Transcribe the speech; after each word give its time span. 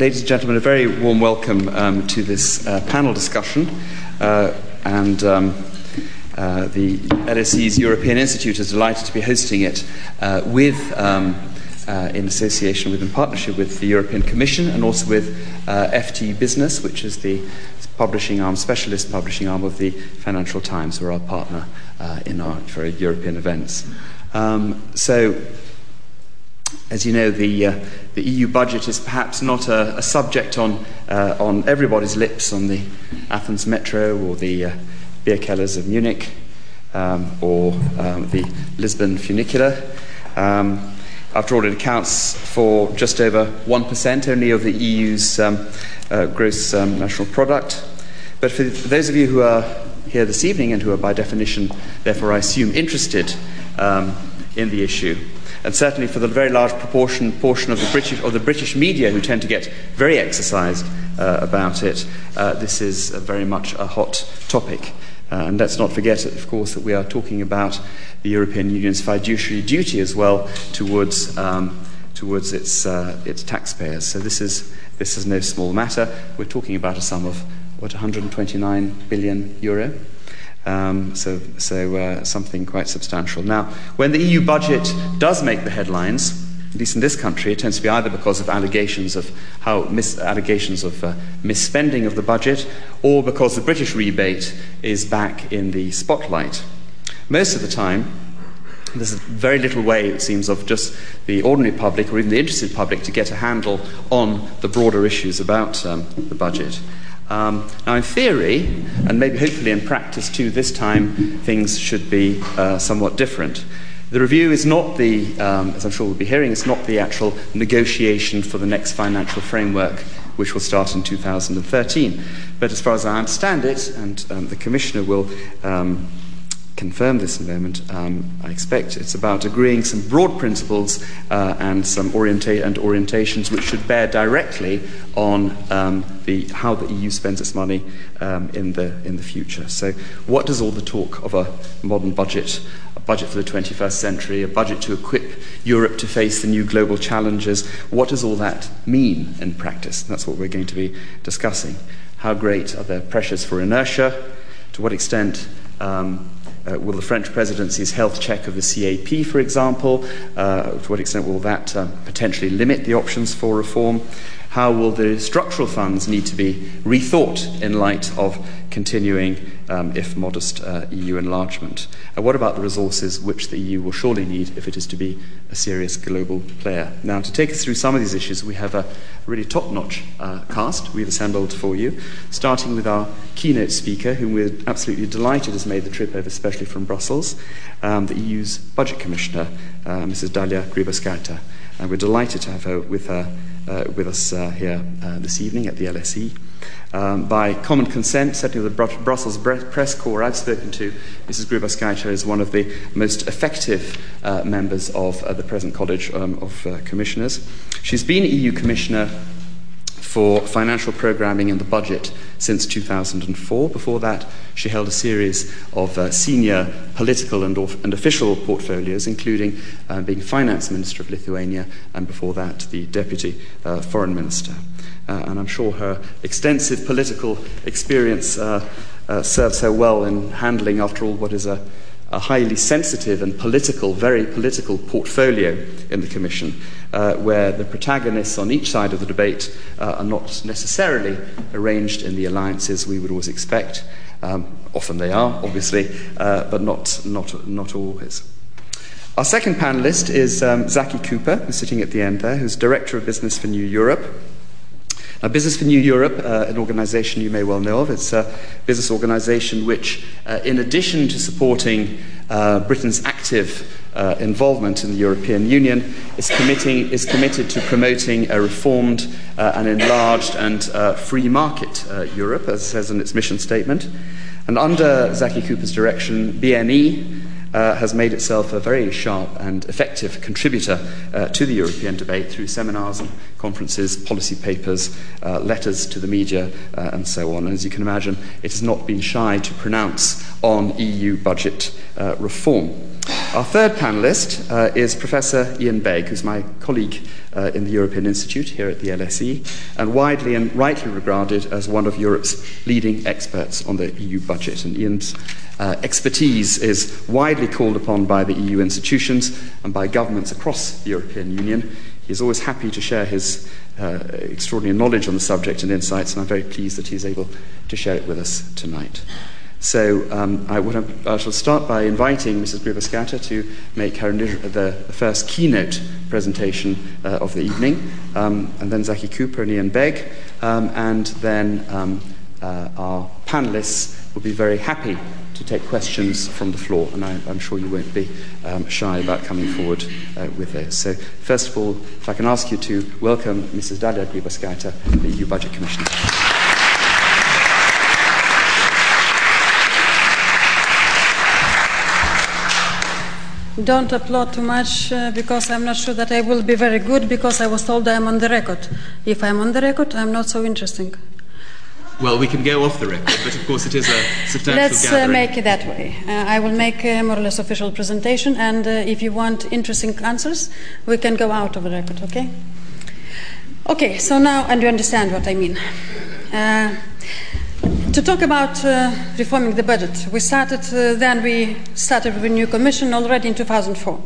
ladies 0.00 0.20
and 0.20 0.28
gentlemen, 0.28 0.56
a 0.56 0.60
very 0.60 0.86
warm 0.86 1.20
welcome 1.20 1.68
um, 1.68 2.06
to 2.06 2.22
this 2.22 2.66
uh, 2.66 2.80
panel 2.86 3.12
discussion. 3.12 3.68
Uh, 4.18 4.58
and 4.86 5.22
um, 5.24 5.54
uh, 6.38 6.68
the 6.68 6.96
LSE's 7.28 7.78
European 7.78 8.16
Institute 8.16 8.58
is 8.58 8.70
delighted 8.70 9.04
to 9.04 9.12
be 9.12 9.20
hosting 9.20 9.60
it 9.60 9.86
uh, 10.22 10.40
with, 10.46 10.98
um, 10.98 11.36
uh, 11.86 12.10
in 12.14 12.26
association 12.26 12.90
with, 12.90 13.02
in 13.02 13.10
partnership 13.10 13.58
with 13.58 13.78
the 13.80 13.86
European 13.86 14.22
Commission 14.22 14.70
and 14.70 14.82
also 14.82 15.06
with 15.06 15.36
uh, 15.68 15.90
FT 15.90 16.38
Business, 16.38 16.82
which 16.82 17.04
is 17.04 17.18
the 17.18 17.46
publishing 17.98 18.40
arm, 18.40 18.56
specialist 18.56 19.12
publishing 19.12 19.48
arm 19.48 19.64
of 19.64 19.76
the 19.76 19.90
Financial 19.90 20.62
Times, 20.62 20.96
who 20.96 21.04
are 21.08 21.12
our 21.12 21.20
partner 21.20 21.66
in 22.24 22.40
our 22.40 22.56
for 22.60 22.86
European 22.86 23.36
events. 23.36 23.86
Um, 24.32 24.82
so, 24.94 25.38
as 26.90 27.06
you 27.06 27.12
know, 27.12 27.30
the, 27.30 27.66
uh, 27.66 27.84
the 28.14 28.22
EU 28.22 28.48
budget 28.48 28.88
is 28.88 28.98
perhaps 28.98 29.42
not 29.42 29.68
a, 29.68 29.96
a 29.96 30.02
subject 30.02 30.58
on, 30.58 30.84
uh, 31.08 31.36
on 31.38 31.68
everybody's 31.68 32.16
lips 32.16 32.52
on 32.52 32.66
the 32.66 32.80
Athens 33.30 33.66
Metro 33.66 34.18
or 34.18 34.36
the 34.36 34.66
uh, 34.66 34.72
beer 35.24 35.38
kellers 35.38 35.76
of 35.76 35.86
Munich 35.86 36.30
um, 36.94 37.30
or 37.40 37.72
um, 37.98 38.28
the 38.30 38.44
Lisbon 38.78 39.18
funicular. 39.18 39.80
Um, 40.36 40.96
after 41.34 41.54
all, 41.54 41.64
it 41.64 41.72
accounts 41.72 42.34
for 42.34 42.90
just 42.92 43.20
over 43.20 43.46
1% 43.46 44.28
only 44.28 44.50
of 44.50 44.64
the 44.64 44.72
EU's 44.72 45.38
um, 45.38 45.68
uh, 46.10 46.26
gross 46.26 46.74
um, 46.74 46.98
national 46.98 47.28
product. 47.28 47.84
But 48.40 48.50
for 48.50 48.64
those 48.64 49.08
of 49.08 49.14
you 49.14 49.28
who 49.28 49.42
are 49.42 49.62
here 50.08 50.24
this 50.24 50.44
evening 50.44 50.72
and 50.72 50.82
who 50.82 50.92
are 50.92 50.96
by 50.96 51.12
definition, 51.12 51.70
therefore 52.02 52.32
I 52.32 52.38
assume, 52.38 52.74
interested 52.74 53.32
um, 53.78 54.16
in 54.56 54.70
the 54.70 54.82
issue, 54.82 55.16
and 55.64 55.74
certainly 55.74 56.06
for 56.06 56.18
the 56.18 56.28
very 56.28 56.48
large 56.48 56.72
proportion 56.72 57.32
portion 57.32 57.72
of 57.72 57.80
the 57.80 57.88
British 57.92 58.22
or 58.22 58.30
the 58.30 58.40
British 58.40 58.74
media 58.74 59.10
who 59.10 59.20
tend 59.20 59.42
to 59.42 59.48
get 59.48 59.66
very 59.94 60.18
exercised 60.18 60.86
uh, 61.18 61.38
about 61.40 61.82
it, 61.82 62.06
uh, 62.36 62.54
this 62.54 62.80
is 62.80 63.10
very 63.10 63.44
much 63.44 63.74
a 63.74 63.86
hot 63.86 64.28
topic. 64.48 64.92
Uh, 65.30 65.44
and 65.46 65.60
let's 65.60 65.78
not 65.78 65.92
forget, 65.92 66.24
of 66.26 66.48
course, 66.48 66.74
that 66.74 66.82
we 66.82 66.92
are 66.92 67.04
talking 67.04 67.40
about 67.40 67.80
the 68.22 68.30
European 68.30 68.70
Union's 68.70 69.00
fiduciary 69.00 69.62
duty 69.62 70.00
as 70.00 70.14
well 70.16 70.48
towards, 70.72 71.36
um, 71.38 71.78
towards 72.14 72.52
its, 72.52 72.84
uh, 72.84 73.16
its 73.24 73.42
taxpayers. 73.42 74.04
So 74.04 74.18
this 74.18 74.40
is, 74.40 74.74
this 74.98 75.16
is 75.16 75.26
no 75.26 75.38
small 75.40 75.72
matter. 75.72 76.08
We're 76.36 76.46
talking 76.46 76.74
about 76.74 76.98
a 76.98 77.00
sum 77.00 77.26
of, 77.26 77.42
what, 77.78 77.92
129 77.92 78.94
billion 79.08 79.56
euro? 79.60 79.92
Um, 80.66 81.14
so, 81.14 81.40
so 81.58 81.96
uh, 81.96 82.24
something 82.24 82.66
quite 82.66 82.86
substantial. 82.86 83.42
Now, 83.42 83.64
when 83.96 84.12
the 84.12 84.18
EU 84.18 84.44
budget 84.44 84.92
does 85.18 85.42
make 85.42 85.64
the 85.64 85.70
headlines, 85.70 86.46
at 86.70 86.76
least 86.76 86.94
in 86.94 87.00
this 87.00 87.16
country, 87.16 87.52
it 87.52 87.58
tends 87.58 87.78
to 87.78 87.82
be 87.82 87.88
either 87.88 88.10
because 88.10 88.40
of 88.40 88.48
allegations 88.48 89.16
of 89.16 89.30
how 89.60 89.84
mis- 89.84 90.18
allegations 90.18 90.84
of 90.84 91.02
uh, 91.02 91.14
misspending 91.42 92.06
of 92.06 92.14
the 92.14 92.22
budget, 92.22 92.68
or 93.02 93.22
because 93.22 93.56
the 93.56 93.62
British 93.62 93.94
rebate 93.94 94.54
is 94.82 95.04
back 95.04 95.52
in 95.52 95.72
the 95.72 95.90
spotlight. 95.90 96.62
Most 97.28 97.56
of 97.56 97.62
the 97.62 97.68
time, 97.68 98.12
there's 98.94 99.14
very 99.14 99.58
little 99.58 99.82
way, 99.82 100.08
it 100.08 100.20
seems, 100.20 100.48
of 100.48 100.66
just 100.66 100.96
the 101.26 101.42
ordinary 101.42 101.76
public 101.76 102.12
or 102.12 102.18
even 102.18 102.30
the 102.30 102.38
interested 102.38 102.74
public 102.74 103.02
to 103.04 103.12
get 103.12 103.30
a 103.30 103.36
handle 103.36 103.80
on 104.10 104.48
the 104.60 104.68
broader 104.68 105.06
issues 105.06 105.40
about 105.40 105.84
um, 105.86 106.06
the 106.16 106.34
budget. 106.34 106.80
Um, 107.30 107.70
now, 107.86 107.94
in 107.94 108.02
theory, 108.02 108.66
and 109.06 109.20
maybe 109.20 109.38
hopefully 109.38 109.70
in 109.70 109.80
practice 109.80 110.28
too, 110.28 110.50
this 110.50 110.72
time 110.72 111.38
things 111.38 111.78
should 111.78 112.10
be 112.10 112.42
uh, 112.56 112.78
somewhat 112.78 113.16
different. 113.16 113.64
The 114.10 114.20
review 114.20 114.50
is 114.50 114.66
not 114.66 114.96
the, 114.96 115.40
um, 115.40 115.70
as 115.70 115.84
I'm 115.84 115.92
sure 115.92 116.06
we'll 116.06 116.16
be 116.16 116.24
hearing, 116.24 116.50
it's 116.50 116.66
not 116.66 116.84
the 116.86 116.98
actual 116.98 117.32
negotiation 117.54 118.42
for 118.42 118.58
the 118.58 118.66
next 118.66 118.94
financial 118.94 119.40
framework, 119.40 120.00
which 120.34 120.52
will 120.52 120.60
start 120.60 120.96
in 120.96 121.04
2013. 121.04 122.20
But 122.58 122.72
as 122.72 122.80
far 122.80 122.94
as 122.94 123.06
I 123.06 123.18
understand 123.18 123.64
it, 123.64 123.88
and 123.90 124.26
um, 124.30 124.48
the 124.48 124.56
Commissioner 124.56 125.04
will 125.04 125.30
um, 125.62 126.08
confirm 126.80 127.18
this 127.18 127.38
in 127.38 127.44
a 127.44 127.52
moment, 127.52 127.82
um, 127.92 128.24
I 128.42 128.50
expect. 128.50 128.96
It's 128.96 129.14
about 129.14 129.44
agreeing 129.44 129.84
some 129.84 130.00
broad 130.08 130.38
principles 130.38 131.04
uh, 131.30 131.54
and 131.58 131.86
some 131.86 132.08
orienta- 132.12 132.64
and 132.64 132.76
orientations 132.76 133.52
which 133.52 133.64
should 133.64 133.86
bear 133.86 134.06
directly 134.06 134.80
on 135.14 135.54
um, 135.70 136.06
the, 136.24 136.46
how 136.46 136.74
the 136.74 136.90
EU 136.90 137.10
spends 137.10 137.38
its 137.38 137.54
money 137.54 137.84
um, 138.20 138.48
in, 138.54 138.72
the, 138.72 138.98
in 139.04 139.16
the 139.16 139.22
future. 139.22 139.68
So, 139.68 139.92
what 140.26 140.46
does 140.46 140.62
all 140.62 140.70
the 140.70 140.80
talk 140.80 141.22
of 141.22 141.34
a 141.34 141.52
modern 141.82 142.12
budget, 142.12 142.62
a 142.96 143.00
budget 143.00 143.28
for 143.28 143.36
the 143.42 143.44
21st 143.44 143.92
century, 143.92 144.42
a 144.42 144.48
budget 144.48 144.80
to 144.82 144.94
equip 144.94 145.38
Europe 145.64 145.98
to 145.98 146.06
face 146.06 146.40
the 146.40 146.48
new 146.48 146.64
global 146.64 146.96
challenges, 146.96 147.68
what 147.90 148.08
does 148.08 148.24
all 148.24 148.36
that 148.36 148.70
mean 148.86 149.34
in 149.38 149.52
practice? 149.52 150.02
That's 150.02 150.26
what 150.26 150.38
we're 150.38 150.48
going 150.48 150.64
to 150.64 150.74
be 150.74 150.96
discussing. 151.24 151.74
How 152.16 152.32
great 152.32 152.74
are 152.74 152.84
the 152.84 153.00
pressures 153.02 153.44
for 153.44 153.60
inertia? 153.60 154.30
To 154.72 154.82
what 154.82 154.94
extent 154.94 155.46
um, 155.80 156.30
uh, 156.68 156.78
will 156.78 156.92
the 156.92 157.02
French 157.02 157.32
presidency's 157.32 157.92
health 157.92 158.20
check 158.20 158.46
of 158.46 158.54
the 158.54 158.62
CAP, 158.62 159.26
for 159.26 159.40
example, 159.40 160.04
uh, 160.36 160.70
to 160.72 160.90
what 160.90 161.00
extent 161.00 161.26
will 161.26 161.40
that 161.40 161.74
uh, 161.76 161.86
potentially 162.04 162.50
limit 162.50 162.84
the 162.84 162.94
options 162.94 163.34
for 163.34 163.56
reform? 163.56 164.00
How 164.50 164.72
will 164.72 164.90
the 164.90 165.20
structural 165.20 165.68
funds 165.68 166.08
need 166.08 166.26
to 166.26 166.34
be 166.34 166.54
rethought 166.82 167.62
in 167.62 167.78
light 167.78 168.10
of 168.18 168.44
continuing, 168.70 169.36
um, 169.68 169.96
if 169.96 170.16
modest, 170.16 170.60
uh, 170.64 170.86
EU 170.90 171.18
enlargement? 171.18 171.86
And 172.16 172.24
what 172.24 172.34
about 172.34 172.56
the 172.56 172.60
resources 172.60 173.20
which 173.20 173.50
the 173.50 173.58
EU 173.58 173.80
will 173.80 173.92
surely 173.92 174.24
need 174.24 174.58
if 174.58 174.66
it 174.66 174.76
is 174.76 174.88
to 174.88 174.96
be 174.96 175.20
a 175.52 175.54
serious 175.54 175.96
global 175.96 176.42
player? 176.58 176.92
Now, 177.04 177.20
to 177.20 177.32
take 177.32 177.50
us 177.50 177.62
through 177.62 177.76
some 177.76 177.94
of 177.94 178.00
these 178.00 178.12
issues, 178.12 178.42
we 178.42 178.54
have 178.54 178.74
a 178.74 178.84
really 179.24 179.44
top 179.44 179.70
notch 179.70 180.02
uh, 180.18 180.40
cast 180.50 180.94
we've 180.94 181.06
assembled 181.06 181.52
for 181.52 181.76
you, 181.76 182.00
starting 182.32 182.74
with 182.74 182.88
our 182.88 183.06
keynote 183.36 183.70
speaker, 183.70 184.14
whom 184.14 184.32
we're 184.32 184.50
absolutely 184.66 185.06
delighted 185.06 185.52
has 185.52 185.64
made 185.64 185.84
the 185.84 185.90
trip 185.90 186.12
over, 186.16 186.26
especially 186.26 186.66
from 186.66 186.84
Brussels, 186.84 187.40
um, 187.84 188.06
the 188.06 188.16
EU's 188.16 188.58
Budget 188.58 188.98
Commissioner, 188.98 189.46
uh, 189.86 190.00
Mrs. 190.00 190.30
Dalia 190.30 190.64
Grybauskaite. 190.64 191.38
And 191.80 191.88
we're 191.88 191.96
delighted 191.96 192.42
to 192.42 192.50
have 192.50 192.64
her 192.64 192.78
with 192.78 193.06
her 193.06 193.34
uh, 193.66 193.84
with 193.96 194.06
us 194.06 194.32
uh, 194.32 194.50
here 194.50 194.84
uh, 195.02 195.18
this 195.18 195.40
evening 195.40 195.66
at 195.66 195.76
the 195.76 195.86
LSE. 195.86 196.36
Um, 196.92 197.26
by 197.26 197.54
common 197.54 197.86
consent, 197.86 198.36
certainly 198.36 198.68
the 198.68 198.74
Br- 198.74 199.02
Brussels 199.02 199.38
press 199.38 199.94
corps 199.94 200.22
I've 200.22 200.36
spoken 200.36 200.70
to, 200.72 200.92
Mrs. 201.26 201.46
Grybauskaite 201.46 202.04
is 202.06 202.26
one 202.26 202.40
of 202.40 202.52
the 202.52 202.70
most 202.94 203.28
effective 203.28 203.96
uh, 204.22 204.42
members 204.44 204.90
of 204.90 205.22
uh, 205.22 205.32
the 205.32 205.42
present 205.42 205.72
College 205.72 206.12
um, 206.12 206.38
of 206.42 206.66
Commissioners. 206.84 207.48
She's 207.82 208.04
been 208.04 208.24
EU 208.24 208.52
Commissioner 208.52 209.08
for 210.10 210.40
financial 210.40 210.92
programming 210.92 211.52
and 211.52 211.60
the 211.60 211.64
budget 211.64 212.12
since 212.36 212.66
2004. 212.66 213.68
Before 213.68 214.00
that, 214.00 214.26
she 214.56 214.68
held 214.68 214.88
a 214.88 214.90
series 214.90 215.54
of 215.72 215.96
uh, 215.96 216.10
senior 216.10 216.66
political 216.96 217.44
and, 217.44 217.56
and, 217.56 217.94
official 217.94 218.34
portfolios, 218.34 219.06
including 219.06 219.56
uh, 219.88 220.00
being 220.02 220.20
finance 220.20 220.68
minister 220.68 221.04
of 221.04 221.10
Lithuania 221.10 221.64
and 221.94 222.08
before 222.08 222.34
that, 222.34 222.66
the 222.72 222.86
deputy 222.86 223.40
uh, 223.64 223.80
foreign 223.82 224.12
minister. 224.12 224.52
Uh, 225.08 225.22
and 225.28 225.38
I'm 225.38 225.46
sure 225.46 225.70
her 225.70 226.02
extensive 226.24 226.86
political 226.86 227.38
experience 227.64 228.36
uh, 228.36 228.68
uh, 229.08 229.22
serves 229.22 229.60
her 229.60 229.70
well 229.70 230.04
in 230.04 230.32
handling, 230.32 230.80
after 230.80 231.04
all, 231.04 231.14
what 231.14 231.32
is 231.32 231.46
a 231.46 231.64
a 232.10 232.18
highly 232.18 232.56
sensitive 232.56 233.22
and 233.22 233.38
political, 233.38 233.94
very 233.94 234.26
political 234.26 234.78
portfolio 234.78 235.52
in 235.90 236.00
the 236.00 236.08
Commission, 236.08 236.60
uh, 236.92 237.14
where 237.14 237.52
the 237.52 237.64
protagonists 237.64 238.36
on 238.36 238.50
each 238.50 238.70
side 238.70 238.92
of 238.92 239.00
the 239.00 239.06
debate 239.06 239.56
uh, 239.78 239.96
are 239.98 240.04
not 240.04 240.44
necessarily 240.44 241.16
arranged 241.54 242.02
in 242.02 242.16
the 242.16 242.24
alliances 242.24 242.86
we 242.86 242.98
would 242.98 243.10
always 243.10 243.28
expect. 243.28 243.84
Um, 244.22 244.58
often 244.74 244.98
they 244.98 245.12
are, 245.12 245.32
obviously, 245.44 245.88
uh, 246.16 246.50
but 246.50 246.60
not, 246.60 247.00
not, 247.04 247.46
not 247.46 247.74
always. 247.74 248.28
Our 249.16 249.24
second 249.24 249.56
panelist 249.56 250.10
is 250.10 250.42
um, 250.42 250.68
Zaki 250.68 250.98
Cooper, 250.98 251.36
who's 251.36 251.56
sitting 251.56 251.80
at 251.80 251.90
the 251.90 252.02
end 252.02 252.20
there, 252.22 252.36
who's 252.36 252.56
Director 252.56 252.96
of 252.96 253.06
Business 253.06 253.38
for 253.38 253.46
New 253.46 253.64
Europe. 253.64 254.00
Now, 255.22 255.28
Business 255.28 255.58
for 255.58 255.64
New 255.64 255.78
Europe, 255.78 256.18
uh, 256.24 256.46
an 256.48 256.56
organization 256.56 257.20
you 257.20 257.28
may 257.28 257.42
well 257.42 257.60
know 257.60 257.80
of, 257.80 257.90
it's 257.90 258.14
a 258.14 258.32
business 258.64 258.90
organization 258.90 259.66
which, 259.66 260.02
uh, 260.24 260.40
in 260.46 260.58
addition 260.58 261.08
to 261.08 261.18
supporting 261.18 261.98
uh, 262.30 262.60
Britain's 262.60 263.04
active 263.04 263.78
uh, 263.94 264.14
involvement 264.18 264.82
in 264.82 264.92
the 264.92 264.96
European 264.96 265.46
Union, 265.46 265.94
is, 266.16 266.30
is 266.30 267.04
committed 267.04 267.50
to 267.50 267.60
promoting 267.60 268.30
a 268.30 268.40
reformed 268.40 269.14
uh, 269.36 269.52
and 269.56 269.68
enlarged 269.68 270.36
and 270.36 270.70
uh, 270.72 270.94
free 270.94 271.28
market 271.28 271.84
Europe, 272.16 272.48
as 272.48 272.62
it 272.62 272.66
says 272.66 272.90
in 272.90 272.98
its 272.98 273.14
mission 273.14 273.38
statement. 273.38 273.90
And 274.46 274.56
under 274.56 275.14
Zaki 275.14 275.42
Cooper's 275.42 275.72
direction, 275.72 276.32
BNE 276.32 277.19
uh, 277.52 277.74
has 277.74 277.94
made 277.94 278.12
itself 278.12 278.52
a 278.52 278.60
very 278.60 278.90
sharp 278.90 279.28
and 279.40 279.64
effective 279.66 280.20
contributor 280.20 280.78
uh, 281.12 281.28
to 281.28 281.46
the 281.46 281.54
European 281.54 281.96
debate 281.96 282.30
through 282.30 282.46
seminars 282.46 283.00
and 283.00 283.10
conferences, 283.38 283.96
policy 283.96 284.36
papers, 284.36 284.96
uh, 285.22 285.40
letters 285.40 285.86
to 285.86 285.98
the 285.98 286.06
media, 286.06 286.50
uh, 286.76 286.90
and 286.92 287.06
so 287.06 287.34
on. 287.34 287.46
And 287.46 287.54
as 287.54 287.64
you 287.64 287.70
can 287.70 287.82
imagine, 287.82 288.16
it 288.42 288.52
has 288.52 288.62
not 288.62 288.86
been 288.86 289.00
shy 289.00 289.38
to 289.38 289.54
pronounce 289.54 290.24
on 290.42 290.76
EU 290.78 291.16
budget 291.16 291.74
uh, 291.96 292.16
reform. 292.18 292.70
Our 293.34 293.44
third 293.44 293.72
panelist 293.72 294.50
uh, 294.50 294.72
is 294.74 294.94
Professor 294.94 295.56
Ian 295.60 295.80
Begg, 295.80 296.06
who's 296.06 296.22
my 296.22 296.42
colleague 296.60 297.06
uh, 297.34 297.50
in 297.54 297.64
the 297.64 297.70
European 297.70 298.06
Institute 298.06 298.50
here 298.50 298.68
at 298.68 298.80
the 298.80 298.88
LSE, 298.88 299.46
and 299.78 299.94
widely 299.94 300.34
and 300.34 300.54
rightly 300.54 300.90
regarded 300.90 301.46
as 301.52 301.68
one 301.68 301.86
of 301.86 301.98
Europe's 301.98 302.66
leading 302.66 303.06
experts 303.06 303.66
on 303.66 303.76
the 303.76 303.92
EU 303.92 304.20
budget. 304.20 304.64
And 304.64 304.76
Ian's 304.76 305.14
uh, 305.58 305.76
expertise 305.82 306.58
is 306.58 307.06
widely 307.08 307.46
called 307.46 307.76
upon 307.76 308.06
by 308.06 308.24
the 308.24 308.32
EU 308.32 308.60
institutions 308.60 309.38
and 309.62 309.72
by 309.72 309.86
governments 309.86 310.32
across 310.32 310.82
the 310.82 310.90
European 310.90 311.30
Union. 311.36 311.76
He's 312.06 312.20
always 312.20 312.40
happy 312.40 312.70
to 312.70 312.80
share 312.80 313.04
his 313.04 313.48
uh, 313.78 314.00
extraordinary 314.12 314.76
knowledge 314.76 315.06
on 315.06 315.14
the 315.14 315.20
subject 315.20 315.62
and 315.62 315.70
insights, 315.70 316.14
and 316.14 316.22
I'm 316.22 316.26
very 316.26 316.42
pleased 316.42 316.76
that 316.78 316.88
he's 316.88 317.04
able 317.04 317.28
to 317.68 317.76
share 317.76 317.94
it 317.94 318.06
with 318.06 318.18
us 318.18 318.52
tonight. 318.54 319.02
So 319.60 320.10
um, 320.10 320.46
I, 320.48 320.54
have, 320.54 321.06
I, 321.06 321.18
shall 321.18 321.32
start 321.32 321.68
by 321.68 321.82
inviting 321.82 322.40
Mrs. 322.40 322.60
Grybauskaite 322.60 323.22
to 323.24 323.46
make 323.76 323.98
her 323.98 324.10
the, 324.10 324.72
first 324.88 325.28
keynote 325.28 325.82
presentation 326.08 326.78
uh, 327.04 327.18
of 327.18 327.34
the 327.34 327.42
evening, 327.42 327.92
um, 328.14 328.52
and 328.60 328.72
then 328.72 328.84
Zaki 328.84 329.06
Cooper 329.06 329.42
and 329.42 329.50
Ian 329.50 329.68
Begg, 329.68 330.06
um, 330.40 330.70
and 330.70 331.08
then 331.20 331.66
um, 331.68 332.00
uh, 332.40 332.70
our 332.78 333.10
panelists 333.26 334.14
will 334.14 334.22
be 334.22 334.32
very 334.32 334.56
happy 334.56 334.96
to 335.34 335.44
take 335.44 335.62
questions 335.66 336.26
from 336.26 336.52
the 336.52 336.58
floor, 336.58 336.88
and 336.94 337.04
I, 337.04 337.12
am 337.28 337.38
sure 337.38 337.58
you 337.58 337.68
won't 337.68 337.92
be 337.92 338.08
um, 338.46 338.66
shy 338.66 338.98
about 338.98 339.24
coming 339.24 339.46
forward 339.46 339.84
uh, 340.16 340.28
with 340.38 340.54
those. 340.54 340.76
So, 340.76 340.94
first 340.94 341.48
of 341.48 341.58
all, 341.58 341.72
if 341.72 342.08
I 342.08 342.14
can 342.14 342.24
ask 342.24 342.50
you 342.50 342.56
to 342.56 342.90
welcome 343.02 343.42
Mrs. 343.48 343.76
Dalia 343.76 344.06
Grybauskaite, 344.06 344.72
the 345.02 345.08
EU 345.10 345.26
Budget 345.26 345.52
Commissioner. 345.52 346.39
Don't 353.64 353.92
applaud 353.92 354.32
too 354.32 354.42
much 354.42 354.92
uh, 354.92 355.10
because 355.12 355.50
I'm 355.50 355.64
not 355.64 355.76
sure 355.76 355.94
that 355.94 356.10
I 356.12 356.20
will 356.20 356.42
be 356.42 356.54
very 356.54 356.78
good 356.78 357.08
because 357.08 357.40
I 357.40 357.46
was 357.46 357.64
told 357.64 357.88
I'm 357.88 358.06
on 358.06 358.18
the 358.18 358.28
record. 358.28 358.68
If 359.04 359.22
I'm 359.22 359.40
on 359.40 359.52
the 359.52 359.60
record, 359.60 359.94
I'm 359.94 360.12
not 360.12 360.26
so 360.26 360.44
interesting. 360.44 360.94
Well, 362.00 362.18
we 362.18 362.26
can 362.26 362.42
go 362.42 362.64
off 362.64 362.80
the 362.80 362.86
record, 362.86 363.18
but 363.24 363.34
of 363.34 363.46
course 363.46 363.66
it 363.66 363.74
is 363.74 363.86
a 363.86 364.02
substantial 364.26 364.62
Let's 364.62 364.90
uh, 364.90 365.06
make 365.06 365.36
it 365.36 365.44
that 365.44 365.66
way. 365.66 365.94
Uh, 366.06 366.12
I 366.12 366.38
will 366.38 366.56
make 366.56 366.82
a 366.82 367.02
more 367.02 367.18
or 367.18 367.20
less 367.20 367.38
official 367.38 367.70
presentation, 367.70 368.36
and 368.36 368.66
uh, 368.66 368.70
if 368.70 369.02
you 369.02 369.12
want 369.12 369.52
interesting 369.52 369.94
answers, 370.02 370.48
we 370.86 370.96
can 370.96 371.14
go 371.16 371.30
out 371.30 371.56
of 371.56 371.64
the 371.64 371.70
record, 371.70 372.02
okay? 372.04 372.30
Okay, 373.68 373.98
so 373.98 374.18
now, 374.18 374.46
and 374.48 374.62
you 374.62 374.68
understand 374.68 375.12
what 375.12 375.28
I 375.28 375.34
mean. 375.34 375.58
To 377.94 378.02
talk 378.02 378.22
about 378.22 378.64
uh, 378.64 378.94
reforming 379.18 379.56
the 379.56 379.64
budget, 379.64 380.06
we 380.12 380.20
started 380.20 380.60
uh, 380.72 380.94
then 380.94 381.24
we 381.24 381.56
started 381.74 382.14
with 382.14 382.24
a 382.24 382.28
new 382.28 382.46
commission 382.46 382.94
already 382.94 383.26
in 383.26 383.34
2004, 383.34 384.00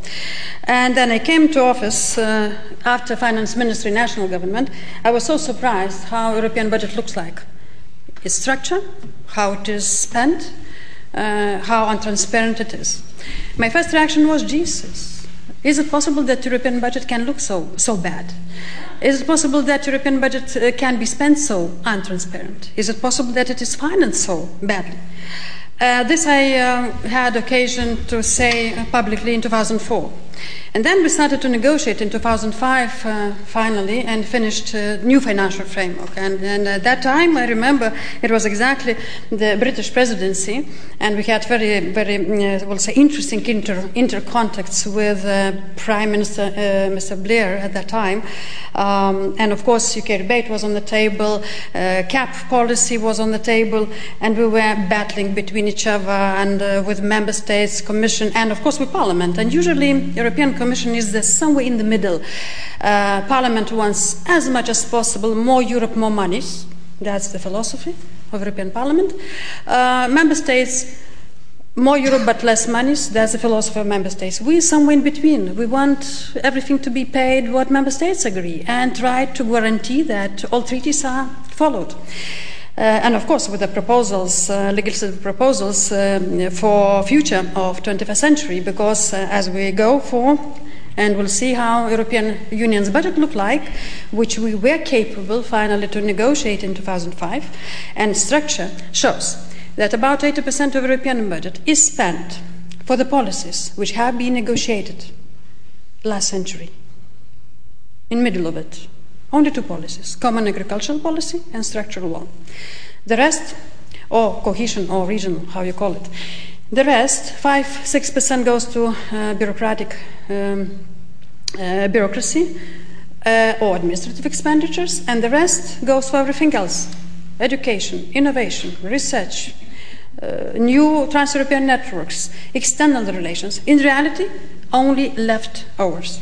and 0.65 0.97
then 0.97 1.11
I 1.11 1.19
came 1.19 1.49
to 1.53 1.61
office 1.61 2.17
uh, 2.17 2.57
after 2.87 3.15
finance 3.15 3.57
ministry 3.57 3.91
national 3.91 4.29
government. 4.29 4.71
I 5.05 5.11
was 5.11 5.25
so 5.25 5.37
surprised 5.37 6.05
how 6.05 6.35
European 6.35 6.71
budget 6.71 6.97
looks 6.97 7.15
like, 7.15 7.43
its 8.23 8.37
structure, 8.37 8.81
how 9.27 9.53
it 9.53 9.69
is 9.69 9.87
spent, 9.87 10.51
uh, 11.13 11.59
how 11.59 11.85
untransparent 11.95 12.61
it 12.61 12.73
is. 12.73 13.03
My 13.59 13.69
first 13.69 13.93
reaction 13.93 14.27
was, 14.27 14.45
Jesus, 14.45 15.14
is 15.65 15.79
it 15.79 15.91
possible 15.91 16.23
that 16.23 16.45
European 16.45 16.79
budget 16.79 17.09
can 17.09 17.25
look 17.25 17.41
so 17.41 17.69
so 17.77 17.97
bad? 17.97 18.33
Is 19.01 19.23
it 19.23 19.27
possible 19.27 19.63
that 19.63 19.87
European 19.87 20.21
budget 20.21 20.57
uh, 20.57 20.71
can 20.73 20.99
be 20.99 21.07
spent 21.07 21.39
so 21.39 21.69
untransparent? 21.85 22.69
Is 22.77 22.89
it 22.89 23.01
possible 23.01 23.33
that 23.33 23.51
it 23.51 23.61
is 23.63 23.75
financed 23.75 24.25
so 24.25 24.49
badly? 24.63 24.99
Uh, 25.81 26.05
this 26.05 26.27
I 26.27 26.55
uh, 26.59 26.93
had 27.09 27.35
occasion 27.37 28.05
to 28.07 28.23
say 28.23 28.87
publicly 28.93 29.35
in 29.35 29.41
2004. 29.41 30.13
And 30.75 30.85
then 30.85 31.05
we 31.05 31.09
started 31.09 31.41
to 31.43 31.49
negotiate 31.49 32.03
in 32.03 32.11
2005 32.11 33.07
uh, 33.07 33.33
finally 33.47 34.01
and 34.01 34.27
finished 34.27 34.75
a 34.75 34.99
new 35.05 35.21
financial 35.21 35.65
framework. 35.65 36.11
And, 36.17 36.43
and, 36.43 36.67
at 36.67 36.83
that 36.83 37.01
time, 37.01 37.37
I 37.37 37.47
remember 37.47 37.97
it 38.23 38.31
was 38.31 38.45
exactly 38.45 38.97
the 39.31 39.57
British 39.59 39.93
presidency, 39.93 40.69
and 40.99 41.17
we 41.17 41.23
had 41.23 41.45
very, 41.45 41.79
very, 41.93 42.17
uh, 42.17 42.67
we'll 42.67 42.79
say, 42.79 42.93
interesting 42.95 43.47
inter, 43.47 43.89
inter 43.95 44.21
contacts 44.21 44.85
with 44.85 45.25
uh, 45.25 45.53
Prime 45.77 46.11
Minister 46.11 46.43
uh, 46.43 46.91
Mr. 46.91 47.23
Blair 47.23 47.59
at 47.59 47.73
that 47.75 47.89
time. 47.89 48.23
Um, 48.75 49.37
and 49.39 49.53
of 49.53 49.63
course, 49.65 49.97
UK 49.97 50.09
rebate 50.21 50.51
was 50.51 50.65
on 50.65 50.75
the 50.75 50.81
table, 50.81 51.45
uh, 51.75 52.03
cap 52.09 52.35
policy 52.49 52.99
was 52.99 53.21
on 53.21 53.31
the 53.31 53.39
table, 53.39 53.89
and 54.21 54.37
we 54.37 54.47
were 54.47 54.75
battling 54.91 55.35
between 55.35 55.69
each 55.69 55.87
other 55.87 56.11
and 56.11 56.61
uh, 56.61 56.83
with 56.85 57.01
member 57.01 57.33
states, 57.33 57.81
Commission, 57.81 58.33
and 58.35 58.51
of 58.51 58.61
course 58.63 58.81
with 58.81 58.91
Parliament. 58.91 59.39
And 59.39 59.53
usually, 59.53 59.93
European 60.25 60.55
Commission 60.55 60.95
is 60.95 61.07
somewhere 61.29 61.67
in 61.67 61.77
the 61.77 61.85
middle. 61.85 62.23
Uh, 62.81 63.21
Parliament 63.29 63.71
wants 63.71 64.27
as 64.27 64.49
much 64.49 64.71
as 64.71 64.85
possible 64.85 65.35
more 65.35 65.63
Europe, 65.63 65.97
more 65.97 66.11
monies. 66.11 66.67
That's 66.99 67.29
the 67.29 67.39
philosophy 67.39 67.95
of 68.33 68.41
European 68.41 68.71
Parliament. 68.71 69.13
Uh, 69.67 70.09
member 70.11 70.35
States 70.35 71.03
more 71.77 71.99
Europe 71.99 72.23
but 72.25 72.43
less 72.43 72.67
monies. 72.69 73.11
That's 73.11 73.33
the 73.33 73.39
philosophy 73.39 73.81
of 73.81 73.87
member 73.87 74.09
states. 74.09 74.41
We 74.41 74.59
are 74.59 74.63
somewhere 74.63 74.97
in 74.97 75.03
between. 75.03 75.57
We 75.57 75.67
want 75.67 76.33
everything 76.43 76.79
to 76.79 76.91
be 76.91 77.05
paid 77.05 77.53
what 77.53 77.71
member 77.71 77.91
states 77.91 78.25
agree 78.25 78.65
and 78.67 78.97
try 78.97 79.27
to 79.27 79.45
guarantee 79.45 80.03
that 80.03 80.45
all 80.53 80.63
treaties 80.63 81.05
are 81.05 81.29
followed. 81.49 81.95
Uh, 82.77 82.81
and 82.81 83.15
of 83.15 83.25
course, 83.27 83.49
with 83.49 83.61
the 83.61 83.69
proposals, 83.69 84.51
uh, 84.51 84.73
legislative 84.75 85.23
proposals 85.23 85.93
uh, 85.93 86.51
for 86.53 87.05
future 87.05 87.49
of 87.55 87.81
21st 87.85 88.17
century, 88.17 88.61
because 88.61 89.13
uh, 89.13 89.29
as 89.31 89.49
we 89.49 89.71
go 89.71 90.01
for 90.01 90.37
and 90.97 91.17
we'll 91.17 91.29
see 91.29 91.55
how 91.55 91.89
European 91.89 92.39
Union's 92.51 92.91
budget 92.91 93.17
look 93.17 93.35
like, 93.35 93.63
which 94.11 94.39
we 94.39 94.55
were 94.55 94.79
capable 94.79 95.43
finally 95.43 95.89
to 95.89 96.01
negotiate 96.01 96.63
in 96.63 96.75
2005, 96.75 97.57
and 97.97 98.17
structure 98.17 98.71
shows 98.93 99.37
that 99.77 99.93
about 99.93 100.21
80% 100.21 100.75
of 100.75 100.85
European 100.85 101.29
budget 101.29 101.61
is 101.67 101.85
spent 101.85 102.41
for 102.85 102.97
the 102.97 103.05
policies 103.05 103.73
which 103.77 103.93
have 103.93 104.19
been 104.19 104.35
negotiated 104.35 105.07
last 106.05 106.29
century. 106.29 106.71
In 108.11 108.23
middle 108.23 108.47
of 108.47 108.57
it, 108.57 108.87
only 109.35 109.51
two 109.51 109.63
policies 109.63 110.17
common 110.17 110.47
agricultural 110.49 111.01
policy 111.01 111.43
and 111.53 111.65
structural 111.67 112.09
one. 112.09 112.29
The 113.07 113.17
rest, 113.17 113.55
or 114.09 114.41
cohesion 114.43 114.89
or 114.91 115.07
regional, 115.07 115.45
how 115.47 115.63
you 115.63 115.73
call 115.73 115.95
it, 115.95 116.09
the 116.73 116.85
rest, 116.85 117.33
5 117.33 117.67
6% 117.67 118.45
goes 118.45 118.67
to 118.67 118.87
uh, 118.87 119.35
bureaucratic 119.35 119.97
um, 120.31 120.71
uh, 121.59 121.89
bureaucracy 121.89 122.57
uh, 123.27 123.55
or 123.61 123.77
administrative 123.77 124.27
expenditures, 124.27 125.03
and 125.07 125.23
the 125.23 125.31
rest 125.31 125.85
goes 125.85 126.11
for 126.11 126.17
everything 126.17 126.55
else 126.55 126.89
education, 127.41 128.09
innovation, 128.13 128.77
research, 128.83 129.55
uh, 130.23 130.53
new 130.55 131.09
trans 131.11 131.35
European 131.35 131.67
networks, 131.67 132.31
external 132.55 133.05
relations. 133.13 133.61
In 133.67 133.79
reality, 133.79 134.29
only 134.73 135.11
leftovers. 135.17 136.21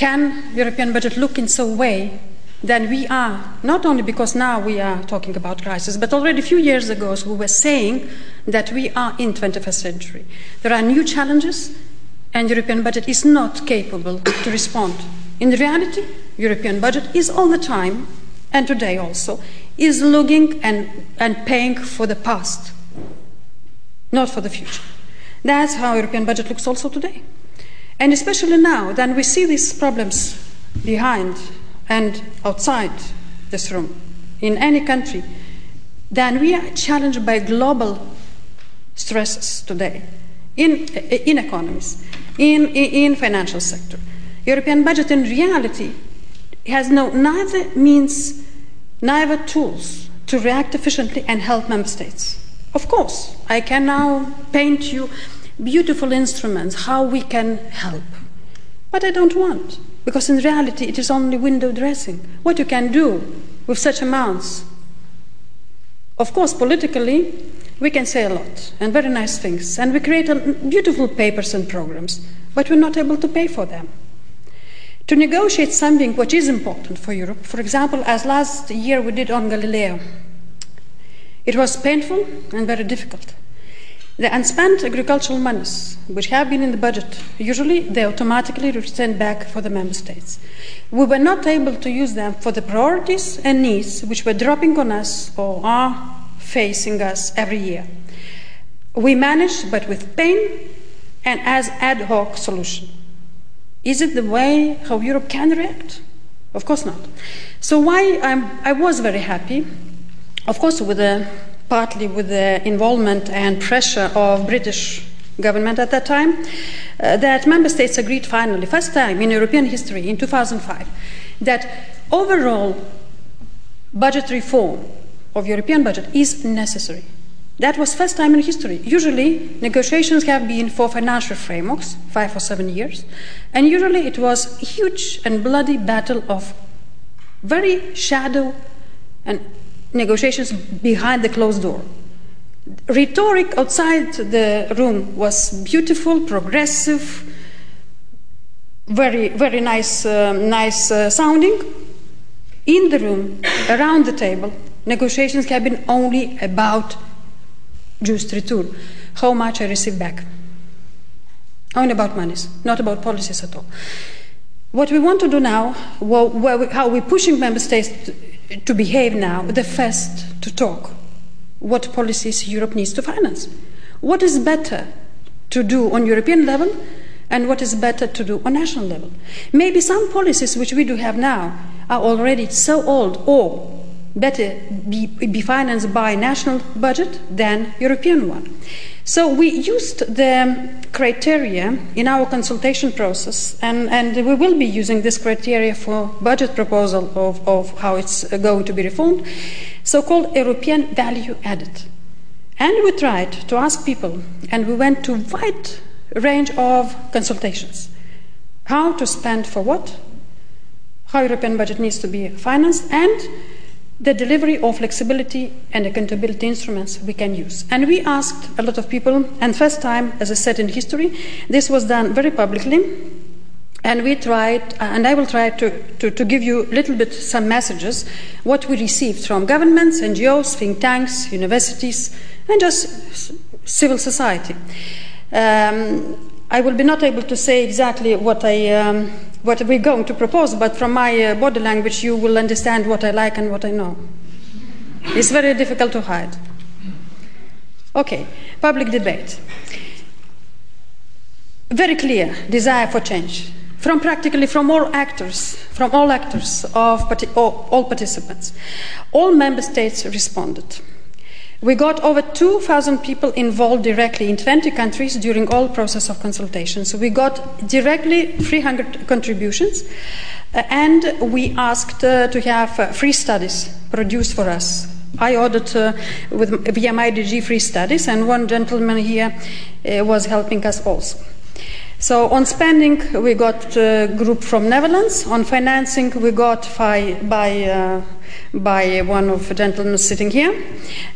Can 0.00 0.56
European 0.56 0.94
budget 0.94 1.18
look 1.18 1.36
in 1.36 1.46
some 1.46 1.76
way 1.76 2.18
that 2.64 2.88
we 2.88 3.06
are, 3.08 3.52
not 3.62 3.84
only 3.84 4.00
because 4.00 4.34
now 4.34 4.58
we 4.58 4.80
are 4.80 5.02
talking 5.02 5.36
about 5.36 5.62
crisis, 5.62 5.98
but 5.98 6.14
already 6.14 6.38
a 6.38 6.42
few 6.42 6.56
years 6.56 6.88
ago 6.88 7.14
we 7.26 7.34
were 7.34 7.46
saying 7.46 8.08
that 8.46 8.72
we 8.72 8.88
are 8.92 9.14
in 9.18 9.34
21st 9.34 9.74
century. 9.74 10.24
There 10.62 10.72
are 10.72 10.80
new 10.80 11.04
challenges 11.04 11.76
and 12.32 12.48
European 12.48 12.82
budget 12.82 13.10
is 13.10 13.26
not 13.26 13.66
capable 13.66 14.20
to 14.20 14.50
respond. 14.50 14.94
In 15.38 15.50
reality, 15.50 16.06
European 16.38 16.80
budget 16.80 17.14
is 17.14 17.28
all 17.28 17.48
the 17.48 17.58
time, 17.58 18.08
and 18.54 18.66
today 18.66 18.96
also, 18.96 19.38
is 19.76 20.00
looking 20.00 20.62
and, 20.62 20.88
and 21.18 21.36
paying 21.44 21.76
for 21.76 22.06
the 22.06 22.16
past, 22.16 22.72
not 24.10 24.30
for 24.30 24.40
the 24.40 24.48
future. 24.48 24.82
That's 25.44 25.74
how 25.74 25.92
European 25.92 26.24
budget 26.24 26.48
looks 26.48 26.66
also 26.66 26.88
today. 26.88 27.22
And 28.00 28.14
especially 28.14 28.56
now, 28.56 28.92
then 28.92 29.14
we 29.14 29.22
see 29.22 29.44
these 29.44 29.72
problems 29.78 30.36
behind 30.84 31.36
and 31.88 32.22
outside 32.44 32.92
this 33.50 33.70
room, 33.70 34.00
in 34.40 34.56
any 34.56 34.80
country, 34.80 35.22
then 36.10 36.40
we 36.40 36.54
are 36.54 36.70
challenged 36.70 37.26
by 37.26 37.38
global 37.40 38.16
stresses 38.94 39.62
today 39.62 40.02
in, 40.56 40.86
in 40.96 41.36
economies, 41.36 42.02
in, 42.38 42.68
in 42.68 43.16
financial 43.16 43.60
sector. 43.60 43.98
European 44.46 44.82
budget 44.82 45.10
in 45.10 45.24
reality 45.24 45.92
has 46.66 46.90
no 46.90 47.10
neither 47.10 47.68
means, 47.76 48.42
neither 49.02 49.36
tools 49.44 50.08
to 50.26 50.38
react 50.38 50.74
efficiently 50.74 51.24
and 51.28 51.42
help 51.42 51.68
member 51.68 51.88
states. 51.88 52.38
Of 52.72 52.88
course, 52.88 53.36
I 53.48 53.60
can 53.60 53.84
now 53.84 54.32
paint 54.52 54.92
you 54.92 55.10
beautiful 55.62 56.12
instruments, 56.12 56.84
how 56.86 57.02
we 57.04 57.22
can 57.22 57.58
help. 57.70 58.02
But 58.90 59.04
I 59.04 59.10
don't 59.10 59.36
want, 59.36 59.78
because 60.04 60.28
in 60.28 60.38
reality 60.38 60.86
it 60.86 60.98
is 60.98 61.10
only 61.10 61.36
window 61.36 61.72
dressing. 61.72 62.18
What 62.42 62.58
you 62.58 62.64
can 62.64 62.90
do 62.92 63.20
with 63.66 63.78
such 63.78 64.02
amounts. 64.02 64.64
Of 66.18 66.32
course, 66.32 66.52
politically, 66.52 67.32
we 67.78 67.90
can 67.90 68.04
say 68.04 68.24
a 68.24 68.34
lot 68.34 68.74
and 68.80 68.92
very 68.92 69.08
nice 69.08 69.38
things, 69.38 69.78
and 69.78 69.92
we 69.92 70.00
create 70.00 70.26
beautiful 70.68 71.08
papers 71.08 71.54
and 71.54 71.68
programs, 71.68 72.26
but 72.54 72.68
we're 72.68 72.76
not 72.76 72.96
able 72.96 73.16
to 73.16 73.28
pay 73.28 73.46
for 73.46 73.66
them. 73.66 73.88
to 75.10 75.16
negotiate 75.16 75.72
something 75.72 76.14
which 76.14 76.32
is 76.32 76.48
important 76.48 76.96
for 76.96 77.12
Europe. 77.12 77.44
For 77.44 77.60
example, 77.60 78.00
as 78.06 78.24
last 78.24 78.70
year 78.70 79.02
we 79.02 79.10
did 79.10 79.28
on 79.28 79.48
Galileo. 79.48 79.98
It 81.44 81.56
was 81.56 81.76
painful 81.76 82.24
and 82.52 82.64
very 82.64 82.84
difficult. 82.84 83.34
The 84.20 84.34
unspent 84.36 84.84
agricultural 84.84 85.38
monies, 85.38 85.96
which 86.06 86.26
have 86.26 86.50
been 86.50 86.62
in 86.62 86.72
the 86.72 86.76
budget, 86.76 87.22
usually 87.38 87.80
they 87.80 88.04
automatically 88.04 88.70
return 88.70 89.16
back 89.16 89.48
for 89.48 89.62
the 89.62 89.70
member 89.70 89.94
states. 89.94 90.38
We 90.90 91.06
were 91.06 91.18
not 91.18 91.46
able 91.46 91.74
to 91.76 91.88
use 91.88 92.12
them 92.12 92.34
for 92.34 92.52
the 92.52 92.60
priorities 92.60 93.38
and 93.38 93.62
needs 93.62 94.04
which 94.04 94.26
were 94.26 94.34
dropping 94.34 94.78
on 94.78 94.92
us 94.92 95.32
or 95.38 95.64
are 95.64 96.26
facing 96.38 97.00
us 97.00 97.32
every 97.34 97.56
year. 97.56 97.86
We 98.94 99.14
managed, 99.14 99.70
but 99.70 99.88
with 99.88 100.14
pain 100.16 100.68
and 101.24 101.40
as 101.40 101.70
ad 101.80 102.02
hoc 102.02 102.36
solution. 102.36 102.88
Is 103.84 104.02
it 104.02 104.14
the 104.14 104.22
way 104.22 104.74
how 104.86 105.00
Europe 105.00 105.30
can 105.30 105.48
react? 105.48 106.02
Of 106.52 106.66
course 106.66 106.84
not. 106.84 107.00
So 107.60 107.78
why 107.78 108.20
I'm, 108.22 108.50
I 108.66 108.72
was 108.72 109.00
very 109.00 109.20
happy, 109.20 109.66
of 110.46 110.58
course, 110.58 110.78
with 110.82 110.98
the, 110.98 111.26
partly 111.70 112.08
with 112.08 112.28
the 112.28 112.60
involvement 112.66 113.30
and 113.30 113.62
pressure 113.62 114.10
of 114.14 114.46
British 114.46 115.06
government 115.40 115.78
at 115.78 115.90
that 115.92 116.04
time, 116.04 116.44
uh, 117.02 117.16
that 117.16 117.46
member 117.46 117.68
states 117.68 117.96
agreed 117.96 118.26
finally, 118.26 118.66
first 118.66 118.92
time 118.92 119.22
in 119.22 119.30
European 119.30 119.64
history, 119.64 120.08
in 120.08 120.16
2005, 120.16 120.86
that 121.40 121.66
overall 122.12 122.76
budget 123.94 124.28
reform 124.30 124.84
of 125.34 125.46
European 125.46 125.82
budget 125.82 126.08
is 126.12 126.44
necessary. 126.44 127.04
That 127.60 127.78
was 127.78 127.94
first 127.94 128.16
time 128.16 128.34
in 128.34 128.40
history. 128.42 128.78
Usually, 128.78 129.56
negotiations 129.60 130.24
have 130.24 130.48
been 130.48 130.70
for 130.70 130.88
financial 130.88 131.36
frameworks, 131.36 131.96
five 132.10 132.34
or 132.34 132.40
seven 132.40 132.68
years, 132.68 133.04
and 133.52 133.68
usually 133.68 134.06
it 134.06 134.18
was 134.18 134.60
a 134.62 134.64
huge 134.64 135.20
and 135.24 135.44
bloody 135.44 135.76
battle 135.76 136.22
of 136.28 136.52
very 137.42 137.94
shadow 137.94 138.54
and 139.24 139.40
negotiations 139.92 140.52
behind 140.52 141.22
the 141.24 141.28
closed 141.28 141.62
door. 141.62 141.82
Rhetoric 142.88 143.56
outside 143.56 144.12
the 144.14 144.72
room 144.76 145.16
was 145.16 145.62
beautiful, 145.64 146.20
progressive, 146.20 147.34
very, 148.86 149.28
very 149.28 149.60
nice, 149.60 150.04
uh, 150.04 150.32
nice 150.32 150.90
uh, 150.90 151.10
sounding. 151.10 151.58
In 152.66 152.90
the 152.90 152.98
room, 152.98 153.42
around 153.68 154.04
the 154.06 154.12
table, 154.12 154.52
negotiations 154.86 155.46
have 155.46 155.64
been 155.64 155.84
only 155.88 156.38
about 156.38 156.96
just 158.02 158.32
return. 158.32 158.74
How 159.14 159.32
much 159.32 159.60
I 159.60 159.68
receive 159.68 159.98
back. 159.98 160.24
Only 161.74 161.92
about 161.92 162.16
monies, 162.16 162.48
not 162.64 162.80
about 162.80 163.02
policies 163.02 163.42
at 163.42 163.54
all. 163.54 163.64
What 164.72 164.90
we 164.90 164.98
want 164.98 165.20
to 165.20 165.28
do 165.28 165.40
now, 165.40 165.74
well, 166.00 166.28
we, 166.28 166.66
how 166.66 166.88
we're 166.88 167.02
pushing 167.02 167.38
member 167.40 167.58
states 167.58 168.10
to, 168.64 168.74
behave 168.74 169.14
now, 169.14 169.42
the 169.42 169.64
first 169.64 170.42
to 170.42 170.54
talk. 170.54 170.92
What 171.58 171.92
policies 171.92 172.48
Europe 172.48 172.74
needs 172.74 172.92
to 172.94 173.02
finance. 173.02 173.48
What 174.00 174.22
is 174.22 174.38
better 174.38 174.88
to 175.50 175.62
do 175.62 175.92
on 175.92 176.06
European 176.06 176.46
level 176.46 176.74
and 177.28 177.48
what 177.48 177.62
is 177.62 177.74
better 177.74 178.06
to 178.06 178.24
do 178.24 178.40
on 178.44 178.54
national 178.54 178.86
level. 178.86 179.10
Maybe 179.52 179.80
some 179.80 180.12
policies 180.12 180.56
which 180.56 180.72
we 180.72 180.84
do 180.84 180.96
have 180.96 181.16
now 181.16 181.56
are 181.88 182.00
already 182.00 182.46
so 182.46 182.82
old 182.82 183.22
or 183.26 183.84
better 184.16 184.60
be, 184.88 185.06
be 185.06 185.40
financed 185.40 185.94
by 185.94 186.14
national 186.14 186.60
budget 186.74 187.20
than 187.30 187.74
European 187.78 188.28
one. 188.28 188.56
So 189.10 189.26
we 189.26 189.48
used 189.48 190.06
the 190.14 190.70
criteria 190.92 191.76
in 191.96 192.06
our 192.06 192.26
consultation 192.26 192.92
process, 192.92 193.58
and, 193.60 193.90
and 193.90 194.14
we 194.14 194.36
will 194.36 194.56
be 194.56 194.66
using 194.66 195.02
this 195.02 195.18
criteria 195.18 195.74
for 195.74 196.06
budget 196.20 196.54
proposal 196.54 197.10
of, 197.16 197.48
of 197.48 197.76
how 197.80 197.96
it's 197.96 198.22
going 198.22 198.66
to 198.66 198.72
be 198.72 198.84
reformed, 198.84 199.26
so-called 199.82 200.32
European 200.36 200.94
value 200.94 201.36
added. 201.42 201.82
And 202.60 202.84
we 202.84 202.92
tried 202.92 203.32
to 203.48 203.56
ask 203.56 203.84
people, 203.84 204.22
and 204.52 204.68
we 204.68 204.74
went 204.74 205.04
to 205.06 205.16
wide 205.16 205.70
range 206.14 206.52
of 206.52 206.94
consultations. 207.10 207.88
How 208.66 208.92
to 208.92 209.08
spend 209.08 209.44
for 209.44 209.60
what, 209.60 209.98
how 211.06 211.22
European 211.22 211.56
budget 211.56 211.80
needs 211.80 211.98
to 211.98 212.06
be 212.06 212.28
financed, 212.28 212.84
and 212.92 213.20
the 214.00 214.14
delivery 214.14 214.56
of 214.58 214.78
flexibility 214.78 215.52
and 215.72 215.86
accountability 215.86 216.46
instruments 216.46 217.00
we 217.02 217.12
can 217.12 217.34
use. 217.34 217.66
And 217.70 217.86
we 217.86 218.00
asked 218.00 218.48
a 218.58 218.62
lot 218.62 218.78
of 218.78 218.88
people, 218.88 219.28
and 219.40 219.54
first 219.54 219.82
time, 219.82 220.14
as 220.20 220.30
I 220.30 220.34
said 220.34 220.58
in 220.58 220.68
history, 220.68 221.18
this 221.48 221.68
was 221.68 221.84
done 221.84 222.14
very 222.14 222.30
publicly. 222.30 222.82
And 223.84 224.02
we 224.02 224.14
tried, 224.14 224.74
and 224.80 225.06
I 225.06 225.14
will 225.14 225.26
try 225.26 225.50
to, 225.50 225.96
to, 225.98 226.10
to 226.10 226.24
give 226.24 226.42
you 226.42 226.64
a 226.64 226.72
little 226.72 226.96
bit 226.96 227.12
some 227.12 227.48
messages, 227.48 228.06
what 228.44 228.68
we 228.68 228.78
received 228.78 229.26
from 229.26 229.46
governments, 229.46 230.00
NGOs, 230.00 230.54
think 230.54 230.80
tanks, 230.80 231.32
universities, 231.32 232.14
and 232.48 232.60
just 232.60 233.32
civil 233.64 233.98
society. 233.98 234.54
Um, 235.32 236.30
I 236.50 236.60
will 236.60 236.74
be 236.74 236.84
not 236.84 237.02
able 237.02 237.22
to 237.22 237.36
say 237.36 237.64
exactly 237.64 238.16
what 238.16 238.44
I 238.44 238.68
um, 238.74 239.10
what 239.42 239.62
we're 239.62 239.78
going 239.78 240.04
to 240.04 240.14
propose, 240.14 240.54
but 240.54 240.76
from 240.76 240.92
my 240.92 241.24
uh, 241.24 241.34
body 241.34 241.60
language, 241.60 242.02
you 242.02 242.16
will 242.16 242.38
understand 242.38 242.86
what 242.86 243.04
I 243.04 243.10
like 243.10 243.38
and 243.38 243.50
what 243.50 243.64
I 243.64 243.70
know. 243.70 243.96
It's 245.02 245.30
very 245.30 245.54
difficult 245.54 245.92
to 245.92 246.00
hide. 246.02 246.36
Okay, 247.94 248.26
public 248.60 248.90
debate. 248.90 249.40
Very 251.70 251.96
clear 251.96 252.36
desire 252.48 252.86
for 252.86 253.00
change 253.00 253.52
from 253.80 253.98
practically 253.98 254.46
from 254.46 254.70
all 254.70 254.94
actors, 254.94 255.56
from 255.72 255.90
all 255.92 256.12
actors 256.12 256.66
of 256.74 257.10
all, 257.34 257.66
all 257.70 257.84
participants. 257.84 258.52
All 259.10 259.34
member 259.34 259.62
states 259.62 260.04
responded. 260.04 260.80
We 261.62 261.74
got 261.74 262.00
over 262.00 262.22
2,000 262.22 262.98
people 262.98 263.32
involved 263.32 263.84
directly 263.84 264.30
in 264.30 264.38
20 264.38 264.70
countries 264.70 265.16
during 265.16 265.46
all 265.52 265.68
process 265.68 266.08
of 266.08 266.18
consultation. 266.20 266.86
So 266.86 266.96
we 266.96 267.10
got 267.10 267.68
directly 267.68 268.32
300 268.38 269.06
contributions, 269.06 269.84
uh, 270.54 270.62
and 270.70 271.04
we 271.20 271.54
asked 271.58 272.02
uh, 272.02 272.28
to 272.28 272.40
have 272.40 272.80
uh, 272.80 272.92
free 272.92 273.12
studies 273.12 273.68
produced 273.90 274.34
for 274.34 274.48
us. 274.48 274.88
I 275.18 275.36
ordered 275.36 275.76
uh, 275.76 275.92
with, 276.30 276.74
via 276.74 276.94
my 276.94 277.10
DG 277.10 277.42
free 277.42 277.58
studies, 277.58 278.08
and 278.08 278.26
one 278.26 278.48
gentleman 278.48 278.96
here 278.96 279.36
uh, 279.84 280.02
was 280.02 280.24
helping 280.24 280.64
us 280.64 280.86
also. 280.86 281.18
So 281.98 282.30
on 282.30 282.46
spending, 282.46 283.22
we 283.22 283.34
got 283.34 283.76
a 283.76 284.06
group 284.16 284.42
from 284.42 284.70
Netherlands. 284.70 285.26
On 285.26 285.44
financing, 285.44 286.08
we 286.22 286.30
got 286.30 286.66
by, 286.78 287.18
by, 287.24 287.64
uh, 287.64 288.02
by 288.52 289.00
one 289.02 289.28
of 289.28 289.48
the 289.48 289.54
gentlemen 289.54 289.98
sitting 289.98 290.30
here. 290.30 290.54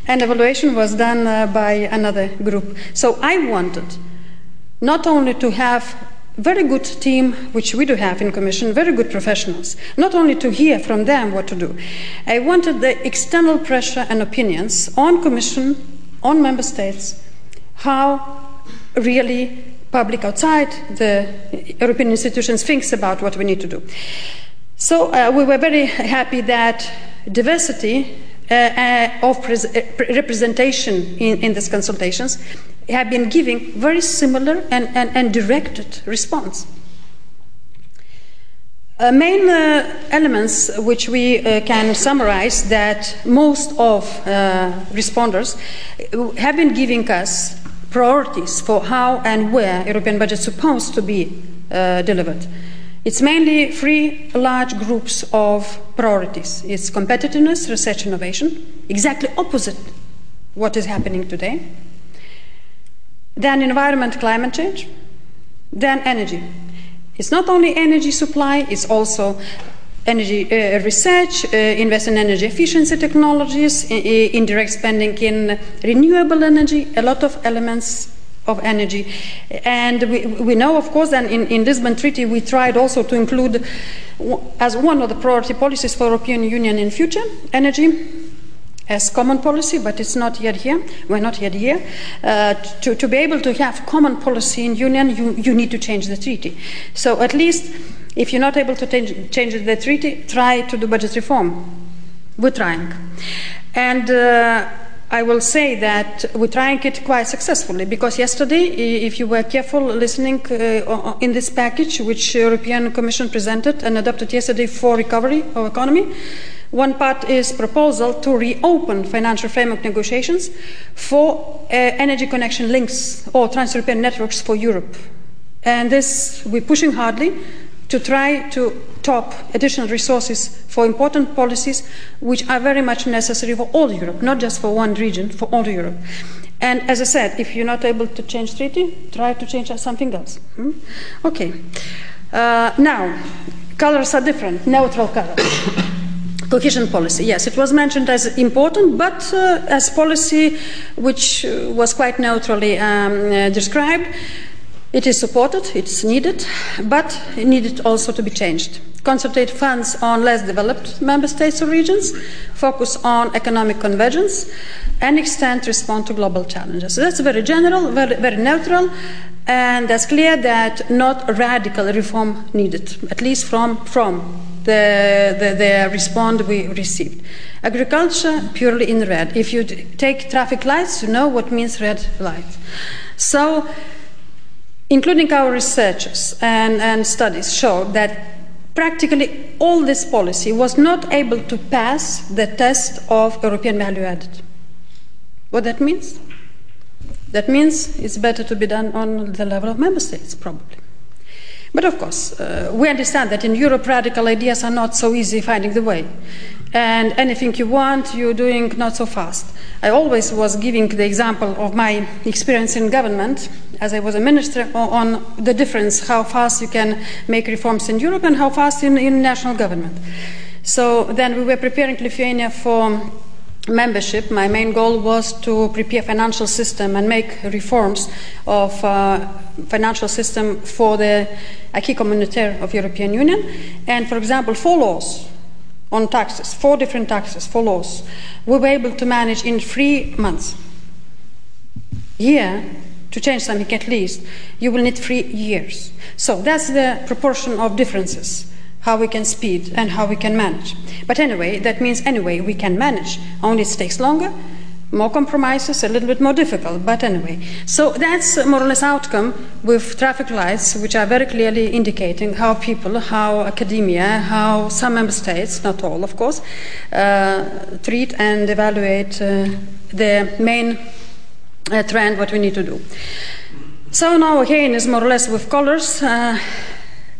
And 0.07 0.21
evaluation 0.21 0.75
was 0.75 0.95
done 0.95 1.27
uh, 1.27 1.47
by 1.47 1.71
another 1.73 2.29
group. 2.29 2.77
So 2.93 3.17
I 3.21 3.37
wanted 3.37 3.97
not 4.81 5.07
only 5.07 5.33
to 5.35 5.51
have 5.51 5.95
very 6.37 6.63
good 6.63 6.83
team, 6.83 7.33
which 7.53 7.73
we 7.73 7.85
do 7.85 7.95
have 7.95 8.21
in 8.21 8.31
Commission, 8.31 8.73
very 8.73 8.93
good 8.93 9.09
professionals, 9.09 9.77
not 9.97 10.13
only 10.13 10.35
to 10.35 10.51
hear 10.51 10.79
from 10.79 11.05
them 11.05 11.31
what 11.31 11.47
to 11.47 11.55
do. 11.55 11.77
I 12.27 12.39
wanted 12.39 12.81
the 12.81 13.05
external 13.05 13.57
pressure 13.57 14.05
and 14.09 14.21
opinions 14.21 14.89
on 14.97 15.21
Commission, 15.21 15.75
on 16.21 16.41
Member 16.41 16.63
States, 16.63 17.21
how 17.75 18.61
really 18.95 19.75
public 19.91 20.25
outside 20.25 20.71
the 20.97 21.25
European 21.79 22.09
institutions 22.11 22.63
thinks 22.63 22.91
about 22.91 23.21
what 23.21 23.37
we 23.37 23.45
need 23.45 23.61
to 23.61 23.67
do. 23.67 23.81
So 24.77 25.11
uh, 25.13 25.31
we 25.31 25.45
were 25.45 25.57
very 25.57 25.85
happy 25.85 26.41
that 26.41 26.91
diversity 27.31 28.17
uh, 28.51 28.53
uh, 28.53 29.09
of 29.23 29.37
uh, 29.49 29.81
representation 30.13 31.17
in, 31.17 31.41
in 31.41 31.53
these 31.53 31.69
consultations 31.69 32.37
have 32.89 33.09
been 33.09 33.29
giving 33.29 33.71
very 33.71 34.01
similar 34.01 34.65
and, 34.71 34.89
and, 34.95 35.15
and 35.15 35.33
directed 35.33 36.01
response. 36.05 36.67
Uh, 38.99 39.11
main 39.11 39.49
uh, 39.49 40.07
elements 40.11 40.69
which 40.79 41.07
we 41.09 41.41
can 41.61 41.95
summarize 41.95 42.67
that 42.69 43.17
most 43.25 43.71
of 43.79 44.03
responders 44.93 45.57
have 46.37 46.55
been 46.57 46.73
giving 46.73 47.09
us 47.09 47.59
priorities 47.91 48.61
for 48.61 48.81
how 48.81 49.19
and 49.21 49.53
where 49.53 49.85
European 49.87 50.19
budget 50.19 50.39
is 50.39 50.45
supposed 50.45 50.93
to 50.93 51.01
be 51.01 51.41
delivered. 51.69 52.45
It's 53.05 53.21
mainly 53.21 53.71
three 53.71 54.31
large 54.33 54.75
groups 54.79 55.23
of 55.31 55.79
priorities. 55.95 56.63
It's 56.65 56.89
competitiveness, 56.89 57.69
research, 57.69 58.07
innovation, 58.07 58.83
exactly 58.89 59.29
opposite 59.37 59.77
what 60.55 60.75
is 60.75 60.85
happening 60.85 61.27
today. 61.27 61.61
Then 63.35 63.61
environment, 63.61 64.19
climate 64.19 64.55
change. 64.55 64.87
Then 65.71 65.99
energy. 65.99 66.41
It's 67.17 67.31
not 67.31 67.47
only 67.47 67.75
energy 67.75 68.09
supply, 68.09 68.65
it's 68.71 68.89
also 68.89 69.39
energy 70.07 70.45
uh, 70.45 70.83
research, 70.83 71.45
uh, 71.45 71.57
invest 71.57 72.07
in 72.07 72.17
energy 72.17 72.47
efficiency 72.47 72.97
technologies, 72.97 73.89
indirect 73.91 74.71
spending 74.71 75.15
in 75.19 75.59
renewable 75.83 76.43
energy, 76.43 76.87
a 76.97 77.03
lot 77.03 77.23
of 77.23 77.37
elements 77.45 78.14
of 78.47 78.59
energy. 78.63 79.11
And 79.63 80.03
we, 80.03 80.25
we 80.25 80.55
know, 80.55 80.77
of 80.77 80.89
course, 80.91 81.09
that 81.09 81.31
in, 81.31 81.47
in 81.47 81.63
Lisbon 81.63 81.95
Treaty 81.95 82.25
we 82.25 82.41
tried 82.41 82.77
also 82.77 83.03
to 83.03 83.15
include 83.15 83.65
as 84.59 84.77
one 84.77 85.01
of 85.01 85.09
the 85.09 85.15
priority 85.15 85.53
policies 85.53 85.93
for 85.95 86.05
European 86.05 86.43
Union 86.43 86.77
in 86.77 86.89
future 86.89 87.23
energy 87.53 88.25
as 88.87 89.09
common 89.09 89.39
policy, 89.39 89.79
but 89.79 89.99
it's 89.99 90.15
not 90.15 90.39
yet 90.39 90.57
here. 90.57 90.83
We're 91.09 91.19
not 91.19 91.41
yet 91.41 91.53
here. 91.53 91.83
Uh, 92.23 92.53
to, 92.81 92.95
to 92.95 93.07
be 93.07 93.17
able 93.17 93.41
to 93.41 93.53
have 93.53 93.85
common 93.85 94.17
policy 94.17 94.65
in 94.65 94.75
union, 94.75 95.09
you, 95.15 95.31
you 95.31 95.53
need 95.55 95.71
to 95.71 95.79
change 95.79 96.07
the 96.07 96.17
treaty. 96.17 96.57
So 96.93 97.19
at 97.21 97.33
least 97.33 97.73
if 98.15 98.31
you're 98.31 98.41
not 98.41 98.57
able 98.57 98.75
to 98.75 98.87
change, 98.87 99.31
change 99.31 99.53
the 99.65 99.75
treaty, 99.75 100.23
try 100.27 100.61
to 100.61 100.77
do 100.77 100.87
budget 100.87 101.15
reform. 101.15 101.65
We're 102.37 102.51
trying. 102.51 102.93
And 103.73 104.09
uh, 104.09 104.69
I 105.11 105.21
will 105.21 105.39
say 105.39 105.75
that 105.79 106.25
we're 106.33 106.47
trying 106.47 106.79
it 106.83 107.03
quite 107.05 107.27
successfully 107.27 107.85
because 107.85 108.17
yesterday, 108.17 108.63
if 109.05 109.19
you 109.19 109.27
were 109.27 109.43
careful 109.43 109.81
listening 109.81 110.41
uh, 110.51 111.15
in 111.21 111.31
this 111.31 111.49
package, 111.49 111.99
which 111.99 112.33
European 112.33 112.91
Commission 112.91 113.29
presented 113.29 113.83
and 113.83 113.99
adopted 113.99 114.33
yesterday 114.33 114.65
for 114.65 114.97
recovery 114.97 115.43
of 115.53 115.67
economy, 115.67 116.11
one 116.71 116.95
part 116.95 117.29
is 117.29 117.51
proposal 117.51 118.15
to 118.15 118.35
reopen 118.35 119.03
financial 119.03 119.47
framework 119.47 119.83
negotiations 119.83 120.49
for 120.95 121.61
uh, 121.65 121.67
energy 121.69 122.25
connection 122.25 122.71
links 122.71 123.29
or 123.31 123.47
trans-European 123.47 124.01
networks 124.01 124.41
for 124.41 124.55
Europe. 124.55 124.95
And 125.63 125.91
this 125.91 126.43
we're 126.45 126.61
pushing 126.61 126.91
hardly 126.91 127.31
to 127.89 127.99
try 127.99 128.49
to 128.49 128.81
top 129.03 129.33
additional 129.53 129.87
resources 129.87 130.63
for 130.67 130.85
important 130.85 131.35
policies 131.35 131.87
which 132.19 132.47
are 132.49 132.59
very 132.59 132.81
much 132.81 133.05
necessary 133.05 133.55
for 133.55 133.69
all 133.73 133.91
Europe, 133.91 134.21
not 134.21 134.39
just 134.39 134.59
for 134.59 134.73
one 134.73 134.93
region, 134.95 135.29
for 135.29 135.45
all 135.45 135.67
Europe. 135.67 135.95
And 136.61 136.81
as 136.89 137.01
I 137.01 137.03
said, 137.03 137.39
if 137.39 137.55
you're 137.55 137.65
not 137.65 137.85
able 137.85 138.07
to 138.07 138.23
change 138.23 138.57
treaty, 138.57 139.09
try 139.11 139.33
to 139.33 139.45
change 139.45 139.69
something 139.77 140.13
else. 140.13 140.39
Hmm? 140.55 140.71
Okay. 141.23 141.53
Uh, 142.33 142.71
now, 142.77 143.21
colors 143.77 144.13
are 144.13 144.21
different, 144.21 144.65
neutral 144.65 145.07
colors. 145.07 145.39
Cohesion 146.49 146.87
policy, 146.87 147.25
yes, 147.25 147.47
it 147.47 147.57
was 147.57 147.73
mentioned 147.73 148.09
as 148.09 148.37
important, 148.37 148.97
but 148.97 149.33
uh, 149.33 149.61
as 149.67 149.89
policy 149.89 150.57
which 150.95 151.45
was 151.69 151.93
quite 151.93 152.19
neutrally 152.19 152.77
um, 152.77 153.31
uh, 153.31 153.49
described. 153.49 154.07
It 154.95 155.05
is 155.05 155.19
supported, 155.19 155.75
it's 155.75 156.05
needed, 156.05 156.45
but 156.85 157.21
it 157.35 157.47
needed 157.47 157.81
also 157.81 158.13
to 158.13 158.23
be 158.23 158.29
changed. 158.29 158.79
Concentrate 159.03 159.49
funds 159.49 159.97
on 160.01 160.23
less 160.23 160.41
developed 160.43 161.01
member 161.01 161.27
states 161.27 161.61
or 161.61 161.65
regions, 161.65 162.13
focus 162.53 162.95
on 163.03 163.35
economic 163.35 163.81
convergence, 163.81 164.49
and 165.01 165.19
extend 165.19 165.67
respond 165.67 166.07
to 166.07 166.13
global 166.13 166.45
challenges. 166.45 166.95
So 166.95 167.01
that's 167.01 167.19
very 167.19 167.43
general, 167.43 167.91
very, 167.91 168.15
very 168.15 168.37
neutral, 168.37 168.89
and 169.47 169.89
that's 169.89 170.05
clear 170.05 170.37
that 170.37 170.89
not 170.89 171.27
radical 171.37 171.91
reform 171.91 172.45
needed, 172.53 172.95
at 173.11 173.21
least 173.21 173.47
from, 173.47 173.75
from 173.83 174.21
the, 174.63 175.35
the, 175.37 175.55
the 175.57 175.89
response 175.91 176.41
we 176.43 176.67
received. 176.67 177.21
Agriculture, 177.63 178.49
purely 178.53 178.89
in 178.89 179.01
red. 179.01 179.35
If 179.35 179.51
you 179.51 179.65
take 179.65 180.29
traffic 180.29 180.63
lights, 180.63 181.03
you 181.03 181.09
know 181.09 181.27
what 181.27 181.51
means 181.51 181.81
red 181.81 182.07
light. 182.21 182.57
So 183.17 183.67
including 184.89 185.31
our 185.33 185.51
researchers 185.51 186.37
and, 186.41 186.81
and 186.81 187.05
studies, 187.05 187.53
show 187.53 187.83
that 187.85 188.19
practically 188.75 189.55
all 189.59 189.81
this 189.81 190.05
policy 190.05 190.51
was 190.51 190.77
not 190.77 191.11
able 191.13 191.41
to 191.43 191.57
pass 191.57 192.27
the 192.27 192.47
test 192.47 192.99
of 193.09 193.41
European 193.41 193.77
value 193.77 194.03
added. 194.03 194.41
What 195.49 195.63
that 195.63 195.79
means? 195.79 196.19
That 197.29 197.49
means 197.49 197.97
it's 197.99 198.17
better 198.17 198.43
to 198.43 198.55
be 198.55 198.67
done 198.67 198.91
on 198.93 199.33
the 199.33 199.45
level 199.45 199.69
of 199.69 199.79
member 199.79 199.99
states, 199.99 200.35
probably. 200.35 200.77
But 201.75 201.83
of 201.83 201.99
course, 201.99 202.39
uh, 202.39 202.71
we 202.73 202.87
understand 202.87 203.29
that 203.31 203.43
in 203.43 203.53
Europe, 203.53 203.85
radical 203.85 204.29
ideas 204.29 204.63
are 204.63 204.71
not 204.71 204.95
so 204.95 205.13
easy 205.13 205.41
finding 205.41 205.73
the 205.73 205.81
way. 205.81 206.07
And 206.71 207.11
anything 207.17 207.53
you 207.55 207.67
want, 207.67 208.15
you're 208.15 208.33
doing 208.33 208.69
not 208.77 208.95
so 208.95 209.05
fast. 209.05 209.53
I 209.83 209.89
always 209.89 210.31
was 210.31 210.55
giving 210.55 210.87
the 210.87 211.05
example 211.05 211.53
of 211.57 211.75
my 211.75 212.07
experience 212.23 212.77
in 212.77 212.89
government 212.89 213.49
as 213.81 213.93
I 213.93 213.99
was 213.99 214.15
a 214.15 214.21
minister 214.21 214.71
on 214.73 215.21
the 215.37 215.53
difference 215.53 216.07
how 216.07 216.23
fast 216.23 216.61
you 216.61 216.69
can 216.69 217.03
make 217.27 217.47
reforms 217.47 217.89
in 217.89 217.99
Europe 217.99 218.23
and 218.23 218.37
how 218.37 218.49
fast 218.49 218.81
in, 218.81 218.97
in 218.97 219.21
national 219.21 219.55
government. 219.55 219.97
So 220.63 221.03
then 221.03 221.35
we 221.35 221.43
were 221.43 221.57
preparing 221.57 221.97
Lithuania 221.97 222.51
for 222.51 223.01
membership, 223.67 224.29
my 224.31 224.47
main 224.47 224.73
goal 224.73 224.99
was 224.99 225.33
to 225.41 225.69
prepare 225.69 226.01
financial 226.01 226.47
system 226.47 226.95
and 226.95 227.09
make 227.09 227.41
reforms 227.43 228.09
of 228.45 228.83
uh, 228.83 229.27
financial 229.67 230.07
system 230.07 230.61
for 230.61 230.97
the 230.97 231.27
acquis 231.73 231.95
communautaire 231.95 232.61
of 232.61 232.73
European 232.73 233.13
Union. 233.13 233.43
And 233.87 234.07
for 234.07 234.17
example, 234.17 234.53
four 234.53 234.77
laws 234.77 235.27
on 235.91 236.07
taxes, 236.07 236.53
four 236.53 236.77
different 236.77 237.09
taxes, 237.09 237.47
four 237.47 237.63
laws, 237.63 238.03
we 238.45 238.57
were 238.57 238.67
able 238.67 238.91
to 238.91 239.05
manage 239.05 239.45
in 239.45 239.59
three 239.59 240.15
months. 240.17 240.55
Here, 242.17 242.63
to 243.11 243.19
change 243.19 243.43
something 243.43 243.71
at 243.73 243.87
least, 243.87 244.21
you 244.59 244.71
will 244.71 244.83
need 244.83 244.97
three 244.97 245.23
years. 245.23 245.91
So 246.17 246.41
that's 246.41 246.67
the 246.67 247.01
proportion 247.07 247.59
of 247.59 247.75
differences, 247.75 248.51
how 248.85 248.95
we 248.95 249.07
can 249.07 249.25
speed 249.25 249.73
and 249.75 249.91
how 249.91 250.05
we 250.05 250.15
can 250.15 250.37
manage. 250.37 250.75
But 251.07 251.19
anyway, 251.19 251.59
that 251.59 251.81
means 251.81 252.01
anyway 252.05 252.39
we 252.39 252.53
can 252.53 252.77
manage, 252.77 253.19
only 253.43 253.63
it 253.63 253.75
takes 253.77 253.99
longer, 253.99 254.31
more 254.91 255.09
compromises, 255.09 255.83
a 255.83 255.89
little 255.89 256.07
bit 256.07 256.21
more 256.21 256.33
difficult, 256.33 256.85
but 256.85 257.03
anyway. 257.03 257.39
So 257.65 257.91
that's 257.91 258.45
more 258.45 258.61
or 258.61 258.67
less 258.67 258.83
outcome 258.83 259.33
with 259.63 259.97
traffic 259.97 260.29
lights, 260.29 260.75
which 260.75 260.95
are 260.95 261.05
very 261.07 261.25
clearly 261.25 261.67
indicating 261.67 262.33
how 262.33 262.53
people, 262.53 262.99
how 262.99 263.41
academia, 263.41 264.19
how 264.19 264.69
some 264.69 264.93
member 264.93 265.11
states, 265.11 265.63
not 265.63 265.83
all 265.83 266.03
of 266.03 266.15
course, 266.15 266.41
uh, 266.93 267.77
treat 267.83 268.13
and 268.19 268.49
evaluate 268.49 269.21
uh, 269.21 269.49
the 269.89 270.33
main 270.39 270.77
uh, 271.71 271.83
trend, 271.83 272.17
what 272.17 272.31
we 272.31 272.39
need 272.39 272.53
to 272.53 272.63
do. 272.63 272.79
So 273.91 274.17
now 274.17 274.41
again 274.41 274.75
is 274.75 274.87
more 274.87 275.03
or 275.03 275.07
less 275.07 275.27
with 275.27 275.49
colors, 275.49 276.03
uh, 276.03 276.37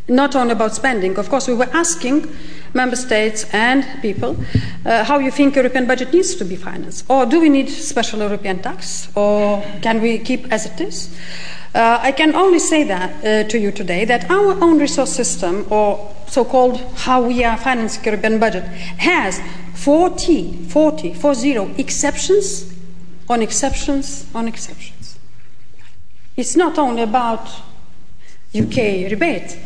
not 0.07 0.35
only 0.35 0.51
about 0.51 0.75
spending. 0.75 1.17
Of 1.17 1.29
course, 1.29 1.47
we 1.47 1.53
were 1.53 1.69
asking 1.73 2.27
member 2.73 2.95
states 2.95 3.45
and 3.53 3.85
people 4.01 4.37
uh, 4.85 5.03
how 5.03 5.19
you 5.19 5.31
think 5.31 5.55
European 5.55 5.87
budget 5.87 6.13
needs 6.13 6.35
to 6.35 6.45
be 6.45 6.55
financed. 6.55 7.05
Or 7.09 7.25
do 7.25 7.39
we 7.39 7.49
need 7.49 7.69
special 7.69 8.19
European 8.19 8.61
tax? 8.61 9.09
Or 9.15 9.63
can 9.81 10.01
we 10.01 10.19
keep 10.19 10.51
as 10.51 10.65
it 10.65 10.79
is? 10.81 11.15
Uh, 11.73 11.99
I 12.01 12.11
can 12.11 12.35
only 12.35 12.59
say 12.59 12.83
that 12.83 13.25
uh, 13.25 13.49
to 13.49 13.59
you 13.59 13.71
today 13.71 14.05
that 14.05 14.29
our 14.31 14.53
own 14.63 14.79
resource 14.79 15.11
system, 15.11 15.65
or 15.69 16.15
so-called 16.27 16.79
how 16.95 17.21
we 17.21 17.43
are 17.43 17.57
financing 17.57 18.03
European 18.05 18.39
budget, 18.39 18.63
has 18.63 19.41
40, 19.73 20.67
40, 20.69 21.13
40 21.13 21.75
exceptions 21.77 22.73
on 23.27 23.41
exceptions 23.41 24.25
on 24.33 24.47
exceptions. 24.47 25.19
It's 26.37 26.55
not 26.55 26.77
only 26.77 27.01
about 27.01 27.49
UK 28.55 29.09
rebate. 29.11 29.57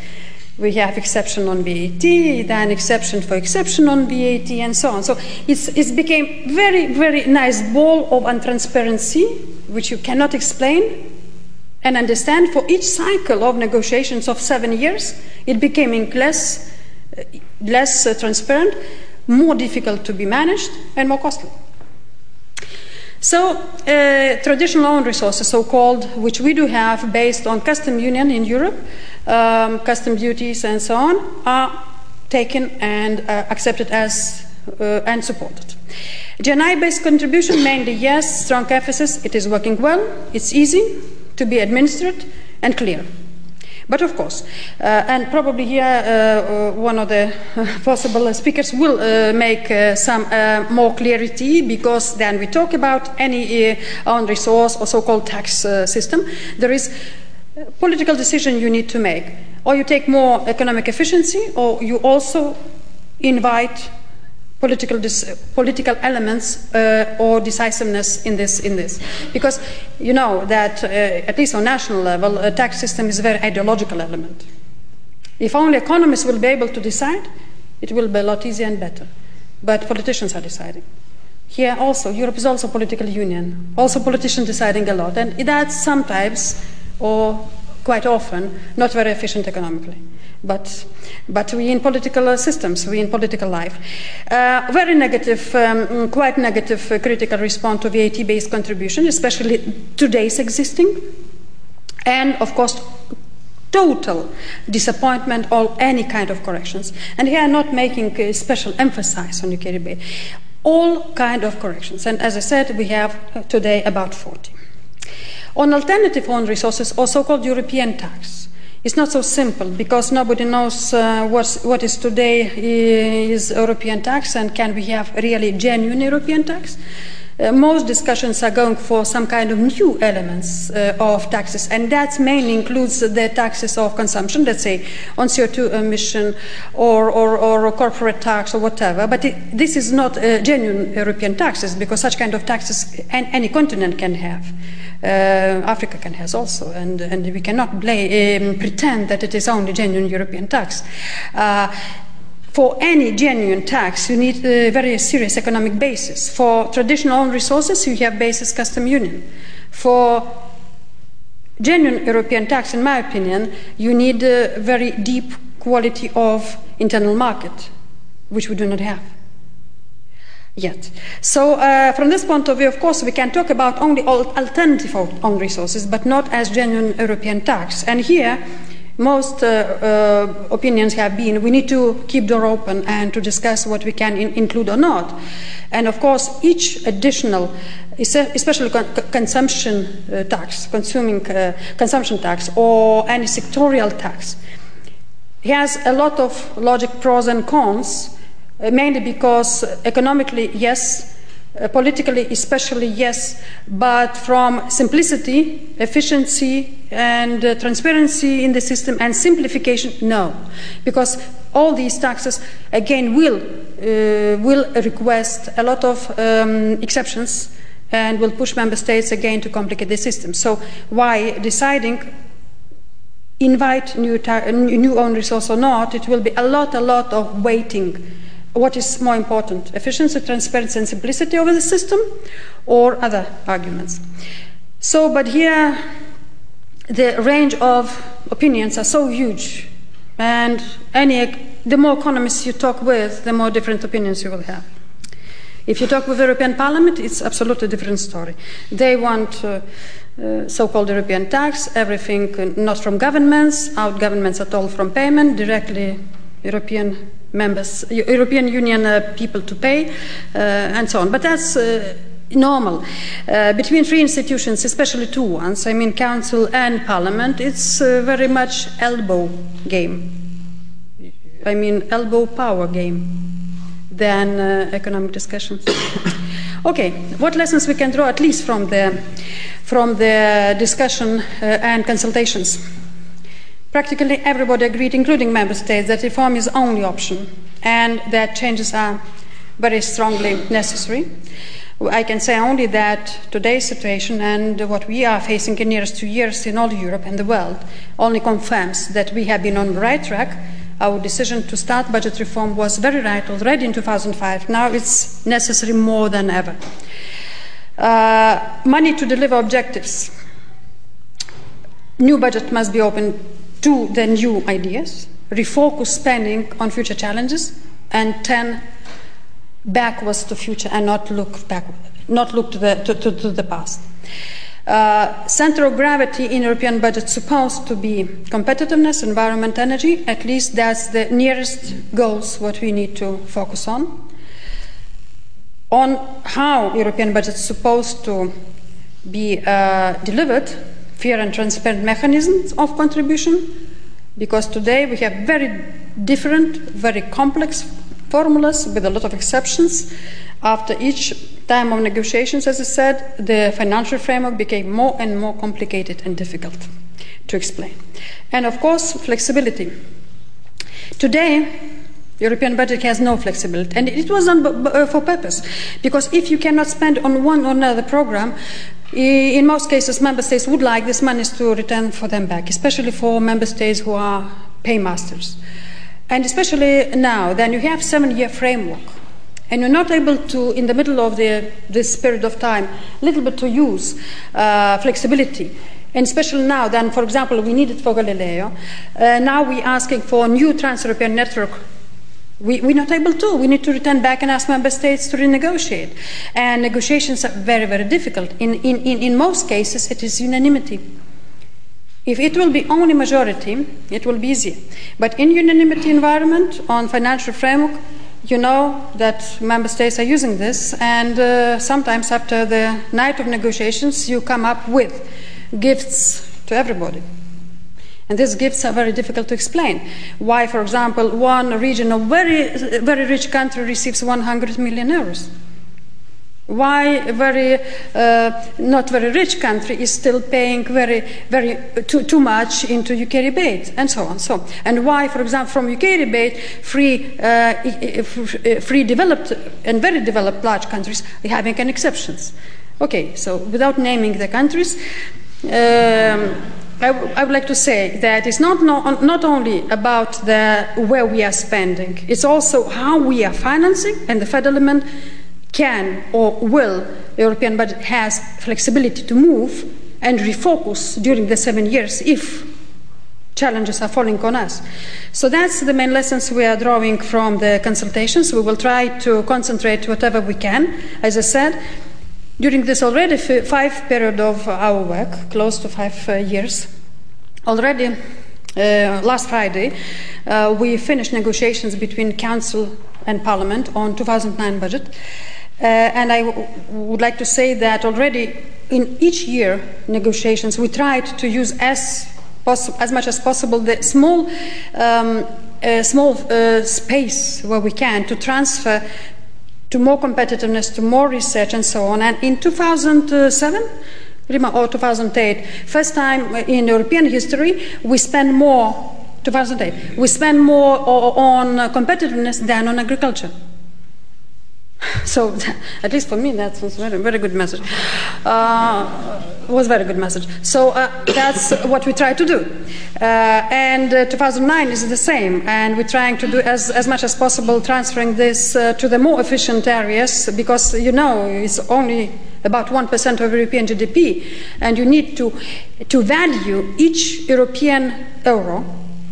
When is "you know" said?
69.98-70.44, 408.24-408.90, 530.78-531.26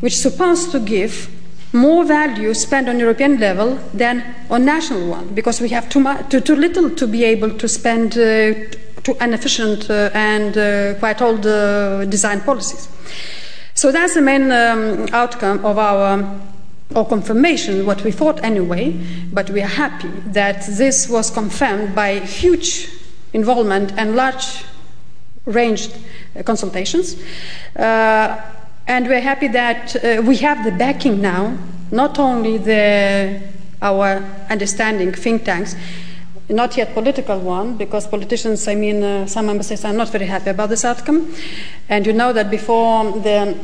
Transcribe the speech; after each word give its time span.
which 0.00 0.14
is 0.14 0.22
supposed 0.22 0.70
to 0.70 0.80
give 0.80 1.28
more 1.72 2.04
value 2.04 2.54
spent 2.54 2.88
on 2.88 2.98
European 2.98 3.38
level 3.38 3.78
than 3.92 4.22
on 4.50 4.64
national 4.64 5.08
one, 5.08 5.34
because 5.34 5.60
we 5.60 5.68
have 5.68 5.88
too, 5.88 6.00
much, 6.00 6.28
too, 6.30 6.40
too 6.40 6.56
little 6.56 6.90
to 6.90 7.06
be 7.06 7.24
able 7.24 7.50
to 7.50 7.68
spend 7.68 8.12
uh, 8.12 8.54
to 9.02 9.16
inefficient 9.20 9.90
uh, 9.90 10.10
and 10.14 10.56
uh, 10.56 10.94
quite 10.98 11.22
old 11.22 11.46
uh, 11.46 12.04
design 12.06 12.40
policies. 12.40 12.88
So 13.74 13.92
that's 13.92 14.14
the 14.14 14.22
main 14.22 14.50
um, 14.50 15.06
outcome 15.12 15.64
of 15.64 15.78
our 15.78 16.40
or 16.94 17.06
confirmation, 17.06 17.84
what 17.84 18.02
we 18.02 18.10
thought 18.10 18.42
anyway, 18.42 18.98
but 19.32 19.50
we 19.50 19.60
are 19.60 19.66
happy 19.68 20.08
that 20.26 20.66
this 20.66 21.08
was 21.08 21.30
confirmed 21.30 21.94
by 21.94 22.18
huge 22.18 22.88
involvement 23.34 23.92
and 23.98 24.16
large 24.16 24.64
ranged 25.44 25.94
consultations. 26.44 27.16
And 28.88 29.06
we're 29.06 29.20
happy 29.20 29.48
that 29.48 30.02
uh, 30.02 30.22
we 30.22 30.38
have 30.38 30.64
the 30.64 30.72
backing 30.72 31.20
now, 31.20 31.58
not 31.90 32.18
only 32.18 32.56
the, 32.56 33.38
our 33.82 34.24
understanding 34.48 35.12
think 35.12 35.44
tanks, 35.44 35.76
not 36.48 36.74
yet 36.74 36.94
political 36.94 37.38
one, 37.38 37.76
because 37.76 38.06
politicians, 38.06 38.66
I 38.66 38.74
mean, 38.74 39.02
uh, 39.02 39.26
some 39.26 39.44
member 39.44 39.62
are 39.84 39.92
not 39.92 40.08
very 40.08 40.24
happy 40.24 40.48
about 40.48 40.70
this 40.70 40.86
outcome. 40.86 41.34
And 41.90 42.06
you 42.06 42.14
know 42.14 42.32
that 42.32 42.50
before 42.50 43.12
the 43.20 43.58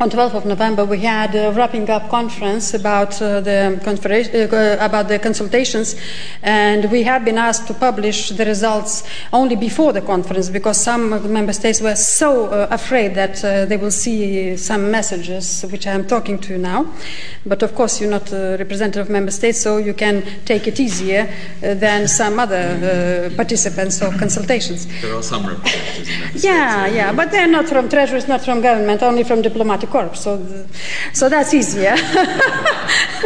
on 0.00 0.08
12th 0.08 0.34
of 0.34 0.46
November, 0.46 0.84
we 0.84 1.00
had 1.00 1.34
a 1.34 1.50
wrapping 1.50 1.90
up 1.90 2.08
conference 2.08 2.72
about 2.72 3.20
uh, 3.20 3.40
the 3.40 3.80
uh, 3.84 4.84
about 4.84 5.08
the 5.08 5.18
consultations, 5.18 5.96
and 6.40 6.88
we 6.92 7.02
have 7.02 7.24
been 7.24 7.36
asked 7.36 7.66
to 7.66 7.74
publish 7.74 8.28
the 8.28 8.44
results 8.44 9.02
only 9.32 9.56
before 9.56 9.92
the 9.92 10.00
conference 10.00 10.50
because 10.50 10.76
some 10.76 11.32
member 11.32 11.52
states 11.52 11.80
were 11.80 11.96
so 11.96 12.46
uh, 12.46 12.68
afraid 12.70 13.16
that 13.16 13.44
uh, 13.44 13.64
they 13.64 13.76
will 13.76 13.90
see 13.90 14.56
some 14.56 14.88
messages 14.88 15.64
which 15.72 15.84
I 15.84 15.94
am 15.94 16.06
talking 16.06 16.38
to 16.42 16.52
you 16.52 16.58
now. 16.58 16.86
But 17.44 17.64
of 17.64 17.74
course, 17.74 18.00
you're 18.00 18.10
not 18.10 18.30
a 18.32 18.56
representative 18.56 19.06
of 19.06 19.10
member 19.10 19.32
states, 19.32 19.60
so 19.60 19.78
you 19.78 19.94
can 19.94 20.22
take 20.44 20.68
it 20.68 20.78
easier 20.78 21.28
uh, 21.64 21.74
than 21.74 22.06
some 22.06 22.38
other 22.38 22.54
uh, 22.54 23.34
participants 23.34 24.00
of 24.00 24.16
consultations. 24.16 24.86
There 25.02 25.16
are 25.16 25.24
some 25.24 25.44
representatives. 25.44 26.44
yeah, 26.44 26.86
yeah, 26.86 27.12
but 27.12 27.32
they're 27.32 27.48
not 27.48 27.68
from 27.68 27.88
treasuries, 27.88 28.28
not 28.28 28.42
from 28.42 28.60
government, 28.60 29.02
only 29.02 29.24
from 29.24 29.42
diplomatic 29.42 29.87
corps. 29.88 30.14
So, 30.14 30.66
so 31.12 31.28
that's 31.28 31.54
easier. 31.54 31.96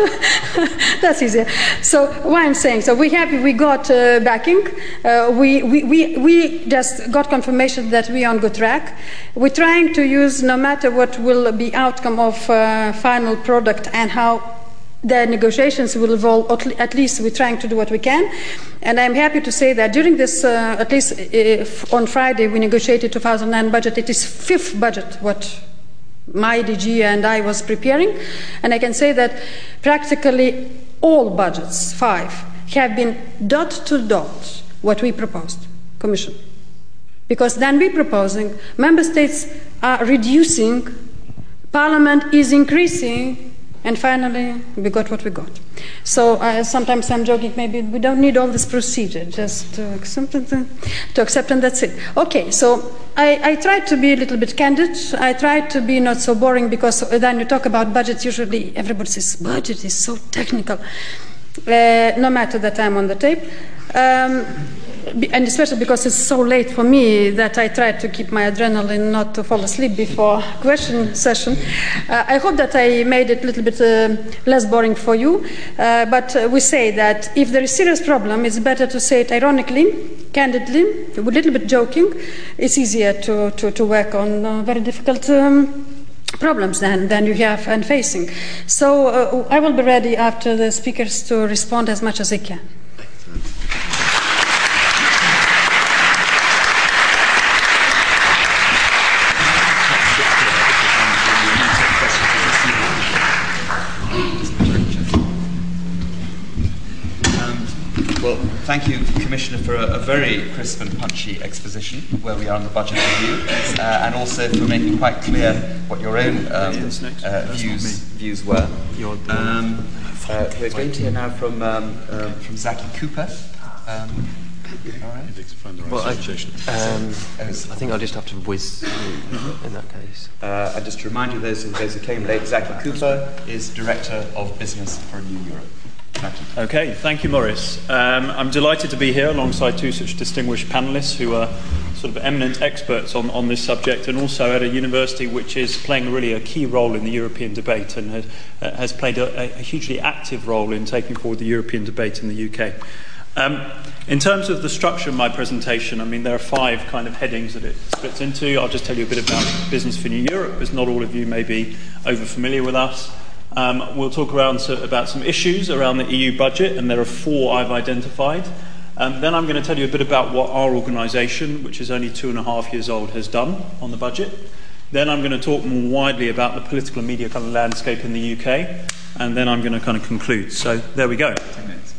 that's 1.01 1.23
easier. 1.23 1.47
So 1.83 2.13
what 2.23 2.45
I'm 2.45 2.55
saying, 2.55 2.83
so 2.83 2.95
we 2.95 3.11
happy 3.11 3.39
we 3.39 3.53
got 3.53 3.91
uh, 3.91 4.21
backing. 4.21 4.67
Uh, 5.05 5.31
we, 5.33 5.63
we, 5.63 5.85
we, 5.85 6.17
we 6.17 6.65
just 6.67 7.11
got 7.11 7.29
confirmation 7.29 7.91
that 7.91 8.09
we're 8.09 8.29
on 8.29 8.39
good 8.39 8.55
track. 8.55 8.97
We're 9.35 9.51
trying 9.51 9.95
to 9.95 10.03
use, 10.03 10.43
no 10.43 10.57
matter 10.57 10.91
what 10.91 11.19
will 11.19 11.53
be 11.53 11.75
outcome 11.75 12.19
of 12.19 12.49
uh, 12.49 12.93
final 12.93 13.37
product 13.37 13.89
and 13.93 14.11
how 14.11 14.61
the 15.05 15.27
negotiations 15.27 15.97
will 15.97 16.13
evolve, 16.13 16.49
at 16.79 16.95
least 16.95 17.21
we're 17.21 17.31
trying 17.31 17.59
to 17.59 17.69
do 17.69 17.77
what 17.77 17.91
we 17.91 17.99
can. 17.99 18.33
And 18.83 19.01
I'm 19.01 19.15
happy 19.15 19.41
to 19.41 19.51
say 19.51 19.73
that 19.73 19.93
during 19.93 20.17
this, 20.17 20.45
uh, 20.45 20.77
at 20.79 20.93
least 20.93 21.13
uh, 21.13 21.97
on 21.97 22.07
Friday, 22.07 22.47
we 22.47 22.61
negotiated 22.61 23.13
2009 23.13 23.71
budget. 23.71 23.99
It 23.99 24.11
is 24.11 24.25
fifth 24.25 24.79
budget 24.79 25.19
what 25.21 25.61
my 26.35 26.63
DG 26.63 27.03
and 27.03 27.27
I 27.27 27.41
was 27.41 27.63
preparing. 27.63 28.17
And 28.63 28.73
I 28.73 28.79
can 28.79 28.95
say 28.95 29.13
that 29.13 29.43
practically 29.83 30.71
all 31.01 31.31
budgets, 31.31 31.93
five, 31.93 32.33
have 32.75 32.97
been 32.97 33.17
dot 33.47 33.71
to 33.87 34.07
dot 34.07 34.63
what 34.81 35.03
we 35.03 35.13
proposed, 35.13 35.67
Commission. 35.99 36.35
Because 37.29 37.57
then 37.57 37.79
we're 37.79 37.93
proposing, 37.93 38.59
member 38.77 39.05
states 39.05 39.47
are 39.83 40.05
reducing, 40.05 40.89
Parliament 41.71 42.35
is 42.35 42.53
increasing, 42.53 43.52
And 43.85 43.99
finally, 43.99 44.61
we 44.77 44.91
got 44.91 45.11
what 45.11 45.25
we 45.25 45.31
got. 45.31 45.51
So 46.05 46.37
uh, 46.37 46.63
sometimes 46.63 47.11
I'm 47.11 47.25
joking, 47.25 47.53
maybe 47.57 47.83
we 47.83 47.99
don't 47.99 48.21
need 48.21 48.37
all 48.37 48.47
this 48.47 48.65
procedure, 48.65 49.25
just 49.25 49.75
to 49.75 49.95
accept, 49.95 50.33
to 50.33 51.23
accept 51.23 51.51
and 51.51 51.63
that's 51.63 51.83
it. 51.83 51.99
Okay, 52.17 52.51
so 52.53 52.95
I, 53.17 53.41
I 53.43 53.57
tried 53.57 53.89
to 53.89 53.97
be 53.97 54.13
a 54.13 54.17
little 54.17 54.37
bit 54.37 54.57
candid. 54.57 54.97
I 55.15 55.33
tried 55.33 55.69
to 55.71 55.81
be 55.81 55.99
not 55.99 56.19
so 56.19 56.35
boring 56.35 56.69
because 56.69 57.01
then 57.11 57.41
you 57.41 57.45
talk 57.45 57.67
about 57.67 57.93
budget, 57.93 58.25
usually 58.25 58.77
everybody 58.77 59.11
says, 59.11 59.37
budget 59.37 59.85
is 59.85 59.95
so 59.95 60.17
technical. 60.31 60.79
Uh, 61.67 62.13
no 62.17 62.31
matter 62.31 62.59
that 62.59 62.79
I'm 62.79 62.97
on 62.97 63.09
the 63.09 63.15
tape. 63.15 63.43
Um, 63.95 64.47
and 65.07 65.47
especially 65.47 65.79
because 65.79 66.07
it's 66.07 66.15
so 66.15 66.41
late 66.41 66.71
for 66.71 66.85
me 66.85 67.31
that 67.31 67.59
I 67.59 67.69
try 67.69 67.93
to 67.93 68.09
keep 68.09 68.31
my 68.31 68.43
adrenaline 68.43 69.11
not 69.11 69.35
to 69.35 69.45
fall 69.45 69.61
asleep 69.61 69.97
before 69.97 70.43
question 70.61 71.15
session. 71.15 71.57
Uh, 72.09 72.25
I 72.29 72.39
hope 72.39 72.57
that 72.57 72.75
I 72.75 73.05
made 73.05 73.31
it 73.31 73.43
a 73.43 73.47
little 73.47 73.63
bit 73.63 73.81
uh, 73.81 74.17
less 74.47 74.65
boring 74.65 74.95
for 74.95 75.15
you. 75.15 75.45
Uh, 75.79 76.07
but 76.07 76.37
we 76.51 76.61
say 76.61 76.91
that 76.93 77.37
if 77.37 77.51
there 77.51 77.63
is 77.63 77.73
a 77.73 77.75
serious 77.75 78.01
problem, 78.01 78.45
it's 78.45 78.59
better 78.59 78.87
to 78.87 79.01
say 79.01 79.23
it 79.23 79.33
ironically, 79.33 79.93
candidly, 80.33 80.85
with 81.17 81.29
a 81.29 81.33
little 81.33 81.53
bit 81.53 81.67
joking. 81.67 82.13
It's 82.59 82.79
easier 82.79 83.13
to, 83.23 83.51
to, 83.53 83.71
to 83.73 83.85
work 83.85 84.15
on 84.15 84.45
uh, 84.47 84.63
very 84.63 84.81
difficult. 84.81 85.29
Um, 85.29 85.87
problems 86.39 86.81
than, 86.81 87.09
than 87.09 87.27
you 87.27 87.35
have 87.35 87.69
and 87.69 87.85
facing. 87.85 88.29
So 88.67 89.09
uh, 89.09 89.47
I 89.51 89.61
will 89.61 89.75
be 89.75 89.83
ready 89.83 90.17
after 90.17 90.57
the 90.57 90.73
speakers 90.73 91.23
to 91.29 91.47
respond 91.47 91.91
as 91.91 92.03
much 92.03 92.21
as 92.21 92.33
I 92.33 92.39
can. 92.39 92.61
Well, 108.23 108.39
thank 108.79 108.89
you, 108.89 109.05
Commissioner, 109.21 109.59
for 109.59 109.75
a, 109.75 109.97
a, 109.97 109.99
very 109.99 110.49
crisp 110.55 110.81
and 110.81 110.99
punchy 110.99 111.43
exposition 111.43 112.01
where 112.23 112.35
we 112.35 112.49
are 112.49 112.57
on 112.57 112.65
the 112.65 112.71
budget 112.71 112.97
review, 112.97 113.35
uh, 113.79 114.01
and 114.05 114.15
also 114.15 114.49
for 114.49 114.67
making 114.67 114.97
quite 114.97 115.21
clear 115.21 115.53
what 115.89 116.01
your 116.01 116.17
own 116.17 116.39
um, 116.47 116.91
uh, 117.23 117.53
views 117.53 117.99
views 118.17 118.43
were. 118.47 118.67
Um, 119.29 119.87
uh, 120.27 120.51
we're 120.59 120.71
going 120.71 120.91
to 120.91 121.03
hear 121.03 121.11
now 121.11 121.29
from 121.29 121.61
um, 121.61 121.99
um 122.09 122.33
from 122.41 122.57
Zaki 122.57 122.89
Cooper. 122.99 123.29
Um, 123.87 124.27
well, 125.91 126.01
I, 126.01 126.13
um, 126.13 127.09
I, 127.39 127.77
think 127.77 127.93
I'll 127.93 127.99
just 127.99 128.15
have 128.15 128.27
to 128.29 128.37
whiz 128.37 128.83
in 129.65 129.75
that 129.75 129.87
case. 129.91 130.31
Uh, 130.41 130.73
and 130.75 130.83
just 130.83 131.01
to 131.01 131.09
remind 131.09 131.35
you, 131.35 131.41
those, 131.41 131.71
those 131.73 131.93
who 131.93 132.01
came 132.01 132.25
late, 132.27 132.47
Zaki 132.47 132.73
Cooper 132.83 133.31
is 133.47 133.69
Director 133.75 134.27
of 134.35 134.59
Business 134.59 134.99
for 135.11 135.21
New 135.21 135.39
Europe. 135.51 135.67
Okay, 136.57 136.95
thank 136.95 137.25
you, 137.25 137.31
Maurice. 137.31 137.79
Um, 137.91 138.31
I'm 138.31 138.51
delighted 138.51 138.91
to 138.91 138.97
be 138.97 139.13
here 139.13 139.31
alongside 139.31 139.77
two 139.79 139.91
such 139.91 140.17
distinguished 140.17 140.69
panelists 140.69 141.17
who 141.17 141.35
are 141.35 141.49
sort 141.95 142.17
of 142.17 142.23
eminent 142.25 142.61
experts 142.61 143.15
on, 143.15 143.31
on 143.31 143.49
this 143.49 143.63
subject 143.63 144.09
and 144.09 144.19
also 144.19 144.53
at 144.53 144.63
a 144.63 144.69
university 144.69 145.27
which 145.27 145.57
is 145.57 145.77
playing 145.77 146.13
really 146.13 146.33
a 146.33 146.41
key 146.41 146.67
role 146.67 146.95
in 146.95 147.05
the 147.05 147.11
European 147.11 147.55
debate 147.55 147.97
and 147.97 148.11
has, 148.11 148.27
uh, 148.61 148.73
has 148.73 148.93
played 148.93 149.19
a, 149.19 149.45
a, 149.45 149.63
hugely 149.63 150.01
active 150.01 150.49
role 150.49 150.73
in 150.73 150.85
taking 150.85 151.15
forward 151.15 151.39
the 151.39 151.45
European 151.45 151.85
debate 151.85 152.21
in 152.21 152.29
the 152.29 152.49
UK. 152.49 152.75
Um, 153.37 153.71
in 154.09 154.19
terms 154.19 154.49
of 154.49 154.63
the 154.63 154.69
structure 154.69 155.11
of 155.11 155.17
my 155.17 155.29
presentation, 155.29 156.01
I 156.01 156.05
mean, 156.05 156.25
there 156.25 156.35
are 156.35 156.41
five 156.41 156.81
kind 156.87 157.07
of 157.07 157.15
headings 157.15 157.55
that 157.55 157.65
it 157.65 157.77
splits 157.97 158.21
into. 158.21 158.59
I'll 158.59 158.69
just 158.69 158.85
tell 158.85 158.97
you 158.97 159.07
a 159.07 159.09
bit 159.09 159.25
about 159.25 159.47
Business 159.71 159.97
for 159.97 160.09
New 160.09 160.27
Europe, 160.29 160.61
as 160.61 160.73
not 160.73 160.89
all 160.89 161.03
of 161.03 161.15
you 161.15 161.25
may 161.25 161.45
be 161.45 161.77
over 162.05 162.25
familiar 162.25 162.65
with 162.65 162.75
us. 162.75 163.11
Um, 163.57 163.97
we'll 163.97 164.11
talk 164.11 164.33
around 164.33 164.61
so, 164.61 164.83
about 164.83 165.09
some 165.09 165.23
issues 165.23 165.69
around 165.69 165.99
the 165.99 166.05
EU 166.05 166.37
budget, 166.37 166.79
and 166.79 166.91
there 166.91 167.01
are 167.01 167.05
four 167.05 167.55
I've 167.55 167.71
identified. 167.71 168.49
Um, 168.97 169.21
then 169.21 169.35
I'm 169.35 169.45
going 169.45 169.57
to 169.57 169.63
tell 169.63 169.79
you 169.79 169.85
a 169.85 169.89
bit 169.89 170.01
about 170.01 170.33
what 170.33 170.51
our 170.51 170.75
organisation, 170.75 171.63
which 171.63 171.81
is 171.81 171.91
only 171.91 172.11
two 172.11 172.31
and 172.31 172.39
a 172.39 172.43
half 172.43 172.73
years 172.73 172.89
old, 172.89 173.11
has 173.11 173.29
done 173.29 173.63
on 173.81 173.91
the 173.91 173.97
budget. 173.97 174.33
Then 174.91 175.09
I'm 175.09 175.21
going 175.21 175.33
to 175.33 175.41
talk 175.41 175.65
more 175.65 175.91
widely 175.91 176.29
about 176.29 176.55
the 176.55 176.61
political 176.61 176.99
and 176.99 177.09
media 177.09 177.29
kind 177.29 177.45
of 177.45 177.53
landscape 177.53 178.05
in 178.05 178.13
the 178.13 178.35
UK, 178.35 178.47
and 179.19 179.37
then 179.37 179.49
I'm 179.49 179.61
going 179.61 179.73
to 179.73 179.81
kind 179.81 179.97
of 179.97 180.05
conclude. 180.05 180.53
So 180.53 180.79
there 180.79 181.09
we 181.09 181.17
go. 181.17 181.35
Ten 181.35 181.69
minutes. 181.69 181.95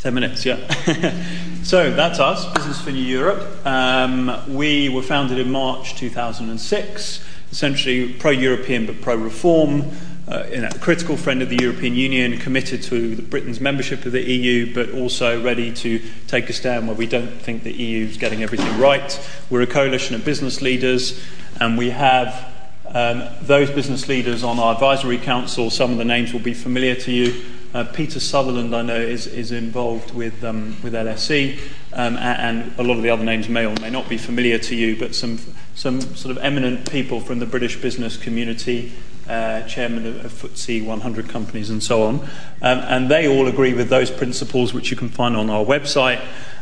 Ten 0.00 0.14
minutes, 0.14 0.44
yeah. 0.44 1.22
so 1.62 1.90
that's 1.90 2.20
us, 2.20 2.52
Business 2.52 2.80
for 2.80 2.90
New 2.90 2.98
Europe. 2.98 3.64
Um, 3.66 4.42
we 4.48 4.88
were 4.88 5.02
founded 5.02 5.38
in 5.38 5.50
March 5.50 5.96
2006, 5.96 7.24
essentially 7.50 8.12
pro-European 8.14 8.86
but 8.86 9.00
pro-reform 9.00 9.90
a 10.28 10.78
critical 10.80 11.16
friend 11.16 11.40
of 11.40 11.48
the 11.48 11.56
European 11.56 11.94
Union, 11.94 12.38
committed 12.38 12.82
to 12.84 13.22
Britain's 13.22 13.60
membership 13.60 14.04
of 14.06 14.12
the 14.12 14.22
EU, 14.22 14.74
but 14.74 14.90
also 14.90 15.42
ready 15.42 15.72
to 15.72 16.00
take 16.26 16.50
a 16.50 16.52
stand 16.52 16.86
where 16.88 16.96
we 16.96 17.06
don't 17.06 17.40
think 17.40 17.62
the 17.62 17.72
EU 17.72 18.06
is 18.06 18.16
getting 18.16 18.42
everything 18.42 18.78
right. 18.78 19.20
We're 19.50 19.62
a 19.62 19.66
coalition 19.66 20.16
of 20.16 20.24
business 20.24 20.60
leaders, 20.60 21.22
and 21.60 21.78
we 21.78 21.90
have 21.90 22.52
um, 22.88 23.28
those 23.42 23.70
business 23.70 24.08
leaders 24.08 24.42
on 24.42 24.58
our 24.58 24.74
advisory 24.74 25.18
council. 25.18 25.70
Some 25.70 25.92
of 25.92 25.98
the 25.98 26.04
names 26.04 26.32
will 26.32 26.40
be 26.40 26.54
familiar 26.54 26.96
to 26.96 27.12
you. 27.12 27.44
Uh, 27.72 27.84
Peter 27.84 28.18
Sutherland, 28.18 28.74
I 28.74 28.82
know, 28.82 28.96
is, 28.96 29.26
is 29.26 29.52
involved 29.52 30.14
with, 30.14 30.42
um, 30.42 30.76
with 30.82 30.94
LSE, 30.94 31.58
um, 31.92 32.16
and, 32.16 32.66
and 32.66 32.78
a 32.78 32.82
lot 32.82 32.96
of 32.96 33.02
the 33.02 33.10
other 33.10 33.24
names 33.24 33.48
may 33.48 33.66
or 33.66 33.74
may 33.80 33.90
not 33.90 34.08
be 34.08 34.16
familiar 34.16 34.58
to 34.58 34.74
you, 34.74 34.98
but 34.98 35.14
some, 35.14 35.38
some 35.74 36.00
sort 36.00 36.36
of 36.36 36.42
eminent 36.42 36.90
people 36.90 37.20
from 37.20 37.38
the 37.38 37.46
British 37.46 37.80
business 37.80 38.16
community 38.16 38.92
uh, 39.28 39.62
chairman 39.62 40.06
of, 40.06 40.24
of 40.24 40.32
FTSE 40.32 40.84
100 40.84 41.28
companies, 41.28 41.70
and 41.70 41.82
so 41.82 42.04
on. 42.04 42.20
Um, 42.62 42.78
and 42.80 43.10
they 43.10 43.28
all 43.28 43.46
agree 43.46 43.74
with 43.74 43.88
those 43.88 44.10
principles, 44.10 44.72
which 44.72 44.90
you 44.90 44.96
can 44.96 45.08
find 45.08 45.36
on 45.36 45.50
our 45.50 45.64
website. 45.64 46.20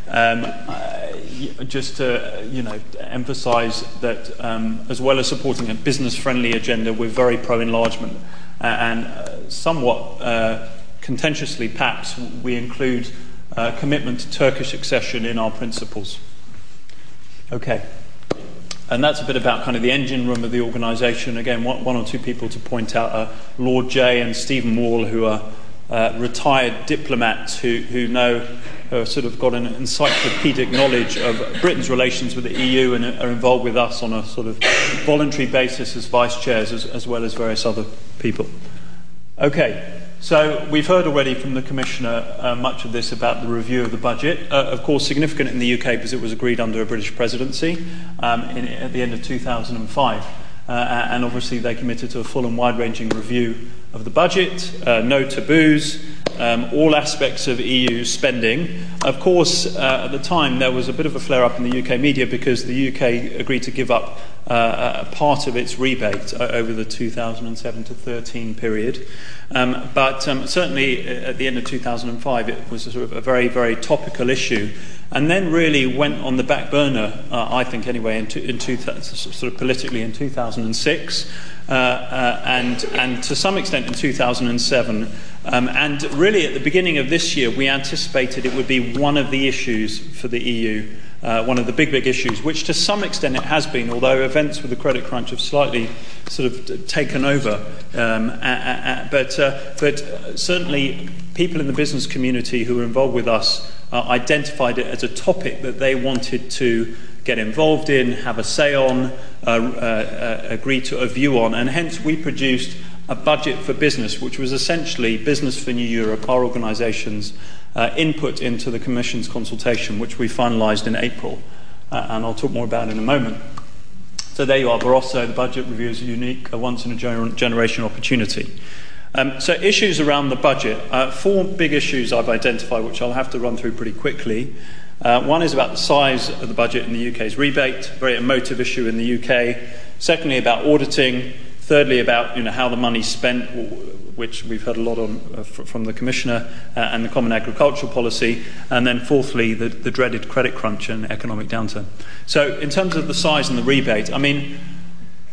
Um, 0.08 0.44
uh, 0.44 1.04
just 1.64 1.96
to 1.96 2.46
you 2.50 2.62
know 2.62 2.78
emphasise 3.00 3.82
that 4.00 4.32
um, 4.42 4.84
as 4.88 5.00
well 5.00 5.18
as 5.18 5.28
supporting 5.28 5.70
a 5.70 5.74
business-friendly 5.74 6.52
agenda, 6.52 6.92
we're 6.92 7.08
very 7.08 7.36
pro-enlargement, 7.36 8.16
and 8.60 9.06
uh, 9.06 9.48
somewhat 9.50 10.20
uh, 10.20 10.68
contentiously, 11.00 11.68
perhaps 11.68 12.18
we 12.42 12.56
include 12.56 13.10
uh, 13.56 13.76
commitment 13.78 14.20
to 14.20 14.30
Turkish 14.30 14.74
accession 14.74 15.24
in 15.24 15.38
our 15.38 15.50
principles. 15.50 16.18
Okay. 17.52 17.84
And 18.90 19.02
that's 19.02 19.20
a 19.20 19.24
bit 19.24 19.36
about 19.36 19.64
kind 19.64 19.76
of 19.76 19.82
the 19.82 19.90
engine 19.90 20.28
room 20.28 20.44
of 20.44 20.50
the 20.50 20.60
organisation. 20.60 21.38
Again, 21.38 21.64
one, 21.64 21.96
or 21.96 22.04
two 22.04 22.18
people 22.18 22.48
to 22.50 22.58
point 22.58 22.94
out 22.94 23.12
are 23.12 23.30
Lord 23.58 23.88
Jay 23.88 24.20
and 24.20 24.36
Stephen 24.36 24.76
Wall, 24.76 25.06
who 25.06 25.24
are 25.24 25.42
uh, 25.88 26.14
retired 26.18 26.86
diplomats 26.86 27.58
who, 27.58 27.78
who 27.78 28.08
know, 28.08 28.40
who 28.90 28.96
have 28.96 29.08
sort 29.08 29.24
of 29.24 29.38
got 29.38 29.54
an 29.54 29.66
encyclopedic 29.66 30.70
knowledge 30.70 31.16
of 31.16 31.38
Britain's 31.60 31.88
relations 31.88 32.34
with 32.34 32.44
the 32.44 32.58
EU 32.58 32.94
and 32.94 33.04
are 33.04 33.28
involved 33.28 33.64
with 33.64 33.76
us 33.76 34.02
on 34.02 34.12
a 34.12 34.24
sort 34.24 34.46
of 34.46 34.62
voluntary 35.04 35.46
basis 35.46 35.96
as 35.96 36.06
vice 36.06 36.40
chairs, 36.42 36.72
as, 36.72 36.84
as 36.86 37.06
well 37.06 37.24
as 37.24 37.34
various 37.34 37.64
other 37.64 37.84
people. 38.18 38.46
Okay. 39.38 40.03
So 40.24 40.66
we've 40.70 40.86
heard 40.86 41.06
already 41.06 41.34
from 41.34 41.52
the 41.52 41.60
Commissioner 41.60 42.24
uh, 42.38 42.54
much 42.54 42.86
of 42.86 42.92
this 42.92 43.12
about 43.12 43.42
the 43.42 43.52
review 43.52 43.82
of 43.82 43.90
the 43.90 43.98
budget. 43.98 44.50
Uh, 44.50 44.70
of 44.70 44.82
course, 44.82 45.06
significant 45.06 45.50
in 45.50 45.58
the 45.58 45.74
UK 45.74 45.96
because 45.96 46.14
it 46.14 46.20
was 46.22 46.32
agreed 46.32 46.60
under 46.60 46.80
a 46.80 46.86
British 46.86 47.14
presidency 47.14 47.84
um, 48.20 48.40
in, 48.56 48.66
at 48.66 48.94
the 48.94 49.02
end 49.02 49.12
of 49.12 49.22
2005. 49.22 50.24
Uh, 50.66 50.72
and 51.10 51.26
obviously 51.26 51.58
they 51.58 51.74
committed 51.74 52.08
to 52.12 52.20
a 52.20 52.24
full 52.24 52.46
and 52.46 52.56
wide-ranging 52.56 53.10
review 53.10 53.54
of 53.92 54.04
the 54.04 54.10
budget, 54.10 54.72
uh, 54.86 55.02
no 55.02 55.28
taboos, 55.28 56.02
um, 56.38 56.70
all 56.72 56.94
aspects 56.94 57.46
of 57.46 57.60
EU 57.60 58.04
spending. 58.04 58.82
Of 59.04 59.20
course, 59.20 59.76
uh, 59.76 60.04
at 60.06 60.12
the 60.12 60.18
time 60.18 60.58
there 60.58 60.72
was 60.72 60.88
a 60.88 60.92
bit 60.92 61.06
of 61.06 61.16
a 61.16 61.20
flare 61.20 61.44
up 61.44 61.58
in 61.58 61.68
the 61.68 61.82
UK 61.82 62.00
media 62.00 62.26
because 62.26 62.64
the 62.64 62.88
UK 62.88 63.40
agreed 63.40 63.62
to 63.64 63.70
give 63.70 63.90
up 63.90 64.18
uh, 64.46 65.04
a 65.06 65.14
part 65.14 65.46
of 65.46 65.56
its 65.56 65.78
rebate 65.78 66.34
over 66.34 66.72
the 66.72 66.84
2007 66.84 67.84
to 67.84 67.94
13 67.94 68.54
period. 68.54 69.06
Um, 69.50 69.88
but 69.94 70.26
um, 70.28 70.46
certainly 70.46 71.08
uh, 71.08 71.30
at 71.30 71.38
the 71.38 71.46
end 71.46 71.56
of 71.56 71.64
2005, 71.64 72.48
it 72.48 72.70
was 72.70 72.82
sort 72.84 72.96
of 72.96 73.12
a 73.12 73.20
very, 73.20 73.48
very 73.48 73.76
topical 73.76 74.30
issue. 74.30 74.72
And 75.10 75.30
then 75.30 75.52
really 75.52 75.86
went 75.86 76.20
on 76.22 76.36
the 76.36 76.42
back 76.42 76.70
burner, 76.70 77.24
uh, 77.30 77.48
I 77.50 77.64
think 77.64 77.86
anyway, 77.86 78.18
in, 78.18 78.26
two, 78.26 78.40
in 78.40 78.58
two, 78.58 78.76
sort 78.76 79.52
of 79.52 79.58
politically 79.58 80.02
in 80.02 80.12
2006. 80.12 81.30
Uh, 81.66 81.72
uh, 81.72 82.42
and, 82.44 82.84
and 82.92 83.22
to 83.24 83.34
some 83.34 83.56
extent 83.56 83.86
in 83.86 83.94
2007. 83.94 85.10
Um, 85.46 85.68
and 85.70 86.02
really, 86.12 86.46
at 86.46 86.52
the 86.52 86.60
beginning 86.60 86.98
of 86.98 87.08
this 87.08 87.36
year, 87.36 87.50
we 87.50 87.68
anticipated 87.68 88.44
it 88.44 88.52
would 88.52 88.68
be 88.68 88.94
one 88.94 89.16
of 89.16 89.30
the 89.30 89.48
issues 89.48 89.98
for 89.98 90.28
the 90.28 90.38
EU, 90.38 90.94
uh, 91.24 91.44
one 91.44 91.58
of 91.58 91.66
the 91.66 91.72
big, 91.72 91.90
big 91.90 92.06
issues, 92.06 92.42
which 92.42 92.64
to 92.64 92.74
some 92.74 93.02
extent 93.02 93.34
it 93.34 93.42
has 93.42 93.66
been, 93.66 93.90
although 93.90 94.22
events 94.22 94.60
with 94.60 94.70
the 94.70 94.76
credit 94.76 95.04
crunch 95.04 95.30
have 95.30 95.40
slightly 95.40 95.88
sort 96.28 96.52
of 96.52 96.86
taken 96.86 97.24
over. 97.24 97.64
Um, 97.94 98.28
but, 99.10 99.38
uh, 99.38 99.74
but 99.80 100.38
certainly, 100.38 101.08
people 101.34 101.60
in 101.60 101.66
the 101.66 101.72
business 101.72 102.06
community 102.06 102.64
who 102.64 102.76
were 102.76 102.84
involved 102.84 103.14
with 103.14 103.26
us 103.26 103.72
uh, 103.92 104.02
identified 104.02 104.78
it 104.78 104.86
as 104.86 105.02
a 105.02 105.08
topic 105.08 105.62
that 105.62 105.78
they 105.78 105.94
wanted 105.94 106.50
to 106.50 106.94
get 107.24 107.38
involved 107.38 107.88
in, 107.88 108.12
have 108.12 108.38
a 108.38 108.44
say 108.44 108.74
on, 108.74 109.04
uh, 109.04 109.14
uh, 109.46 109.50
uh, 109.50 110.46
agree 110.48 110.80
to 110.80 110.98
a 110.98 111.06
view 111.06 111.38
on, 111.38 111.54
and 111.54 111.70
hence 111.70 112.00
we 112.00 112.16
produced 112.16 112.76
a 113.08 113.14
budget 113.14 113.58
for 113.58 113.72
business, 113.72 114.20
which 114.20 114.38
was 114.38 114.52
essentially 114.52 115.16
Business 115.16 115.62
for 115.62 115.72
New 115.72 115.86
Europe, 115.86 116.28
our 116.28 116.44
organisation's 116.44 117.32
uh, 117.74 117.90
input 117.96 118.40
into 118.40 118.70
the 118.70 118.78
Commission's 118.78 119.28
consultation, 119.28 119.98
which 119.98 120.18
we 120.18 120.28
finalised 120.28 120.86
in 120.86 120.96
April. 120.96 121.42
Uh, 121.90 122.06
and 122.10 122.24
I'll 122.24 122.34
talk 122.34 122.50
more 122.50 122.64
about 122.64 122.88
in 122.88 122.98
a 122.98 123.02
moment. 123.02 123.36
So 124.16 124.44
there 124.44 124.58
you 124.58 124.70
are, 124.70 124.78
Barroso, 124.78 125.26
the 125.26 125.32
budget 125.32 125.66
review 125.66 125.90
is 125.90 126.02
a 126.02 126.04
unique, 126.04 126.52
a 126.52 126.58
once 126.58 126.84
in 126.84 126.92
a 126.92 126.96
gener- 126.96 127.34
generation 127.36 127.84
opportunity. 127.84 128.52
Um, 129.14 129.40
so, 129.40 129.52
issues 129.52 130.00
around 130.00 130.30
the 130.30 130.36
budget. 130.36 130.76
Uh, 130.90 131.12
four 131.12 131.44
big 131.44 131.72
issues 131.72 132.12
I've 132.12 132.28
identified, 132.28 132.84
which 132.84 133.00
I'll 133.00 133.12
have 133.12 133.30
to 133.30 133.38
run 133.38 133.56
through 133.56 133.72
pretty 133.72 133.92
quickly. 133.92 134.56
Uh, 135.00 135.22
one 135.22 135.42
is 135.42 135.52
about 135.52 135.70
the 135.70 135.76
size 135.76 136.30
of 136.30 136.48
the 136.48 136.54
budget 136.54 136.84
in 136.84 136.92
the 136.92 137.14
UK's 137.14 137.38
rebate, 137.38 137.86
very 138.00 138.16
emotive 138.16 138.60
issue 138.60 138.88
in 138.88 138.98
the 138.98 139.14
UK. 139.14 139.56
Secondly, 140.00 140.38
about 140.38 140.66
auditing. 140.66 141.32
Thirdly, 141.60 142.00
about 142.00 142.36
you 142.36 142.42
know, 142.42 142.50
how 142.50 142.68
the 142.68 142.76
money's 142.76 143.06
spent, 143.06 143.48
which 144.16 144.44
we've 144.44 144.62
heard 144.62 144.76
a 144.76 144.82
lot 144.82 144.98
on 144.98 145.20
uh, 145.36 145.42
from 145.42 145.84
the 145.84 145.92
Commissioner, 145.92 146.48
uh, 146.76 146.80
and 146.80 147.04
the 147.04 147.08
Common 147.08 147.32
Agricultural 147.32 147.92
Policy. 147.92 148.42
And 148.70 148.86
then 148.86 149.00
fourthly, 149.00 149.54
the, 149.54 149.68
the 149.68 149.90
dreaded 149.90 150.28
credit 150.28 150.54
crunch 150.54 150.88
and 150.88 151.10
economic 151.10 151.48
downturn. 151.48 151.86
So, 152.26 152.58
in 152.58 152.70
terms 152.70 152.96
of 152.96 153.08
the 153.08 153.14
size 153.14 153.48
and 153.48 153.58
the 153.58 153.62
rebate, 153.62 154.12
I 154.12 154.18
mean, 154.18 154.58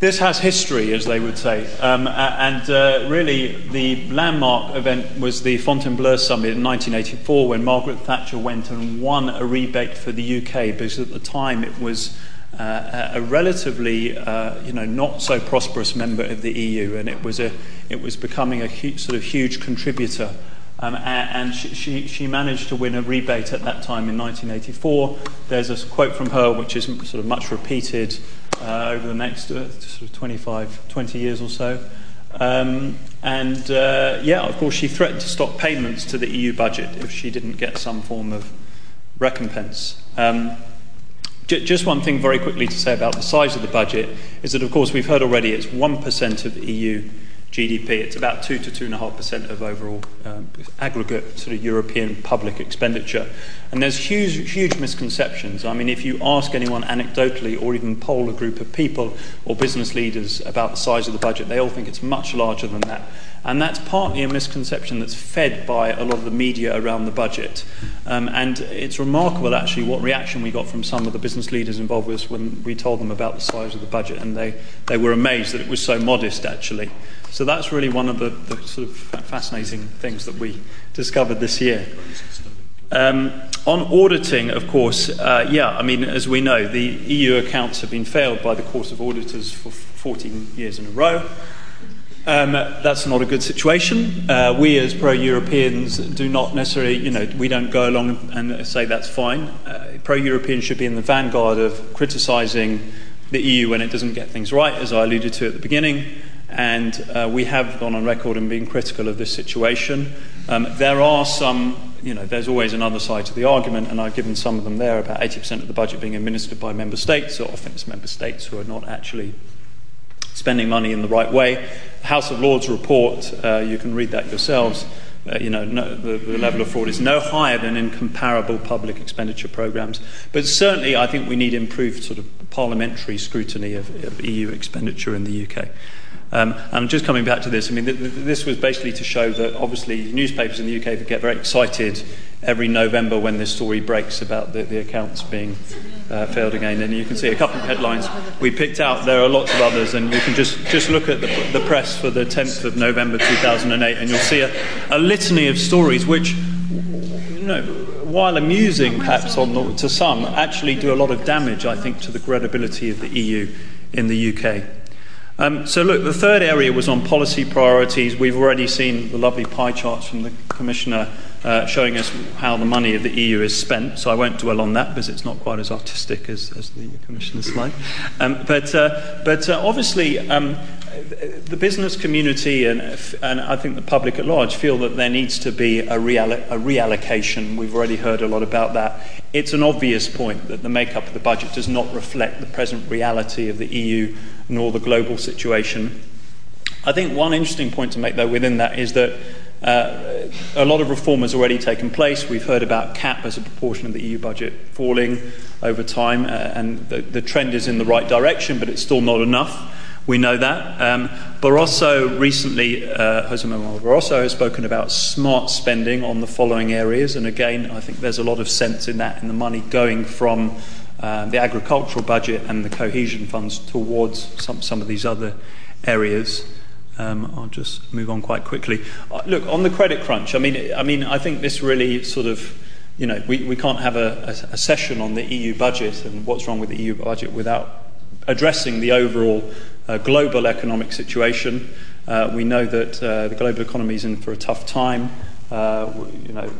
this 0.02 0.18
has 0.18 0.40
history, 0.40 0.92
as 0.94 1.04
they 1.04 1.20
would 1.20 1.38
say. 1.38 1.64
Um, 1.78 2.08
and 2.08 2.68
uh, 2.68 3.06
really, 3.08 3.68
the 3.68 4.08
landmark 4.10 4.74
event 4.74 5.20
was 5.20 5.42
the 5.44 5.58
Fontainebleau 5.58 6.16
summit 6.16 6.56
in 6.56 6.62
1984 6.64 7.46
when 7.46 7.62
Margaret 7.62 8.00
Thatcher 8.00 8.36
went 8.36 8.68
and 8.72 9.00
won 9.00 9.28
a 9.28 9.46
rebate 9.46 9.96
for 9.96 10.10
the 10.10 10.38
UK 10.38 10.76
because 10.76 10.98
at 10.98 11.12
the 11.12 11.20
time 11.20 11.62
it 11.62 11.78
was 11.78 12.18
a 12.58 13.20
relatively, 13.20 14.16
uh, 14.16 14.60
you 14.62 14.72
know, 14.72 14.84
not 14.84 15.22
so 15.22 15.40
prosperous 15.40 15.96
member 15.96 16.22
of 16.22 16.42
the 16.42 16.52
EU, 16.52 16.96
and 16.96 17.08
it 17.08 17.22
was 17.22 17.40
a, 17.40 17.52
it 17.88 18.00
was 18.00 18.16
becoming 18.16 18.62
a 18.62 18.68
hu- 18.68 18.98
sort 18.98 19.16
of 19.16 19.22
huge 19.22 19.60
contributor. 19.60 20.34
Um, 20.78 20.96
and 20.96 21.54
she, 21.54 21.68
she, 21.74 22.06
she, 22.08 22.26
managed 22.26 22.68
to 22.70 22.76
win 22.76 22.96
a 22.96 23.02
rebate 23.02 23.52
at 23.52 23.60
that 23.60 23.84
time 23.84 24.08
in 24.08 24.18
1984. 24.18 25.16
There's 25.48 25.70
a 25.70 25.86
quote 25.86 26.16
from 26.16 26.30
her 26.30 26.52
which 26.52 26.74
is 26.74 26.86
sort 26.86 27.14
of 27.14 27.24
much 27.24 27.52
repeated 27.52 28.18
uh, 28.60 28.88
over 28.88 29.06
the 29.06 29.14
next 29.14 29.48
uh, 29.52 29.70
sort 29.70 30.02
of 30.02 30.12
25, 30.12 30.88
20 30.88 31.18
years 31.20 31.40
or 31.40 31.48
so. 31.48 31.88
Um, 32.34 32.98
and 33.22 33.70
uh, 33.70 34.20
yeah, 34.24 34.42
of 34.42 34.56
course, 34.56 34.74
she 34.74 34.88
threatened 34.88 35.20
to 35.20 35.28
stop 35.28 35.56
payments 35.56 36.04
to 36.06 36.18
the 36.18 36.28
EU 36.28 36.52
budget 36.52 36.96
if 36.96 37.12
she 37.12 37.30
didn't 37.30 37.58
get 37.58 37.78
some 37.78 38.02
form 38.02 38.32
of 38.32 38.50
recompense. 39.20 40.02
Um, 40.16 40.56
just 41.46 41.86
one 41.86 42.00
thing 42.00 42.18
very 42.18 42.38
quickly 42.38 42.66
to 42.66 42.78
say 42.78 42.94
about 42.94 43.14
the 43.14 43.22
size 43.22 43.56
of 43.56 43.62
the 43.62 43.68
budget 43.68 44.08
is 44.42 44.52
that, 44.52 44.62
of 44.62 44.70
course, 44.70 44.92
we've 44.92 45.06
heard 45.06 45.22
already 45.22 45.52
it's 45.52 45.66
1% 45.66 46.44
of 46.44 46.56
EU 46.56 47.08
GDP. 47.52 47.90
It's 47.90 48.16
about 48.16 48.42
2 48.42 48.58
to 48.60 48.70
2.5% 48.70 49.50
of 49.50 49.62
overall 49.62 50.00
um, 50.24 50.48
aggregate 50.80 51.38
sort 51.38 51.54
of 51.54 51.62
European 51.62 52.16
public 52.22 52.58
expenditure. 52.58 53.28
And 53.70 53.82
there's 53.82 53.98
huge, 53.98 54.50
huge 54.52 54.78
misconceptions. 54.78 55.64
I 55.64 55.74
mean, 55.74 55.90
if 55.90 56.02
you 56.02 56.18
ask 56.22 56.54
anyone 56.54 56.82
anecdotally 56.84 57.60
or 57.60 57.74
even 57.74 57.96
poll 57.96 58.30
a 58.30 58.32
group 58.32 58.58
of 58.60 58.72
people 58.72 59.14
or 59.44 59.54
business 59.54 59.94
leaders 59.94 60.40
about 60.46 60.70
the 60.70 60.76
size 60.78 61.06
of 61.06 61.12
the 61.12 61.18
budget, 61.18 61.48
they 61.48 61.58
all 61.58 61.68
think 61.68 61.88
it's 61.88 62.02
much 62.02 62.34
larger 62.34 62.66
than 62.66 62.80
that. 62.82 63.02
And 63.44 63.60
that's 63.60 63.80
partly 63.80 64.22
a 64.22 64.28
misconception 64.28 65.00
that's 65.00 65.14
fed 65.14 65.66
by 65.66 65.90
a 65.90 66.04
lot 66.04 66.14
of 66.14 66.24
the 66.24 66.30
media 66.30 66.80
around 66.80 67.06
the 67.06 67.10
budget. 67.10 67.64
Um, 68.06 68.28
and 68.28 68.60
it's 68.60 69.00
remarkable, 69.00 69.54
actually, 69.54 69.82
what 69.84 70.00
reaction 70.00 70.42
we 70.42 70.52
got 70.52 70.68
from 70.68 70.84
some 70.84 71.06
of 71.06 71.12
the 71.12 71.18
business 71.18 71.50
leaders 71.50 71.80
involved 71.80 72.06
with 72.06 72.22
us 72.22 72.30
when 72.30 72.62
we 72.62 72.76
told 72.76 73.00
them 73.00 73.10
about 73.10 73.34
the 73.34 73.40
size 73.40 73.74
of 73.74 73.80
the 73.80 73.86
budget. 73.88 74.18
And 74.18 74.36
they, 74.36 74.60
they 74.86 74.96
were 74.96 75.12
amazed 75.12 75.54
that 75.54 75.60
it 75.60 75.68
was 75.68 75.84
so 75.84 75.98
modest, 75.98 76.46
actually. 76.46 76.90
So 77.30 77.44
that's 77.44 77.72
really 77.72 77.88
one 77.88 78.08
of 78.08 78.20
the, 78.20 78.28
the 78.28 78.62
sort 78.62 78.88
of 78.88 78.96
fascinating 78.96 79.88
things 79.88 80.24
that 80.26 80.36
we 80.36 80.60
discovered 80.92 81.40
this 81.40 81.60
year. 81.60 81.86
Um, 82.92 83.32
on 83.64 83.80
auditing, 83.80 84.50
of 84.50 84.68
course, 84.68 85.08
uh, 85.08 85.48
yeah, 85.50 85.70
I 85.70 85.82
mean, 85.82 86.04
as 86.04 86.28
we 86.28 86.40
know, 86.40 86.68
the 86.68 86.80
EU 86.80 87.36
accounts 87.36 87.80
have 87.80 87.90
been 87.90 88.04
failed 88.04 88.42
by 88.42 88.54
the 88.54 88.62
Court 88.62 88.92
of 88.92 89.00
Auditors 89.00 89.50
for 89.50 89.70
14 89.70 90.48
years 90.56 90.78
in 90.78 90.86
a 90.86 90.90
row. 90.90 91.28
Um, 92.24 92.52
that's 92.52 93.04
not 93.04 93.20
a 93.20 93.26
good 93.26 93.42
situation. 93.42 94.30
Uh, 94.30 94.56
we, 94.56 94.78
as 94.78 94.94
pro 94.94 95.10
Europeans, 95.10 95.98
do 95.98 96.28
not 96.28 96.54
necessarily, 96.54 96.96
you 96.96 97.10
know, 97.10 97.28
we 97.36 97.48
don't 97.48 97.72
go 97.72 97.88
along 97.88 98.30
and 98.32 98.64
say 98.64 98.84
that's 98.84 99.08
fine. 99.08 99.48
Uh, 99.66 99.98
pro 100.04 100.14
Europeans 100.14 100.62
should 100.62 100.78
be 100.78 100.86
in 100.86 100.94
the 100.94 101.02
vanguard 101.02 101.58
of 101.58 101.92
criticising 101.94 102.92
the 103.32 103.40
EU 103.42 103.70
when 103.70 103.80
it 103.80 103.90
doesn't 103.90 104.12
get 104.12 104.28
things 104.28 104.52
right, 104.52 104.72
as 104.74 104.92
I 104.92 105.02
alluded 105.02 105.32
to 105.32 105.48
at 105.48 105.54
the 105.54 105.58
beginning. 105.58 106.04
And 106.48 107.04
uh, 107.12 107.28
we 107.32 107.46
have 107.46 107.80
gone 107.80 107.96
on 107.96 108.04
record 108.04 108.36
in 108.36 108.48
being 108.48 108.68
critical 108.68 109.08
of 109.08 109.18
this 109.18 109.34
situation. 109.34 110.12
Um, 110.48 110.68
there 110.74 111.00
are 111.00 111.26
some, 111.26 111.94
you 112.04 112.14
know, 112.14 112.24
there's 112.24 112.46
always 112.46 112.72
another 112.72 113.00
side 113.00 113.26
to 113.26 113.34
the 113.34 113.44
argument, 113.44 113.88
and 113.88 114.00
I've 114.00 114.14
given 114.14 114.36
some 114.36 114.58
of 114.58 114.62
them 114.64 114.78
there 114.78 115.00
about 115.00 115.18
80% 115.18 115.62
of 115.62 115.66
the 115.66 115.74
budget 115.74 116.00
being 116.00 116.14
administered 116.14 116.60
by 116.60 116.72
member 116.72 116.96
states, 116.96 117.34
so 117.34 117.46
often 117.46 117.72
it's 117.72 117.88
member 117.88 118.06
states 118.06 118.46
who 118.46 118.60
are 118.60 118.64
not 118.64 118.86
actually 118.86 119.34
spending 120.34 120.68
money 120.68 120.92
in 120.92 121.02
the 121.02 121.08
right 121.08 121.32
way. 121.32 121.68
House 122.02 122.30
of 122.30 122.40
Lords 122.40 122.68
report, 122.68 123.32
uh, 123.44 123.58
you 123.58 123.78
can 123.78 123.94
read 123.94 124.10
that 124.10 124.26
yourselves. 124.28 124.84
Uh, 125.24 125.38
you 125.40 125.50
know, 125.50 125.64
no, 125.64 125.94
the, 125.94 126.18
the, 126.18 126.36
level 126.36 126.60
of 126.60 126.68
fraud 126.68 126.88
is 126.88 127.00
no 127.00 127.20
higher 127.20 127.56
than 127.56 127.76
in 127.76 127.90
comparable 127.90 128.58
public 128.58 128.98
expenditure 128.98 129.46
programs. 129.46 130.00
But 130.32 130.46
certainly, 130.46 130.96
I 130.96 131.06
think 131.06 131.28
we 131.28 131.36
need 131.36 131.54
improved 131.54 132.02
sort 132.02 132.18
of 132.18 132.26
parliamentary 132.50 133.18
scrutiny 133.18 133.74
of, 133.74 134.04
of 134.04 134.24
EU 134.24 134.48
expenditure 134.48 135.14
in 135.14 135.22
the 135.22 135.46
UK. 135.46 135.68
Um, 136.32 136.54
and 136.72 136.88
just 136.88 137.04
coming 137.04 137.24
back 137.24 137.42
to 137.42 137.50
this, 137.50 137.70
I 137.70 137.74
mean, 137.74 137.84
th- 137.84 137.98
th- 137.98 138.12
this 138.12 138.46
was 138.46 138.56
basically 138.56 138.92
to 138.94 139.04
show 139.04 139.30
that 139.30 139.54
obviously 139.54 140.10
newspapers 140.12 140.58
in 140.58 140.66
the 140.66 140.76
UK 140.78 141.06
get 141.06 141.20
very 141.20 141.36
excited 141.36 142.02
every 142.42 142.66
November 142.66 143.18
when 143.18 143.38
this 143.38 143.54
story 143.54 143.80
breaks 143.80 144.20
about 144.20 144.52
the, 144.52 144.64
the 144.64 144.78
accounts 144.78 145.22
being 145.22 145.56
uh, 146.10 146.26
failed 146.26 146.54
again. 146.54 146.82
And 146.82 146.92
you 146.92 147.04
can 147.04 147.16
see 147.16 147.28
a 147.28 147.36
couple 147.36 147.56
of 147.56 147.64
headlines 147.64 148.08
we 148.40 148.50
picked 148.50 148.80
out. 148.80 149.06
There 149.06 149.22
are 149.22 149.28
lots 149.28 149.54
of 149.54 149.60
others, 149.60 149.94
and 149.94 150.12
you 150.12 150.20
can 150.20 150.34
just, 150.34 150.58
just 150.66 150.90
look 150.90 151.08
at 151.08 151.20
the, 151.20 151.28
the 151.52 151.64
press 151.66 151.98
for 151.98 152.10
the 152.10 152.24
10th 152.24 152.64
of 152.64 152.76
November 152.76 153.18
2008, 153.18 153.96
and 153.96 154.10
you'll 154.10 154.18
see 154.18 154.40
a, 154.40 154.52
a 154.90 154.98
litany 154.98 155.46
of 155.48 155.58
stories 155.58 156.04
which, 156.04 156.32
you 156.32 157.46
know, 157.46 157.62
while 158.04 158.36
amusing 158.36 158.98
perhaps 158.98 159.36
the, 159.36 159.74
to 159.78 159.88
some, 159.88 160.24
actually 160.24 160.74
do 160.74 160.92
a 160.92 160.96
lot 160.96 161.10
of 161.10 161.24
damage, 161.24 161.64
I 161.64 161.76
think, 161.76 162.00
to 162.02 162.10
the 162.10 162.18
credibility 162.18 162.90
of 162.90 163.00
the 163.00 163.08
EU 163.08 163.54
in 163.92 164.08
the 164.08 164.36
UK. 164.36 164.64
Um, 165.38 165.66
so, 165.66 165.82
look, 165.82 166.04
the 166.04 166.12
third 166.12 166.42
area 166.42 166.72
was 166.72 166.88
on 166.88 167.06
policy 167.06 167.44
priorities. 167.44 168.14
We've 168.14 168.36
already 168.36 168.66
seen 168.66 169.10
the 169.10 169.18
lovely 169.18 169.44
pie 169.44 169.72
charts 169.72 170.06
from 170.06 170.22
the 170.24 170.32
Commissioner 170.48 171.08
uh, 171.44 171.66
showing 171.66 171.96
us 171.96 172.10
how 172.36 172.56
the 172.56 172.64
money 172.64 172.94
of 172.94 173.02
the 173.02 173.10
EU 173.10 173.40
is 173.40 173.58
spent. 173.58 173.98
So, 173.98 174.10
I 174.10 174.14
won't 174.14 174.38
dwell 174.38 174.60
on 174.60 174.72
that 174.74 174.90
because 174.90 175.08
it's 175.08 175.24
not 175.24 175.40
quite 175.40 175.58
as 175.58 175.70
artistic 175.70 176.28
as, 176.28 176.56
as 176.56 176.70
the 176.70 176.88
Commissioner's 177.06 177.52
slide. 177.52 177.72
Um, 178.20 178.44
but, 178.46 178.74
uh, 178.74 179.22
but 179.24 179.48
uh, 179.48 179.60
obviously, 179.66 180.18
um, 180.30 180.56
the 181.46 181.56
business 181.58 181.96
community 181.96 182.66
and, 182.66 182.80
and 183.22 183.40
I 183.40 183.56
think 183.56 183.76
the 183.76 183.82
public 183.82 184.18
at 184.18 184.26
large 184.26 184.56
feel 184.56 184.78
that 184.78 184.96
there 184.96 185.08
needs 185.08 185.38
to 185.40 185.52
be 185.52 185.80
a, 185.80 185.94
a 185.94 185.98
reallocation. 185.98 187.56
We've 187.56 187.74
already 187.74 187.96
heard 187.96 188.20
a 188.22 188.28
lot 188.28 188.42
about 188.42 188.74
that. 188.74 189.00
It's 189.32 189.52
an 189.52 189.62
obvious 189.62 190.14
point 190.14 190.48
that 190.48 190.62
the 190.62 190.68
makeup 190.68 191.06
of 191.06 191.14
the 191.14 191.20
budget 191.20 191.54
does 191.54 191.68
not 191.68 191.92
reflect 191.94 192.40
the 192.40 192.46
present 192.46 192.90
reality 192.90 193.48
of 193.48 193.58
the 193.58 193.66
EU 193.66 194.14
nor 194.48 194.70
the 194.70 194.80
global 194.80 195.16
situation. 195.16 196.02
I 196.84 196.92
think 196.92 197.16
one 197.16 197.32
interesting 197.32 197.70
point 197.70 197.92
to 197.92 197.98
make, 197.98 198.16
though, 198.16 198.28
within 198.28 198.58
that 198.58 198.78
is 198.78 198.92
that 198.94 199.18
uh, 199.62 200.28
a 200.56 200.64
lot 200.64 200.80
of 200.80 200.90
reform 200.90 201.20
has 201.20 201.34
already 201.34 201.58
taken 201.58 201.90
place. 201.90 202.28
We've 202.28 202.44
heard 202.44 202.62
about 202.62 202.94
CAP 202.94 203.24
as 203.24 203.36
a 203.36 203.40
proportion 203.40 203.86
of 203.86 203.92
the 203.92 204.02
EU 204.02 204.18
budget 204.18 204.52
falling 204.72 205.20
over 205.62 205.82
time, 205.82 206.24
uh, 206.24 206.28
and 206.28 206.88
the, 206.88 207.00
the, 207.00 207.22
trend 207.22 207.54
is 207.54 207.68
in 207.68 207.78
the 207.78 207.84
right 207.84 208.08
direction, 208.08 208.58
but 208.58 208.68
it's 208.68 208.82
still 208.82 209.00
not 209.00 209.20
enough. 209.20 209.78
We 210.06 210.18
know 210.18 210.36
that. 210.36 210.80
Um, 210.80 211.08
Barroso 211.40 212.18
recently, 212.18 212.90
uh, 212.90 213.28
Jose 213.28 213.46
Manuel 213.46 213.78
Barroso 213.78 214.20
has 214.22 214.32
spoken 214.32 214.64
about 214.64 214.90
smart 214.90 215.48
spending 215.48 216.02
on 216.02 216.20
the 216.20 216.26
following 216.26 216.72
areas, 216.72 217.14
and 217.14 217.24
again, 217.24 217.70
I 217.70 217.78
think 217.78 217.98
there's 217.98 218.18
a 218.18 218.24
lot 218.24 218.40
of 218.40 218.48
sense 218.48 218.88
in 218.88 218.98
that, 218.98 219.22
in 219.22 219.28
the 219.28 219.34
money 219.34 219.60
going 219.60 220.04
from 220.04 220.56
uh, 220.98 221.26
the 221.26 221.38
agricultural 221.38 222.04
budget 222.04 222.42
and 222.48 222.64
the 222.64 222.70
cohesion 222.70 223.26
funds 223.26 223.60
towards 223.60 224.42
some, 224.42 224.60
some 224.60 224.80
of 224.80 224.88
these 224.88 225.06
other 225.06 225.34
areas. 225.84 226.48
Um, 226.98 227.32
I'll 227.36 227.46
just 227.46 227.92
move 227.92 228.10
on 228.10 228.20
quite 228.20 228.44
quickly. 228.44 228.82
Uh, 229.10 229.22
look, 229.26 229.46
on 229.46 229.62
the 229.62 229.70
credit 229.70 230.04
crunch, 230.04 230.34
I 230.34 230.38
mean, 230.38 230.72
I 230.74 230.82
mean, 230.82 231.02
I 231.04 231.18
think 231.18 231.40
this 231.40 231.62
really 231.62 232.04
sort 232.04 232.26
of, 232.26 232.62
you 232.98 233.06
know, 233.06 233.22
we, 233.26 233.44
we 233.44 233.56
can't 233.56 233.80
have 233.80 233.96
a, 233.96 234.24
a, 234.50 234.52
a 234.52 234.56
session 234.56 235.00
on 235.00 235.14
the 235.14 235.22
EU 235.22 235.56
budget 235.56 236.04
and 236.04 236.26
what's 236.26 236.46
wrong 236.46 236.58
with 236.58 236.68
the 236.68 236.76
EU 236.76 236.94
budget 236.94 237.32
without 237.32 237.82
addressing 238.26 238.80
the 238.80 238.92
overall 238.92 239.50
uh, 239.88 239.98
global 239.98 240.46
economic 240.46 240.92
situation. 240.92 241.72
Uh, 242.06 242.30
we 242.34 242.44
know 242.44 242.66
that 242.66 243.02
uh, 243.02 243.28
the 243.28 243.34
global 243.34 243.62
economy 243.62 243.94
is 243.94 244.04
in 244.04 244.16
for 244.16 244.32
a 244.32 244.36
tough 244.36 244.66
time. 244.66 245.10
Uh, 245.50 245.92
you 246.26 246.32
know, 246.32 246.50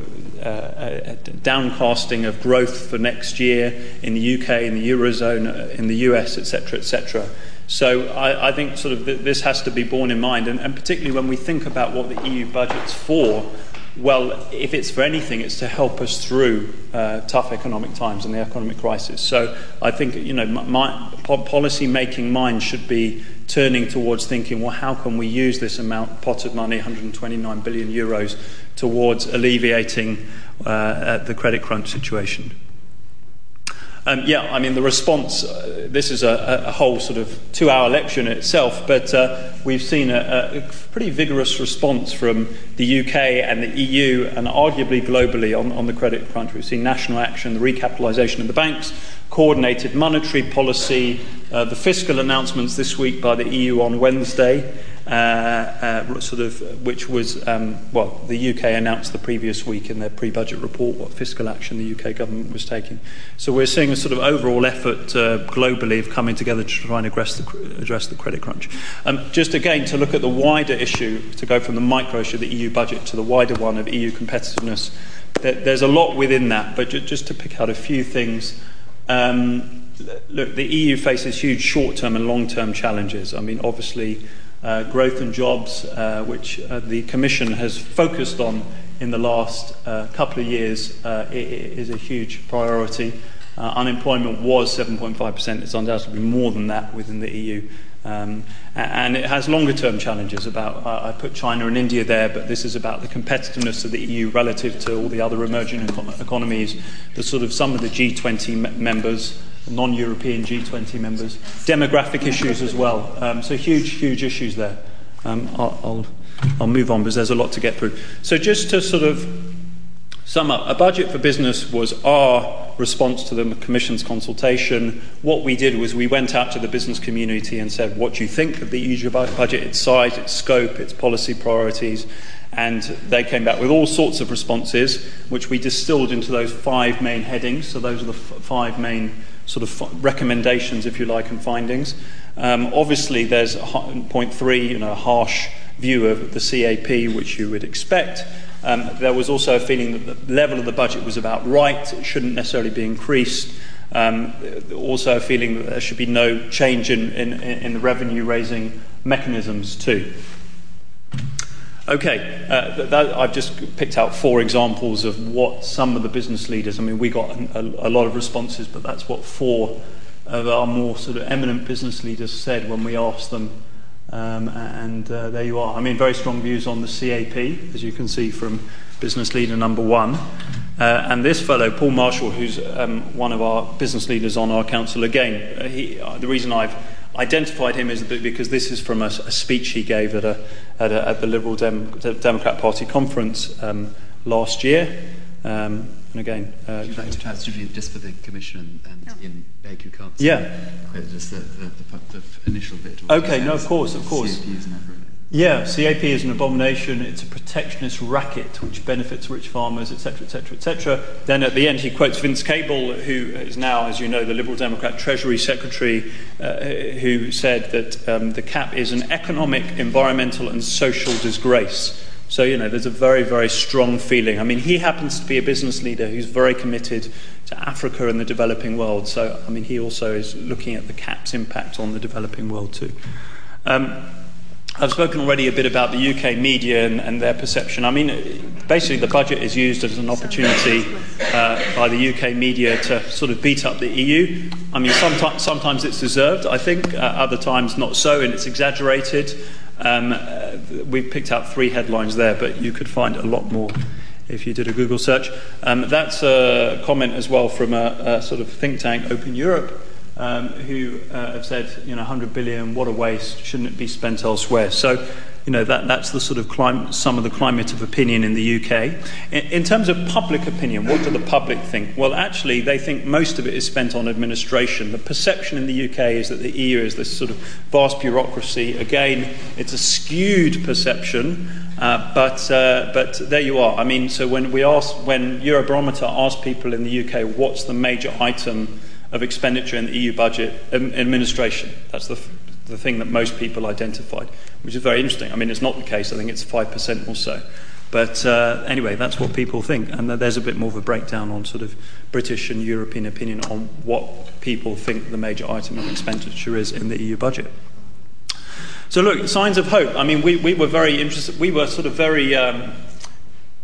uh, 0.43 1.17
downcasting 1.43 2.29
of 2.29 2.41
growth 2.43 2.91
for 2.91 2.99
next 2.99 3.41
year 3.41 3.81
in 4.03 4.15
the 4.15 4.35
UK, 4.35 4.63
in 4.63 4.75
the 4.75 4.91
Eurozone, 4.91 5.71
in 5.79 5.87
the 5.87 5.97
US, 5.97 6.37
etc., 6.37 6.79
etc. 6.79 7.27
So 7.67 8.09
I, 8.09 8.49
I 8.49 8.53
think 8.53 8.77
sort 8.77 8.93
of 8.93 9.05
th- 9.05 9.21
this 9.21 9.43
has 9.43 9.63
to 9.63 9.71
be 9.71 9.85
borne 9.85 10.11
in 10.11 10.21
mind, 10.21 10.49
and, 10.49 10.61
and 10.61 10.75
particularly 10.75 11.15
when 11.15 11.29
we 11.29 11.37
think 11.37 11.67
about 11.67 11.93
what 11.93 12.09
the 12.09 12.29
EU 12.29 12.47
budget's 12.47 12.93
for. 12.93 13.51
Well, 13.95 14.49
if 14.53 14.73
it's 14.73 14.91
for 14.91 15.03
anything, 15.03 15.43
it's 15.43 15.59
to 15.59 15.69
help 15.69 16.01
us 16.01 16.25
through 16.25 16.73
uh, 16.95 17.21
tough 17.23 17.53
economic 17.53 17.93
times 17.93 18.25
and 18.25 18.33
the 18.33 18.39
economic 18.39 18.79
crisis. 18.79 19.21
So 19.21 19.55
I 19.83 19.91
think 19.91 20.15
you 20.15 20.33
know, 20.33 20.47
my, 20.47 21.11
policy 21.25 21.87
making 21.87 22.33
mind 22.33 22.63
should 22.63 22.89
be 22.89 23.23
turning 23.49 23.89
towards 23.89 24.27
thinking, 24.27 24.63
well, 24.63 24.71
how 24.71 24.95
can 24.95 25.19
we 25.19 25.27
use 25.27 25.61
this 25.61 25.79
amount 25.79 26.27
of 26.27 26.55
money, 26.55 26.77
129 26.77 27.61
billion 27.61 27.89
euros, 27.89 28.39
towards 28.77 29.27
alleviating 29.27 30.27
uh, 30.65 31.19
the 31.19 31.35
credit 31.35 31.61
crunch 31.61 31.91
situation? 31.91 32.51
Um, 34.05 34.25
yeah, 34.27 34.53
I 34.53 34.59
mean, 34.59 34.75
the 34.75 34.83
response, 34.83 35.45
uh, 35.45 35.87
this 35.89 36.11
is 36.11 36.25
a, 36.25 36.65
a, 36.67 36.73
whole 36.73 36.99
sort 36.99 37.19
of 37.19 37.39
two 37.53 37.71
hour 37.71 37.89
lecture 37.89 38.21
in 38.21 38.27
itself, 38.27 38.85
but 38.89 39.15
uh, 39.15 39.53
we've 39.65 39.81
seen 39.83 40.11
a, 40.11 40.51
a, 40.55 40.73
pretty 40.91 41.11
vigorous 41.11 41.61
response 41.61 42.13
from 42.13 42.49
the 42.79 43.01
UK 43.01 43.15
and 43.15 43.63
the 43.63 43.81
EU 43.81 44.25
and 44.35 44.49
arguably 44.49 45.01
globally 45.01 45.57
on, 45.57 45.71
on 45.71 45.87
the 45.87 45.93
credit 45.93 46.29
crunch. 46.31 46.53
We've 46.53 46.65
seen 46.65 46.83
national 46.83 47.21
action, 47.21 47.55
the 47.55 47.61
recapitalisation 47.61 48.41
of 48.41 48.49
the 48.49 48.53
banks, 48.53 48.93
coordinated 49.31 49.95
monetary 49.95 50.43
policy, 50.43 51.21
uh, 51.53 51.65
the 51.65 51.77
fiscal 51.77 52.19
announcements 52.19 52.75
this 52.75 52.99
week 52.99 53.23
by 53.23 53.37
the 53.37 53.49
EU 53.49 53.83
on 53.83 54.01
Wednesday. 54.01 54.75
Uh, 55.05 55.11
uh, 55.11 56.21
sort 56.21 56.41
of, 56.41 56.87
which 56.87 57.09
was, 57.09 57.47
um, 57.49 57.77
well, 57.93 58.21
the 58.29 58.51
UK 58.51 58.67
announced 58.67 59.13
the 59.13 59.19
previous 59.19 59.67
week 59.67 59.91
in 59.91 59.99
their 59.99 60.11
pre 60.11 60.31
budget 60.31 60.61
report 60.61 60.97
what 60.97 61.13
fiscal 61.13 61.49
action 61.49 61.77
the 61.79 61.93
UK 61.93 62.15
government 62.15 62.53
was 62.53 62.65
taking. 62.65 63.01
So 63.37 63.53
we're 63.53 63.67
seeing 63.67 63.91
a 63.91 63.97
sort 63.97 64.13
of 64.13 64.21
overall 64.21 64.65
effort 64.65 65.17
uh, 65.17 65.39
globally 65.49 65.99
of 65.99 66.09
coming 66.09 66.37
together 66.37 66.63
to 66.63 66.69
try 66.69 66.99
and 66.99 67.07
address 67.09 67.37
the, 67.37 67.83
address 67.83 68.07
the 68.07 68.15
credit 68.15 68.43
crunch. 68.43 68.71
Um, 69.05 69.19
just 69.33 69.55
again, 69.55 69.87
to 69.87 69.97
look 69.97 70.15
at 70.15 70.21
the 70.21 70.29
wider 70.29 70.75
issue, 70.75 71.21
to 71.33 71.47
go 71.47 71.59
from 71.59 71.75
the 71.75 71.81
micro 71.81 72.21
issue 72.21 72.37
of 72.37 72.41
the 72.43 72.55
EU 72.55 72.71
budget 72.71 73.05
to 73.07 73.17
the 73.17 73.25
wider 73.25 73.55
one 73.57 73.79
of 73.79 73.93
EU 73.93 74.13
competitiveness, 74.13 74.95
there's 75.41 75.83
a 75.83 75.89
lot 75.89 76.17
within 76.17 76.51
that, 76.51 76.77
but 76.77 76.91
just 76.91 77.27
to 77.27 77.35
pick 77.35 77.61
out 77.61 77.69
a 77.69 77.75
few 77.75 78.05
things. 78.05 78.61
Um, 79.09 79.91
look, 80.29 80.55
the 80.55 80.65
EU 80.65 80.97
faces 80.97 81.41
huge 81.41 81.61
short 81.61 81.97
term 81.97 82.15
and 82.15 82.29
long 82.29 82.47
term 82.47 82.73
challenges. 82.73 83.35
I 83.35 83.41
mean, 83.41 83.61
obviously, 83.65 84.25
growth 84.63 85.21
and 85.21 85.33
jobs, 85.35 85.85
uh, 85.85 86.25
which 86.27 86.61
uh, 86.61 86.81
the 86.81 87.03
Commission 87.03 87.53
has 87.53 87.77
focused 87.77 88.41
on 88.41 88.63
in 89.01 89.11
the 89.11 89.19
last 89.19 89.75
uh, 89.85 90.07
couple 90.13 90.41
of 90.41 90.49
years, 90.49 91.05
uh, 91.05 91.29
is 91.33 91.91
a 91.91 91.97
huge 91.97 92.47
priority. 92.49 93.13
Uh, 93.59 93.73
unemployment 93.77 94.41
was 94.41 94.77
7.5%. 94.79 95.61
It's 95.61 95.75
undoubtedly 95.75 96.21
more 96.21 96.53
than 96.53 96.69
that 96.69 96.95
within 96.95 97.21
the 97.21 97.31
EU. 97.31 97.69
Um, 98.05 98.45
and 98.75 99.17
it 99.17 99.27
has 99.27 99.49
longer 99.49 99.73
term 99.73 99.99
challenges 99.99 100.47
about, 100.47 100.87
uh, 100.87 101.09
I 101.09 101.13
put 101.13 101.35
China 101.35 101.67
and 101.67 101.77
India 101.77 102.03
there, 102.03 102.29
but 102.29 102.49
this 102.49 102.65
is 102.65 102.75
about 102.75 103.01
the 103.03 103.09
competitiveness 103.09 103.85
of 103.85 103.91
the 103.91 104.01
EU 104.01 104.31
relative 104.31 104.81
to 104.81 104.97
all 104.97 105.09
the 105.09 105.21
other 105.21 105.45
emerging 105.45 105.81
econ- 105.81 106.21
economies, 106.21 106.81
the 107.15 107.23
sort 107.23 107.43
of 107.43 107.53
some 107.53 107.75
of 107.75 107.81
the 107.81 107.89
G20 107.89 108.65
m- 108.65 108.83
members, 108.83 109.41
non 109.71 109.95
European 109.95 110.43
G20 110.43 111.01
members, 111.01 111.37
demographic 111.67 112.27
issues 112.27 112.63
as 112.63 112.75
well. 112.75 113.17
Um, 113.23 113.43
so 113.43 113.57
huge, 113.57 113.91
huge 113.91 114.23
issues 114.23 114.57
there. 114.57 114.79
Um, 115.25 115.49
I'll, 115.57 116.07
I'll, 116.61 116.67
move 116.67 116.91
on 116.91 117.03
because 117.03 117.15
there's 117.15 117.31
a 117.31 117.35
lot 117.35 117.53
to 117.53 117.61
get 117.61 117.77
through. 117.77 117.97
So 118.23 118.37
just 118.37 118.71
to 118.71 118.83
sort 118.83 119.05
of 119.05 119.25
sum 120.25 120.51
up, 120.51 120.67
a 120.67 120.75
budget 120.75 121.11
for 121.11 121.19
business 121.19 121.71
was 121.71 122.03
our 122.05 122.75
response 122.79 123.25
to 123.29 123.35
the 123.35 123.55
Commission's 123.57 124.03
consultation. 124.03 125.01
What 125.23 125.45
we 125.45 125.55
did 125.55 125.79
was 125.79 125.95
we 125.95 126.07
went 126.07 126.35
out 126.35 126.51
to 126.53 126.59
the 126.59 126.69
business 126.69 126.99
community 126.99 127.59
and 127.59 127.71
said, 127.71 127.97
What 127.97 128.15
do 128.15 128.25
you 128.25 128.29
think 128.29 128.63
of 128.63 128.71
the 128.71 128.81
EU 128.81 129.11
budget, 129.11 129.63
its 129.63 129.79
size, 129.79 130.19
its 130.19 130.33
scope, 130.33 130.81
its 130.81 130.93
policy 130.93 131.35
priorities? 131.35 132.07
And 132.53 132.83
they 132.83 133.25
came 133.25 133.45
back 133.45 133.61
with 133.61 133.71
all 133.71 133.87
sorts 133.87 134.21
of 134.21 134.31
responses, 134.31 135.07
which 135.31 135.49
we 135.49 135.59
distilled 135.59 136.13
into 136.13 136.31
those 136.31 136.53
five 136.53 137.01
main 137.01 137.23
headings. 137.23 137.67
So 137.67 137.81
those 137.81 138.03
are 138.03 138.07
the 138.07 138.13
f- 138.13 138.43
five 138.43 138.79
main 138.79 139.25
sort 139.47 139.63
of 139.63 140.05
recommendations, 140.05 140.87
if 140.87 140.99
you 140.99 141.07
like, 141.07 141.31
and 141.31 141.41
findings. 141.41 141.95
Um, 142.37 142.73
obviously, 142.73 143.25
there's 143.25 143.57
point 144.09 144.33
three, 144.33 144.69
you 144.69 144.79
know, 144.79 144.93
a 144.93 144.97
harsh 144.97 145.49
view 145.79 146.07
of 146.07 146.33
the 146.33 146.41
CAP, 146.41 147.15
which 147.15 147.39
you 147.39 147.51
would 147.51 147.65
expect. 147.65 148.25
Um, 148.65 148.89
there 149.01 149.13
was 149.13 149.29
also 149.29 149.57
a 149.57 149.61
feeling 149.61 150.07
that 150.07 150.27
the 150.27 150.33
level 150.33 150.59
of 150.59 150.65
the 150.65 150.73
budget 150.73 151.05
was 151.05 151.17
about 151.17 151.47
right, 151.47 151.93
it 151.93 152.05
shouldn't 152.05 152.35
necessarily 152.35 152.71
be 152.71 152.85
increased. 152.85 153.53
Um, 153.91 154.33
also, 154.75 155.17
a 155.17 155.21
feeling 155.21 155.57
that 155.57 155.67
there 155.67 155.81
should 155.81 155.99
be 155.99 156.07
no 156.07 156.49
change 156.49 156.89
in, 156.89 157.11
in, 157.13 157.43
in 157.43 157.75
the 157.75 157.81
revenue 157.81 158.25
raising 158.25 158.81
mechanisms, 159.05 159.77
too. 159.77 160.15
Okay, 161.89 162.47
uh, 162.49 162.87
that, 162.87 163.17
I've 163.17 163.33
just 163.33 163.77
picked 163.77 163.99
out 163.99 164.15
four 164.15 164.41
examples 164.41 165.05
of 165.05 165.29
what 165.33 165.65
some 165.65 165.97
of 165.97 166.05
the 166.05 166.09
business 166.09 166.49
leaders, 166.49 166.79
I 166.79 166.83
mean, 166.83 166.97
we 166.97 167.11
got 167.11 167.37
a, 167.57 167.61
a, 167.61 167.91
lot 167.91 168.07
of 168.07 168.15
responses, 168.15 168.69
but 168.69 168.85
that's 168.85 169.09
what 169.09 169.25
four 169.25 169.83
of 170.27 170.47
our 170.47 170.65
more 170.65 170.97
sort 170.97 171.17
of 171.17 171.25
eminent 171.25 171.67
business 171.67 172.05
leaders 172.05 172.33
said 172.33 172.71
when 172.71 172.85
we 172.85 172.97
asked 172.97 173.33
them. 173.33 173.51
Um, 174.11 174.49
and 174.51 175.11
uh, 175.11 175.31
there 175.31 175.43
you 175.43 175.59
are. 175.59 175.75
I 175.75 175.81
mean, 175.81 175.99
very 175.99 176.15
strong 176.15 176.41
views 176.41 176.69
on 176.69 176.83
the 176.83 176.87
CAP, 176.87 177.37
as 177.75 177.83
you 177.83 177.91
can 177.91 178.07
see 178.07 178.31
from 178.31 178.61
business 179.01 179.35
leader 179.35 179.57
number 179.57 179.83
one. 179.83 180.15
Uh, 180.79 181.07
and 181.09 181.25
this 181.25 181.45
fellow, 181.45 181.71
Paul 181.71 181.91
Marshall, 181.91 182.31
who's 182.31 182.65
um, 182.77 183.17
one 183.17 183.33
of 183.33 183.43
our 183.43 183.73
business 183.79 184.09
leaders 184.09 184.37
on 184.37 184.53
our 184.53 184.63
council, 184.63 185.03
again, 185.03 185.59
uh, 185.59 185.69
he, 185.69 185.99
uh, 185.99 186.19
the 186.19 186.29
reason 186.29 186.53
I've 186.53 186.77
identified 187.17 187.77
him 187.77 187.91
is 187.91 188.03
because 188.03 188.49
this 188.49 188.71
is 188.71 188.81
from 188.81 189.03
a, 189.03 189.07
a 189.07 189.31
speech 189.31 189.71
he 189.71 189.83
gave 189.83 190.15
at, 190.15 190.25
a, 190.25 190.45
at, 190.79 190.93
a, 190.93 191.09
at 191.09 191.21
the 191.21 191.27
Liberal 191.27 191.57
Dem- 191.57 191.91
Democrat 191.99 192.59
Party 192.59 192.87
conference 192.87 193.63
um, 193.63 193.95
last 194.25 194.65
year. 194.65 195.03
Um, 195.45 195.89
and 196.13 196.21
again, 196.21 196.53
uh, 196.69 196.85
you 196.87 196.93
like 196.95 197.11
to 197.11 197.19
translate 197.19 197.73
just 197.73 197.91
for 197.91 197.99
the 197.99 198.13
Commission 198.23 198.81
and, 198.85 199.09
and 199.09 199.23
Ian 199.23 199.45
Begg, 199.63 199.83
who 199.83 199.91
can't 199.91 200.13
yeah. 200.19 200.59
just 201.11 201.31
the, 201.31 201.37
the, 201.37 201.67
the, 201.67 202.19
the 202.19 202.51
initial 202.51 202.77
bit. 202.79 203.03
Okay, 203.09 203.43
no, 203.43 203.55
of 203.55 203.65
course, 203.65 203.95
of 203.95 204.05
course. 204.07 204.45
Yeah, 205.35 205.65
CAP 205.65 206.05
is 206.05 206.25
an 206.25 206.31
abomination. 206.31 207.01
It's 207.01 207.23
a 207.23 207.27
protectionist 207.27 208.03
racket 208.03 208.61
which 208.61 208.85
benefits 208.85 209.31
rich 209.31 209.49
farmers, 209.49 209.91
etc., 209.91 210.27
etc., 210.27 210.59
etc. 210.59 211.03
Then 211.25 211.43
at 211.43 211.55
the 211.55 211.67
end, 211.67 211.81
he 211.81 211.91
quotes 211.91 212.19
Vince 212.19 212.43
Cable, 212.43 212.93
who 212.93 213.29
is 213.29 213.57
now, 213.57 213.87
as 213.87 213.99
you 213.99 214.09
know, 214.09 214.27
the 214.27 214.35
Liberal 214.35 214.57
Democrat 214.57 214.99
Treasury 214.99 215.39
Secretary, 215.39 216.13
uh, 216.39 216.65
who 217.01 217.33
said 217.33 217.71
that 217.73 218.07
um, 218.07 218.33
the 218.33 218.43
CAP 218.43 218.75
is 218.75 218.93
an 218.93 219.11
economic, 219.11 219.65
environmental, 219.79 220.51
and 220.51 220.63
social 220.63 221.15
disgrace. 221.23 222.07
So, 222.29 222.43
you 222.43 222.59
know, 222.59 222.69
there's 222.69 222.85
a 222.85 222.91
very, 222.91 223.23
very 223.23 223.49
strong 223.49 223.99
feeling. 223.99 224.39
I 224.39 224.45
mean, 224.45 224.59
he 224.59 224.77
happens 224.77 225.19
to 225.19 225.25
be 225.25 225.39
a 225.39 225.43
business 225.43 225.83
leader 225.83 226.09
who's 226.09 226.27
very 226.27 226.55
committed 226.55 227.11
to 227.47 227.59
Africa 227.59 228.07
and 228.07 228.21
the 228.21 228.27
developing 228.27 228.77
world. 228.77 229.09
So, 229.09 229.43
I 229.47 229.49
mean, 229.49 229.65
he 229.65 229.81
also 229.81 230.15
is 230.15 230.35
looking 230.37 230.75
at 230.75 230.89
the 230.89 230.93
CAP's 230.93 231.33
impact 231.33 231.81
on 231.81 231.95
the 231.95 232.01
developing 232.01 232.51
world, 232.51 232.75
too. 232.75 232.93
Um, 233.65 234.05
I've 234.77 234.91
spoken 234.91 235.21
already 235.21 235.49
a 235.49 235.53
bit 235.53 235.67
about 235.67 235.93
the 235.93 235.99
UK 235.99 236.39
media 236.39 236.87
and, 236.87 236.99
and, 236.99 237.21
their 237.21 237.35
perception. 237.35 237.85
I 237.85 237.91
mean, 237.91 238.09
basically, 238.69 238.97
the 238.97 239.07
budget 239.07 239.43
is 239.43 239.55
used 239.55 239.85
as 239.85 239.99
an 239.99 240.09
opportunity 240.09 240.85
uh, 241.35 241.63
by 241.77 241.89
the 241.89 242.09
UK 242.09 242.35
media 242.35 242.81
to 242.85 243.11
sort 243.11 243.31
of 243.31 243.43
beat 243.43 243.67
up 243.67 243.81
the 243.81 243.89
EU. 243.89 244.51
I 244.73 244.79
mean, 244.79 244.93
sometimes, 244.93 245.43
sometimes 245.43 245.85
it's 245.85 246.01
deserved, 246.01 246.47
I 246.47 246.57
think, 246.57 246.95
uh, 246.95 246.97
other 246.97 247.37
times 247.37 247.77
not 247.77 247.97
so, 247.97 248.23
and 248.23 248.33
it's 248.33 248.47
exaggerated. 248.47 249.35
Um, 249.79 250.15
uh, 250.15 250.57
we've 250.87 251.11
picked 251.11 251.33
out 251.33 251.53
three 251.53 251.69
headlines 251.69 252.17
there, 252.17 252.35
but 252.35 252.63
you 252.63 252.73
could 252.73 252.89
find 252.89 253.17
a 253.17 253.23
lot 253.23 253.53
more 253.53 253.69
if 254.29 254.47
you 254.47 254.55
did 254.55 254.69
a 254.69 254.73
Google 254.73 254.99
search. 254.99 255.29
Um, 255.63 255.83
that's 255.89 256.23
a 256.23 256.83
comment 256.87 257.13
as 257.13 257.29
well 257.29 257.51
from 257.51 257.75
a, 257.75 257.97
a 258.01 258.23
sort 258.23 258.41
of 258.41 258.49
think 258.49 258.81
tank, 258.81 259.11
Open 259.11 259.35
Europe 259.35 259.87
um, 260.23 260.49
who 260.51 261.01
uh, 261.11 261.33
have 261.33 261.45
said, 261.45 261.83
you 261.85 261.97
know, 261.97 262.03
100 262.03 262.33
billion, 262.33 262.77
what 262.77 262.87
a 262.87 262.93
waste, 262.93 263.45
shouldn't 263.45 263.71
it 263.71 263.77
be 263.77 263.89
spent 263.89 264.23
elsewhere? 264.23 264.71
So, 264.71 265.05
you 265.45 265.51
know, 265.51 265.65
that, 265.65 265.89
that's 265.89 266.11
the 266.11 266.21
sort 266.21 266.39
of 266.39 266.49
clim- 266.49 266.93
some 266.93 267.19
of 267.19 267.25
the 267.25 267.31
climate 267.31 267.73
of 267.73 267.83
opinion 267.83 268.23
in 268.23 268.35
the 268.35 268.63
UK. 268.63 269.03
In, 269.33 269.51
in, 269.51 269.65
terms 269.65 269.89
of 269.89 269.97
public 270.07 270.47
opinion, 270.47 270.87
what 270.87 271.03
do 271.03 271.11
the 271.11 271.19
public 271.19 271.59
think? 271.59 271.97
Well, 271.97 272.15
actually, 272.15 272.61
they 272.61 272.79
think 272.79 273.05
most 273.05 273.41
of 273.41 273.49
it 273.49 273.55
is 273.55 273.67
spent 273.67 273.97
on 273.97 274.07
administration. 274.07 274.93
The 274.93 274.99
perception 274.99 275.59
in 275.59 275.67
the 275.67 275.91
UK 275.91 275.99
is 276.13 276.29
that 276.29 276.37
the 276.37 276.53
EU 276.53 276.79
is 276.79 276.95
this 276.95 277.11
sort 277.19 277.31
of 277.31 277.37
vast 277.73 277.99
bureaucracy. 278.01 278.79
Again, 278.79 279.35
it's 279.57 279.73
a 279.73 279.79
skewed 279.79 280.65
perception. 280.65 281.51
Uh, 281.81 282.15
but, 282.15 282.49
uh, 282.49 282.93
but 282.95 283.19
there 283.29 283.41
you 283.41 283.59
are. 283.59 283.77
I 283.77 283.83
mean, 283.83 284.09
so 284.09 284.29
when 284.29 284.53
we 284.53 284.63
ask, 284.63 284.95
when 285.05 285.41
Eurobarometer 285.41 286.09
asks 286.09 286.41
people 286.43 286.75
in 286.75 286.85
the 286.85 287.01
UK 287.01 287.37
what's 287.37 287.65
the 287.65 287.73
major 287.73 288.15
item 288.21 288.81
of 289.13 289.23
expenditure 289.23 289.77
in 289.77 289.87
the 289.87 289.97
EU 289.97 290.13
budget 290.13 290.55
administration. 290.73 291.71
That's 291.91 292.09
the, 292.09 292.19
the 292.67 292.79
thing 292.79 292.99
that 292.99 293.07
most 293.09 293.39
people 293.39 293.67
identified, 293.67 294.29
which 294.63 294.75
is 294.75 294.83
very 294.83 295.01
interesting. 295.01 295.31
I 295.31 295.37
mean, 295.37 295.51
it's 295.51 295.63
not 295.63 295.77
the 295.77 295.85
case. 295.85 296.13
I 296.13 296.17
think 296.17 296.31
it's 296.31 296.45
5% 296.45 297.09
or 297.09 297.15
so. 297.15 297.43
But 297.93 298.25
uh, 298.25 298.65
anyway, 298.67 298.95
that's 298.95 299.21
what 299.21 299.35
people 299.35 299.61
think. 299.61 299.91
And 299.91 300.09
there's 300.09 300.39
a 300.39 300.41
bit 300.41 300.57
more 300.57 300.71
of 300.71 300.77
a 300.77 300.81
breakdown 300.81 301.31
on 301.31 301.45
sort 301.45 301.63
of 301.63 301.77
British 302.11 302.49
and 302.49 302.63
European 302.63 303.05
opinion 303.05 303.43
on 303.45 303.67
what 303.85 304.41
people 304.41 304.77
think 304.77 305.11
the 305.11 305.19
major 305.19 305.49
item 305.49 305.79
of 305.79 305.91
expenditure 305.91 306.57
is 306.57 306.73
in 306.73 306.89
the 306.89 307.01
EU 307.01 307.19
budget. 307.19 307.53
So, 308.89 309.03
look, 309.03 309.29
signs 309.29 309.59
of 309.59 309.69
hope. 309.69 309.95
I 309.95 310.05
mean, 310.05 310.23
we, 310.23 310.37
we 310.37 310.55
were 310.55 310.67
very 310.67 311.03
interested, 311.03 311.39
we 311.39 311.51
were 311.51 311.67
sort 311.67 311.87
of 311.87 311.93
very 311.93 312.35
um, 312.35 312.73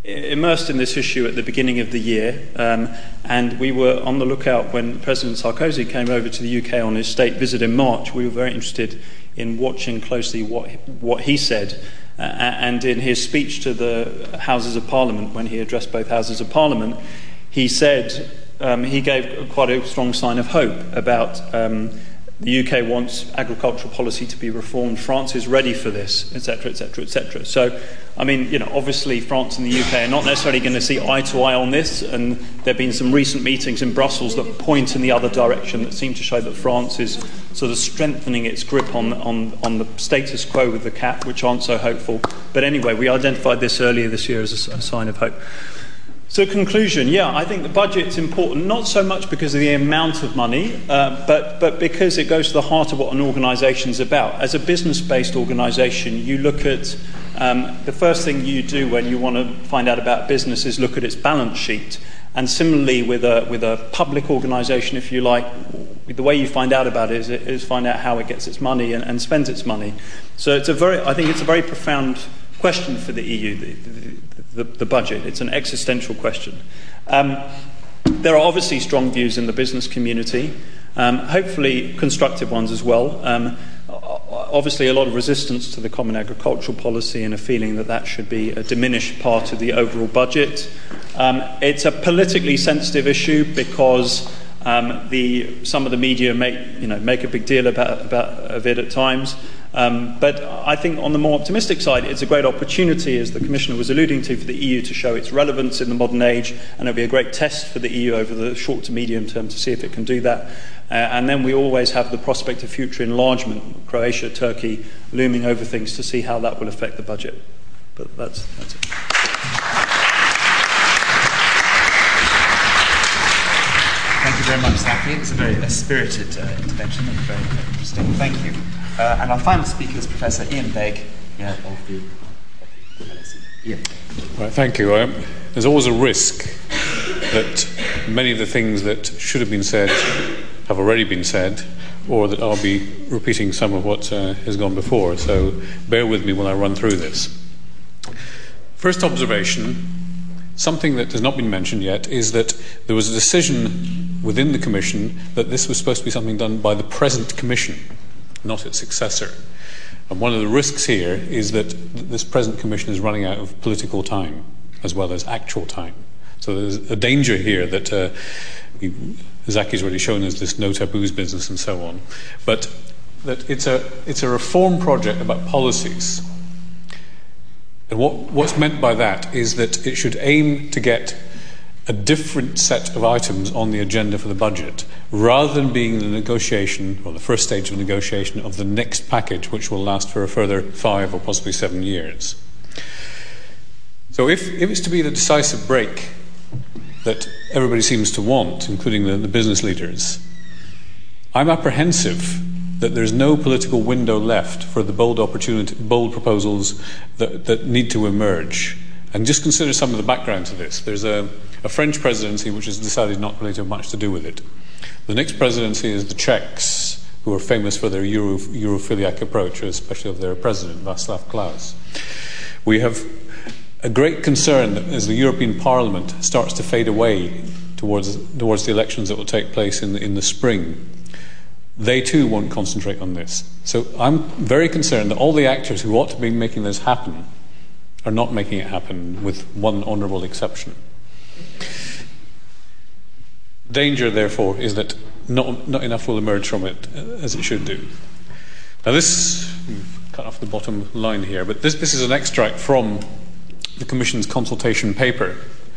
immersed 0.08 0.70
in 0.70 0.78
this 0.78 0.96
issue 0.96 1.26
at 1.26 1.34
the 1.34 1.42
beginning 1.42 1.80
of 1.80 1.92
the 1.92 2.00
year, 2.00 2.48
um, 2.56 2.88
and 3.24 3.58
we 3.60 3.70
were 3.70 4.02
on 4.02 4.18
the 4.18 4.24
lookout 4.24 4.72
when 4.72 5.00
President 5.00 5.36
Sarkozy 5.38 5.88
came 5.88 6.08
over 6.08 6.28
to 6.28 6.42
the 6.42 6.58
UK 6.58 6.84
on 6.84 6.94
his 6.94 7.06
state 7.06 7.34
visit 7.34 7.60
in 7.60 7.76
March. 7.76 8.14
We 8.14 8.24
were 8.24 8.30
very 8.30 8.52
interested 8.52 9.00
in 9.36 9.58
watching 9.58 10.00
closely 10.00 10.42
what, 10.42 10.70
what 11.00 11.22
he 11.22 11.36
said 11.36 11.80
uh, 12.18 12.22
and 12.22 12.84
in 12.84 12.98
his 12.98 13.22
speech 13.22 13.62
to 13.62 13.72
the 13.72 14.36
Houses 14.40 14.74
of 14.74 14.88
Parliament, 14.88 15.34
when 15.34 15.46
he 15.46 15.60
addressed 15.60 15.92
both 15.92 16.08
Houses 16.08 16.40
of 16.40 16.50
Parliament, 16.50 16.96
he 17.48 17.68
said 17.68 18.28
um, 18.60 18.82
he 18.82 19.00
gave 19.00 19.48
quite 19.50 19.70
a 19.70 19.86
strong 19.86 20.12
sign 20.12 20.38
of 20.38 20.48
hope 20.48 20.76
about 20.92 21.40
um, 21.54 21.90
the 22.40 22.60
UK 22.60 22.88
wants 22.88 23.32
agricultural 23.34 23.92
policy 23.92 24.24
to 24.24 24.36
be 24.36 24.48
reformed. 24.48 25.00
France 25.00 25.34
is 25.34 25.48
ready 25.48 25.74
for 25.74 25.90
this, 25.90 26.32
etc., 26.36 26.70
etc., 26.70 27.02
etc. 27.02 27.44
So, 27.44 27.80
I 28.16 28.22
mean, 28.22 28.48
you 28.50 28.60
know, 28.60 28.70
obviously 28.72 29.20
France 29.20 29.58
and 29.58 29.66
the 29.66 29.80
UK 29.80 29.94
are 29.94 30.08
not 30.08 30.24
necessarily 30.24 30.60
going 30.60 30.74
to 30.74 30.80
see 30.80 31.00
eye 31.00 31.22
to 31.22 31.42
eye 31.42 31.54
on 31.54 31.72
this, 31.72 32.02
and 32.02 32.36
there 32.36 32.74
have 32.74 32.78
been 32.78 32.92
some 32.92 33.12
recent 33.12 33.42
meetings 33.42 33.82
in 33.82 33.92
Brussels 33.92 34.36
that 34.36 34.58
point 34.58 34.94
in 34.94 35.02
the 35.02 35.10
other 35.10 35.28
direction 35.28 35.82
that 35.82 35.92
seem 35.92 36.14
to 36.14 36.22
show 36.22 36.40
that 36.40 36.54
France 36.54 37.00
is 37.00 37.14
sort 37.54 37.72
of 37.72 37.78
strengthening 37.78 38.46
its 38.46 38.62
grip 38.62 38.94
on, 38.94 39.14
on, 39.14 39.58
on 39.64 39.78
the 39.78 39.86
status 39.96 40.44
quo 40.44 40.70
with 40.70 40.84
the 40.84 40.92
cap, 40.92 41.26
which 41.26 41.42
aren't 41.42 41.64
so 41.64 41.76
hopeful. 41.76 42.20
But 42.52 42.62
anyway, 42.62 42.94
we 42.94 43.08
identified 43.08 43.58
this 43.58 43.80
earlier 43.80 44.08
this 44.08 44.28
year 44.28 44.42
as 44.42 44.68
a, 44.68 44.72
a 44.74 44.80
sign 44.80 45.08
of 45.08 45.16
hope. 45.16 45.34
So, 46.30 46.44
conclusion 46.44 47.08
yeah, 47.08 47.34
I 47.34 47.46
think 47.46 47.62
the 47.62 47.70
budget's 47.70 48.18
important, 48.18 48.66
not 48.66 48.86
so 48.86 49.02
much 49.02 49.30
because 49.30 49.54
of 49.54 49.60
the 49.60 49.72
amount 49.72 50.22
of 50.22 50.36
money, 50.36 50.78
uh, 50.86 51.26
but, 51.26 51.58
but 51.58 51.78
because 51.78 52.18
it 52.18 52.28
goes 52.28 52.48
to 52.48 52.52
the 52.52 52.62
heart 52.62 52.92
of 52.92 52.98
what 52.98 53.14
an 53.14 53.20
organisation 53.22 53.90
is 53.90 53.98
about. 53.98 54.38
As 54.38 54.54
a 54.54 54.58
business 54.58 55.00
based 55.00 55.36
organisation, 55.36 56.18
you 56.18 56.36
look 56.36 56.66
at 56.66 56.98
um, 57.38 57.78
the 57.86 57.92
first 57.92 58.26
thing 58.26 58.44
you 58.44 58.62
do 58.62 58.90
when 58.90 59.06
you 59.06 59.16
want 59.16 59.36
to 59.36 59.54
find 59.68 59.88
out 59.88 59.98
about 59.98 60.28
business 60.28 60.66
is 60.66 60.78
look 60.78 60.98
at 60.98 61.04
its 61.04 61.16
balance 61.16 61.56
sheet. 61.56 61.98
And 62.34 62.48
similarly, 62.48 63.02
with 63.02 63.24
a, 63.24 63.46
with 63.48 63.64
a 63.64 63.88
public 63.92 64.28
organisation, 64.28 64.98
if 64.98 65.10
you 65.10 65.22
like, 65.22 65.46
the 66.08 66.22
way 66.22 66.36
you 66.36 66.46
find 66.46 66.74
out 66.74 66.86
about 66.86 67.10
it 67.10 67.16
is, 67.16 67.30
is 67.30 67.64
find 67.64 67.86
out 67.86 68.00
how 68.00 68.18
it 68.18 68.28
gets 68.28 68.46
its 68.46 68.60
money 68.60 68.92
and, 68.92 69.02
and 69.02 69.22
spends 69.22 69.48
its 69.48 69.64
money. 69.64 69.94
So, 70.36 70.54
it's 70.54 70.68
a 70.68 70.74
very, 70.74 71.00
I 71.00 71.14
think 71.14 71.30
it's 71.30 71.40
a 71.40 71.46
very 71.46 71.62
profound 71.62 72.18
question 72.58 72.98
for 72.98 73.12
the 73.12 73.22
EU, 73.22 73.56
the, 73.56 73.72
the, 73.72 74.27
the 74.64 74.86
budget. 74.86 75.26
It's 75.26 75.40
an 75.40 75.48
existential 75.48 76.14
question. 76.14 76.58
Um, 77.06 77.36
there 78.04 78.34
are 78.34 78.46
obviously 78.46 78.80
strong 78.80 79.10
views 79.10 79.38
in 79.38 79.46
the 79.46 79.52
business 79.52 79.86
community, 79.86 80.54
um, 80.96 81.18
hopefully 81.18 81.94
constructive 81.94 82.50
ones 82.50 82.72
as 82.72 82.82
well. 82.82 83.24
Um, 83.24 83.56
obviously, 83.88 84.88
a 84.88 84.94
lot 84.94 85.06
of 85.06 85.14
resistance 85.14 85.74
to 85.74 85.80
the 85.80 85.88
common 85.88 86.16
agricultural 86.16 86.76
policy 86.76 87.22
and 87.22 87.34
a 87.34 87.38
feeling 87.38 87.76
that 87.76 87.86
that 87.86 88.06
should 88.06 88.28
be 88.28 88.50
a 88.50 88.62
diminished 88.62 89.20
part 89.20 89.52
of 89.52 89.58
the 89.58 89.72
overall 89.72 90.06
budget. 90.06 90.70
Um, 91.16 91.42
it's 91.60 91.84
a 91.84 91.92
politically 91.92 92.56
sensitive 92.56 93.06
issue 93.06 93.54
because 93.54 94.32
um, 94.64 95.08
the, 95.08 95.64
some 95.64 95.84
of 95.84 95.90
the 95.90 95.96
media 95.96 96.34
make, 96.34 96.58
you 96.80 96.86
know, 96.86 96.98
make 96.98 97.24
a 97.24 97.28
big 97.28 97.46
deal 97.46 97.66
about, 97.66 98.02
about 98.02 98.30
of 98.50 98.66
it 98.66 98.78
at 98.78 98.90
times. 98.90 99.36
Um, 99.74 100.18
but 100.18 100.42
I 100.42 100.76
think 100.76 100.98
on 100.98 101.12
the 101.12 101.18
more 101.18 101.38
optimistic 101.38 101.80
side, 101.80 102.04
it's 102.04 102.22
a 102.22 102.26
great 102.26 102.46
opportunity, 102.46 103.18
as 103.18 103.32
the 103.32 103.40
Commissioner 103.40 103.76
was 103.76 103.90
alluding 103.90 104.22
to, 104.22 104.36
for 104.36 104.44
the 104.44 104.56
EU 104.56 104.80
to 104.82 104.94
show 104.94 105.14
its 105.14 105.30
relevance 105.30 105.80
in 105.80 105.88
the 105.88 105.94
modern 105.94 106.22
age, 106.22 106.52
and 106.78 106.88
it'll 106.88 106.96
be 106.96 107.02
a 107.02 107.08
great 107.08 107.32
test 107.32 107.66
for 107.66 107.78
the 107.78 107.90
EU 107.90 108.14
over 108.14 108.34
the 108.34 108.54
short 108.54 108.84
to 108.84 108.92
medium 108.92 109.26
term 109.26 109.48
to 109.48 109.58
see 109.58 109.72
if 109.72 109.84
it 109.84 109.92
can 109.92 110.04
do 110.04 110.20
that. 110.22 110.46
Uh, 110.90 110.94
and 110.94 111.28
then 111.28 111.42
we 111.42 111.52
always 111.52 111.90
have 111.90 112.10
the 112.10 112.16
prospect 112.18 112.62
of 112.62 112.70
future 112.70 113.02
enlargement, 113.02 113.86
Croatia, 113.86 114.30
Turkey, 114.30 114.86
looming 115.12 115.44
over 115.44 115.64
things 115.64 115.94
to 115.96 116.02
see 116.02 116.22
how 116.22 116.38
that 116.38 116.58
will 116.58 116.68
affect 116.68 116.96
the 116.96 117.02
budget. 117.02 117.34
But 117.94 118.16
that's, 118.16 118.46
that's 118.56 118.74
it. 118.74 118.86
Thank 124.22 124.38
you 124.38 124.44
very 124.44 124.62
much, 124.62 124.78
Zaki. 124.78 125.12
It 125.12 125.18
was 125.20 125.30
a 125.30 125.34
very 125.34 125.54
a 125.54 125.70
spirited 125.70 126.38
uh, 126.38 126.48
intervention 126.62 127.06
and 127.08 127.16
very, 127.20 127.40
very 127.40 127.68
interesting. 127.68 128.04
Thank 128.14 128.44
you. 128.44 128.77
Uh, 128.98 129.16
and 129.20 129.30
our 129.30 129.38
final 129.38 129.64
speaker 129.64 129.96
is 129.96 130.08
Professor 130.08 130.44
Ian 130.52 130.72
Begg 130.72 131.02
yeah, 131.38 131.52
of 131.52 131.86
the, 131.86 132.00
LSE. 133.04 133.36
Ian. 133.64 133.78
Right, 134.36 134.52
thank 134.52 134.76
you. 134.76 134.92
Um, 134.96 135.14
there's 135.52 135.66
always 135.66 135.86
a 135.86 135.92
risk 135.92 136.42
that 137.30 137.68
many 138.08 138.32
of 138.32 138.38
the 138.38 138.46
things 138.46 138.82
that 138.82 139.06
should 139.06 139.40
have 139.40 139.50
been 139.50 139.62
said 139.62 139.88
have 140.66 140.80
already 140.80 141.04
been 141.04 141.22
said, 141.22 141.62
or 142.08 142.26
that 142.26 142.40
I'll 142.40 142.60
be 142.60 142.92
repeating 143.08 143.52
some 143.52 143.72
of 143.72 143.84
what 143.84 144.12
uh, 144.12 144.32
has 144.32 144.56
gone 144.56 144.74
before. 144.74 145.16
So 145.16 145.62
bear 145.88 146.04
with 146.04 146.26
me 146.26 146.32
while 146.32 146.48
I 146.48 146.54
run 146.54 146.74
through 146.74 146.96
this. 146.96 147.40
First 148.74 149.04
observation 149.04 149.94
something 150.56 150.96
that 150.96 151.12
has 151.12 151.20
not 151.20 151.36
been 151.36 151.48
mentioned 151.48 151.84
yet 151.84 152.08
is 152.08 152.32
that 152.32 152.60
there 152.88 152.96
was 152.96 153.08
a 153.08 153.14
decision 153.14 154.20
within 154.24 154.50
the 154.50 154.58
Commission 154.58 155.16
that 155.36 155.50
this 155.50 155.68
was 155.68 155.78
supposed 155.78 156.00
to 156.00 156.04
be 156.04 156.10
something 156.10 156.36
done 156.36 156.58
by 156.58 156.74
the 156.74 156.82
present 156.82 157.36
Commission 157.36 157.76
not 158.44 158.66
its 158.66 158.78
successor. 158.78 159.30
And 160.10 160.20
one 160.20 160.32
of 160.32 160.40
the 160.40 160.48
risks 160.48 160.86
here 160.86 161.14
is 161.14 161.52
that 161.52 161.70
this 161.94 162.24
present 162.24 162.58
commission 162.58 162.90
is 162.90 163.00
running 163.00 163.24
out 163.24 163.38
of 163.38 163.60
political 163.60 164.02
time 164.02 164.44
as 164.82 164.94
well 164.94 165.12
as 165.12 165.26
actual 165.26 165.66
time. 165.66 165.94
So 166.40 166.58
there's 166.58 166.90
a 166.90 166.96
danger 166.96 167.36
here 167.36 167.66
that 167.66 167.92
uh, 167.92 168.10
Zaki's 169.50 169.82
already 169.82 169.98
shown 169.98 170.22
us 170.22 170.38
this 170.38 170.58
no 170.58 170.72
taboos 170.72 171.10
business 171.10 171.50
and 171.50 171.58
so 171.58 171.82
on, 171.84 172.00
but 172.46 172.72
that 173.24 173.50
it's 173.50 173.66
a 173.66 173.84
it's 174.06 174.22
a 174.22 174.28
reform 174.28 174.78
project 174.78 175.20
about 175.20 175.46
policies. 175.46 176.22
And 177.90 177.98
what, 177.98 178.14
what's 178.14 178.56
meant 178.56 178.80
by 178.80 178.94
that 178.94 179.34
is 179.34 179.56
that 179.56 179.86
it 179.86 179.96
should 179.96 180.16
aim 180.20 180.70
to 180.70 180.80
get 180.80 181.16
a 181.88 181.92
different 181.92 182.58
set 182.58 182.94
of 182.94 183.02
items 183.02 183.50
on 183.52 183.70
the 183.70 183.80
agenda 183.80 184.18
for 184.18 184.28
the 184.28 184.34
budget, 184.34 184.84
rather 185.10 185.54
than 185.54 185.72
being 185.72 185.98
the 185.98 186.06
negotiation, 186.06 187.00
or 187.04 187.12
the 187.12 187.18
first 187.18 187.44
stage 187.44 187.70
of 187.70 187.78
negotiation, 187.78 188.44
of 188.44 188.58
the 188.58 188.64
next 188.64 189.08
package, 189.08 189.50
which 189.50 189.70
will 189.70 189.82
last 189.82 190.10
for 190.10 190.22
a 190.22 190.28
further 190.28 190.60
five 190.60 191.14
or 191.14 191.20
possibly 191.20 191.52
seven 191.52 191.82
years. 191.82 192.40
So, 194.10 194.28
if, 194.28 194.46
if 194.52 194.68
it's 194.68 194.80
to 194.80 194.90
be 194.90 195.00
the 195.00 195.10
decisive 195.10 195.66
break 195.66 196.10
that 197.04 197.26
everybody 197.52 197.80
seems 197.80 198.10
to 198.12 198.22
want, 198.22 198.68
including 198.68 199.04
the, 199.04 199.16
the 199.16 199.28
business 199.28 199.62
leaders, 199.62 200.18
I'm 201.34 201.48
apprehensive 201.48 202.42
that 202.80 202.94
there's 202.94 203.12
no 203.12 203.36
political 203.36 203.80
window 203.80 204.18
left 204.18 204.62
for 204.62 204.82
the 204.82 204.92
bold 204.92 205.18
opportunity, 205.18 205.74
bold 205.74 206.12
proposals 206.12 206.82
that, 207.16 207.46
that 207.46 207.66
need 207.66 207.90
to 207.92 208.06
emerge. 208.06 208.76
And 209.14 209.24
just 209.24 209.42
consider 209.42 209.72
some 209.72 209.90
of 209.90 209.96
the 209.96 210.02
background 210.02 210.46
to 210.46 210.54
this. 210.54 210.80
There's 210.80 211.04
a 211.04 211.28
a 211.64 211.68
French 211.68 212.00
presidency 212.00 212.50
which 212.50 212.66
has 212.66 212.78
decided 212.78 213.18
not 213.20 213.40
really 213.40 213.52
to 213.54 213.60
have 213.60 213.68
much 213.68 213.90
to 213.90 213.96
do 213.96 214.10
with 214.10 214.24
it. 214.24 214.40
The 215.06 215.14
next 215.14 215.38
presidency 215.38 215.90
is 215.90 216.08
the 216.08 216.14
Czechs, 216.14 217.06
who 217.24 217.34
are 217.34 217.38
famous 217.38 217.76
for 217.76 217.88
their 217.88 218.04
Euro, 218.04 218.38
Europhiliac 218.38 219.20
approach, 219.20 219.62
especially 219.62 220.10
of 220.10 220.20
their 220.20 220.34
president, 220.34 220.84
Václav 220.84 221.28
Klaus. 221.28 221.74
We 222.64 222.80
have 222.80 223.04
a 223.82 223.88
great 223.88 224.22
concern 224.22 224.74
that 224.74 224.84
as 224.84 225.06
the 225.06 225.14
European 225.14 225.58
Parliament 225.58 226.14
starts 226.24 226.52
to 226.54 226.62
fade 226.62 226.88
away 226.88 227.44
towards, 227.76 228.16
towards 228.36 228.66
the 228.66 228.72
elections 228.72 229.08
that 229.08 229.16
will 229.16 229.24
take 229.24 229.52
place 229.52 229.82
in 229.82 229.92
the, 229.92 230.02
in 230.02 230.14
the 230.14 230.22
spring, 230.22 230.88
they 231.76 232.00
too 232.00 232.26
won't 232.26 232.50
concentrate 232.50 233.00
on 233.00 233.14
this. 233.14 233.48
So 233.64 233.86
I'm 233.98 234.24
very 234.30 234.68
concerned 234.68 235.10
that 235.10 235.18
all 235.18 235.32
the 235.32 235.46
actors 235.46 235.82
who 235.82 235.96
ought 235.96 236.10
to 236.10 236.16
be 236.16 236.30
making 236.30 236.64
this 236.64 236.80
happen 236.80 237.24
are 238.04 238.10
not 238.12 238.32
making 238.32 238.58
it 238.58 238.66
happen, 238.66 239.22
with 239.22 239.42
one 239.54 239.84
honourable 239.84 240.24
exception. 240.24 240.74
Danger, 243.70 244.10
therefore, 244.10 244.58
is 244.58 244.74
that 244.74 244.94
not, 245.28 245.68
not 245.68 245.84
enough 245.84 246.08
will 246.08 246.18
emerge 246.18 246.48
from 246.48 246.64
it 246.64 246.88
uh, 246.94 247.00
as 247.22 247.34
it 247.34 247.42
should 247.42 247.64
do. 247.64 247.86
Now, 248.86 248.92
this, 248.92 249.52
cut 250.12 250.26
off 250.26 250.40
the 250.40 250.46
bottom 250.46 250.88
line 250.94 251.24
here, 251.24 251.44
but 251.44 251.62
this, 251.62 251.74
this 251.74 251.94
is 251.94 252.02
an 252.02 252.12
extract 252.12 252.58
from 252.58 253.00
the 253.78 253.84
Commission's 253.84 254.26
consultation 254.26 254.94
paper, 254.94 255.36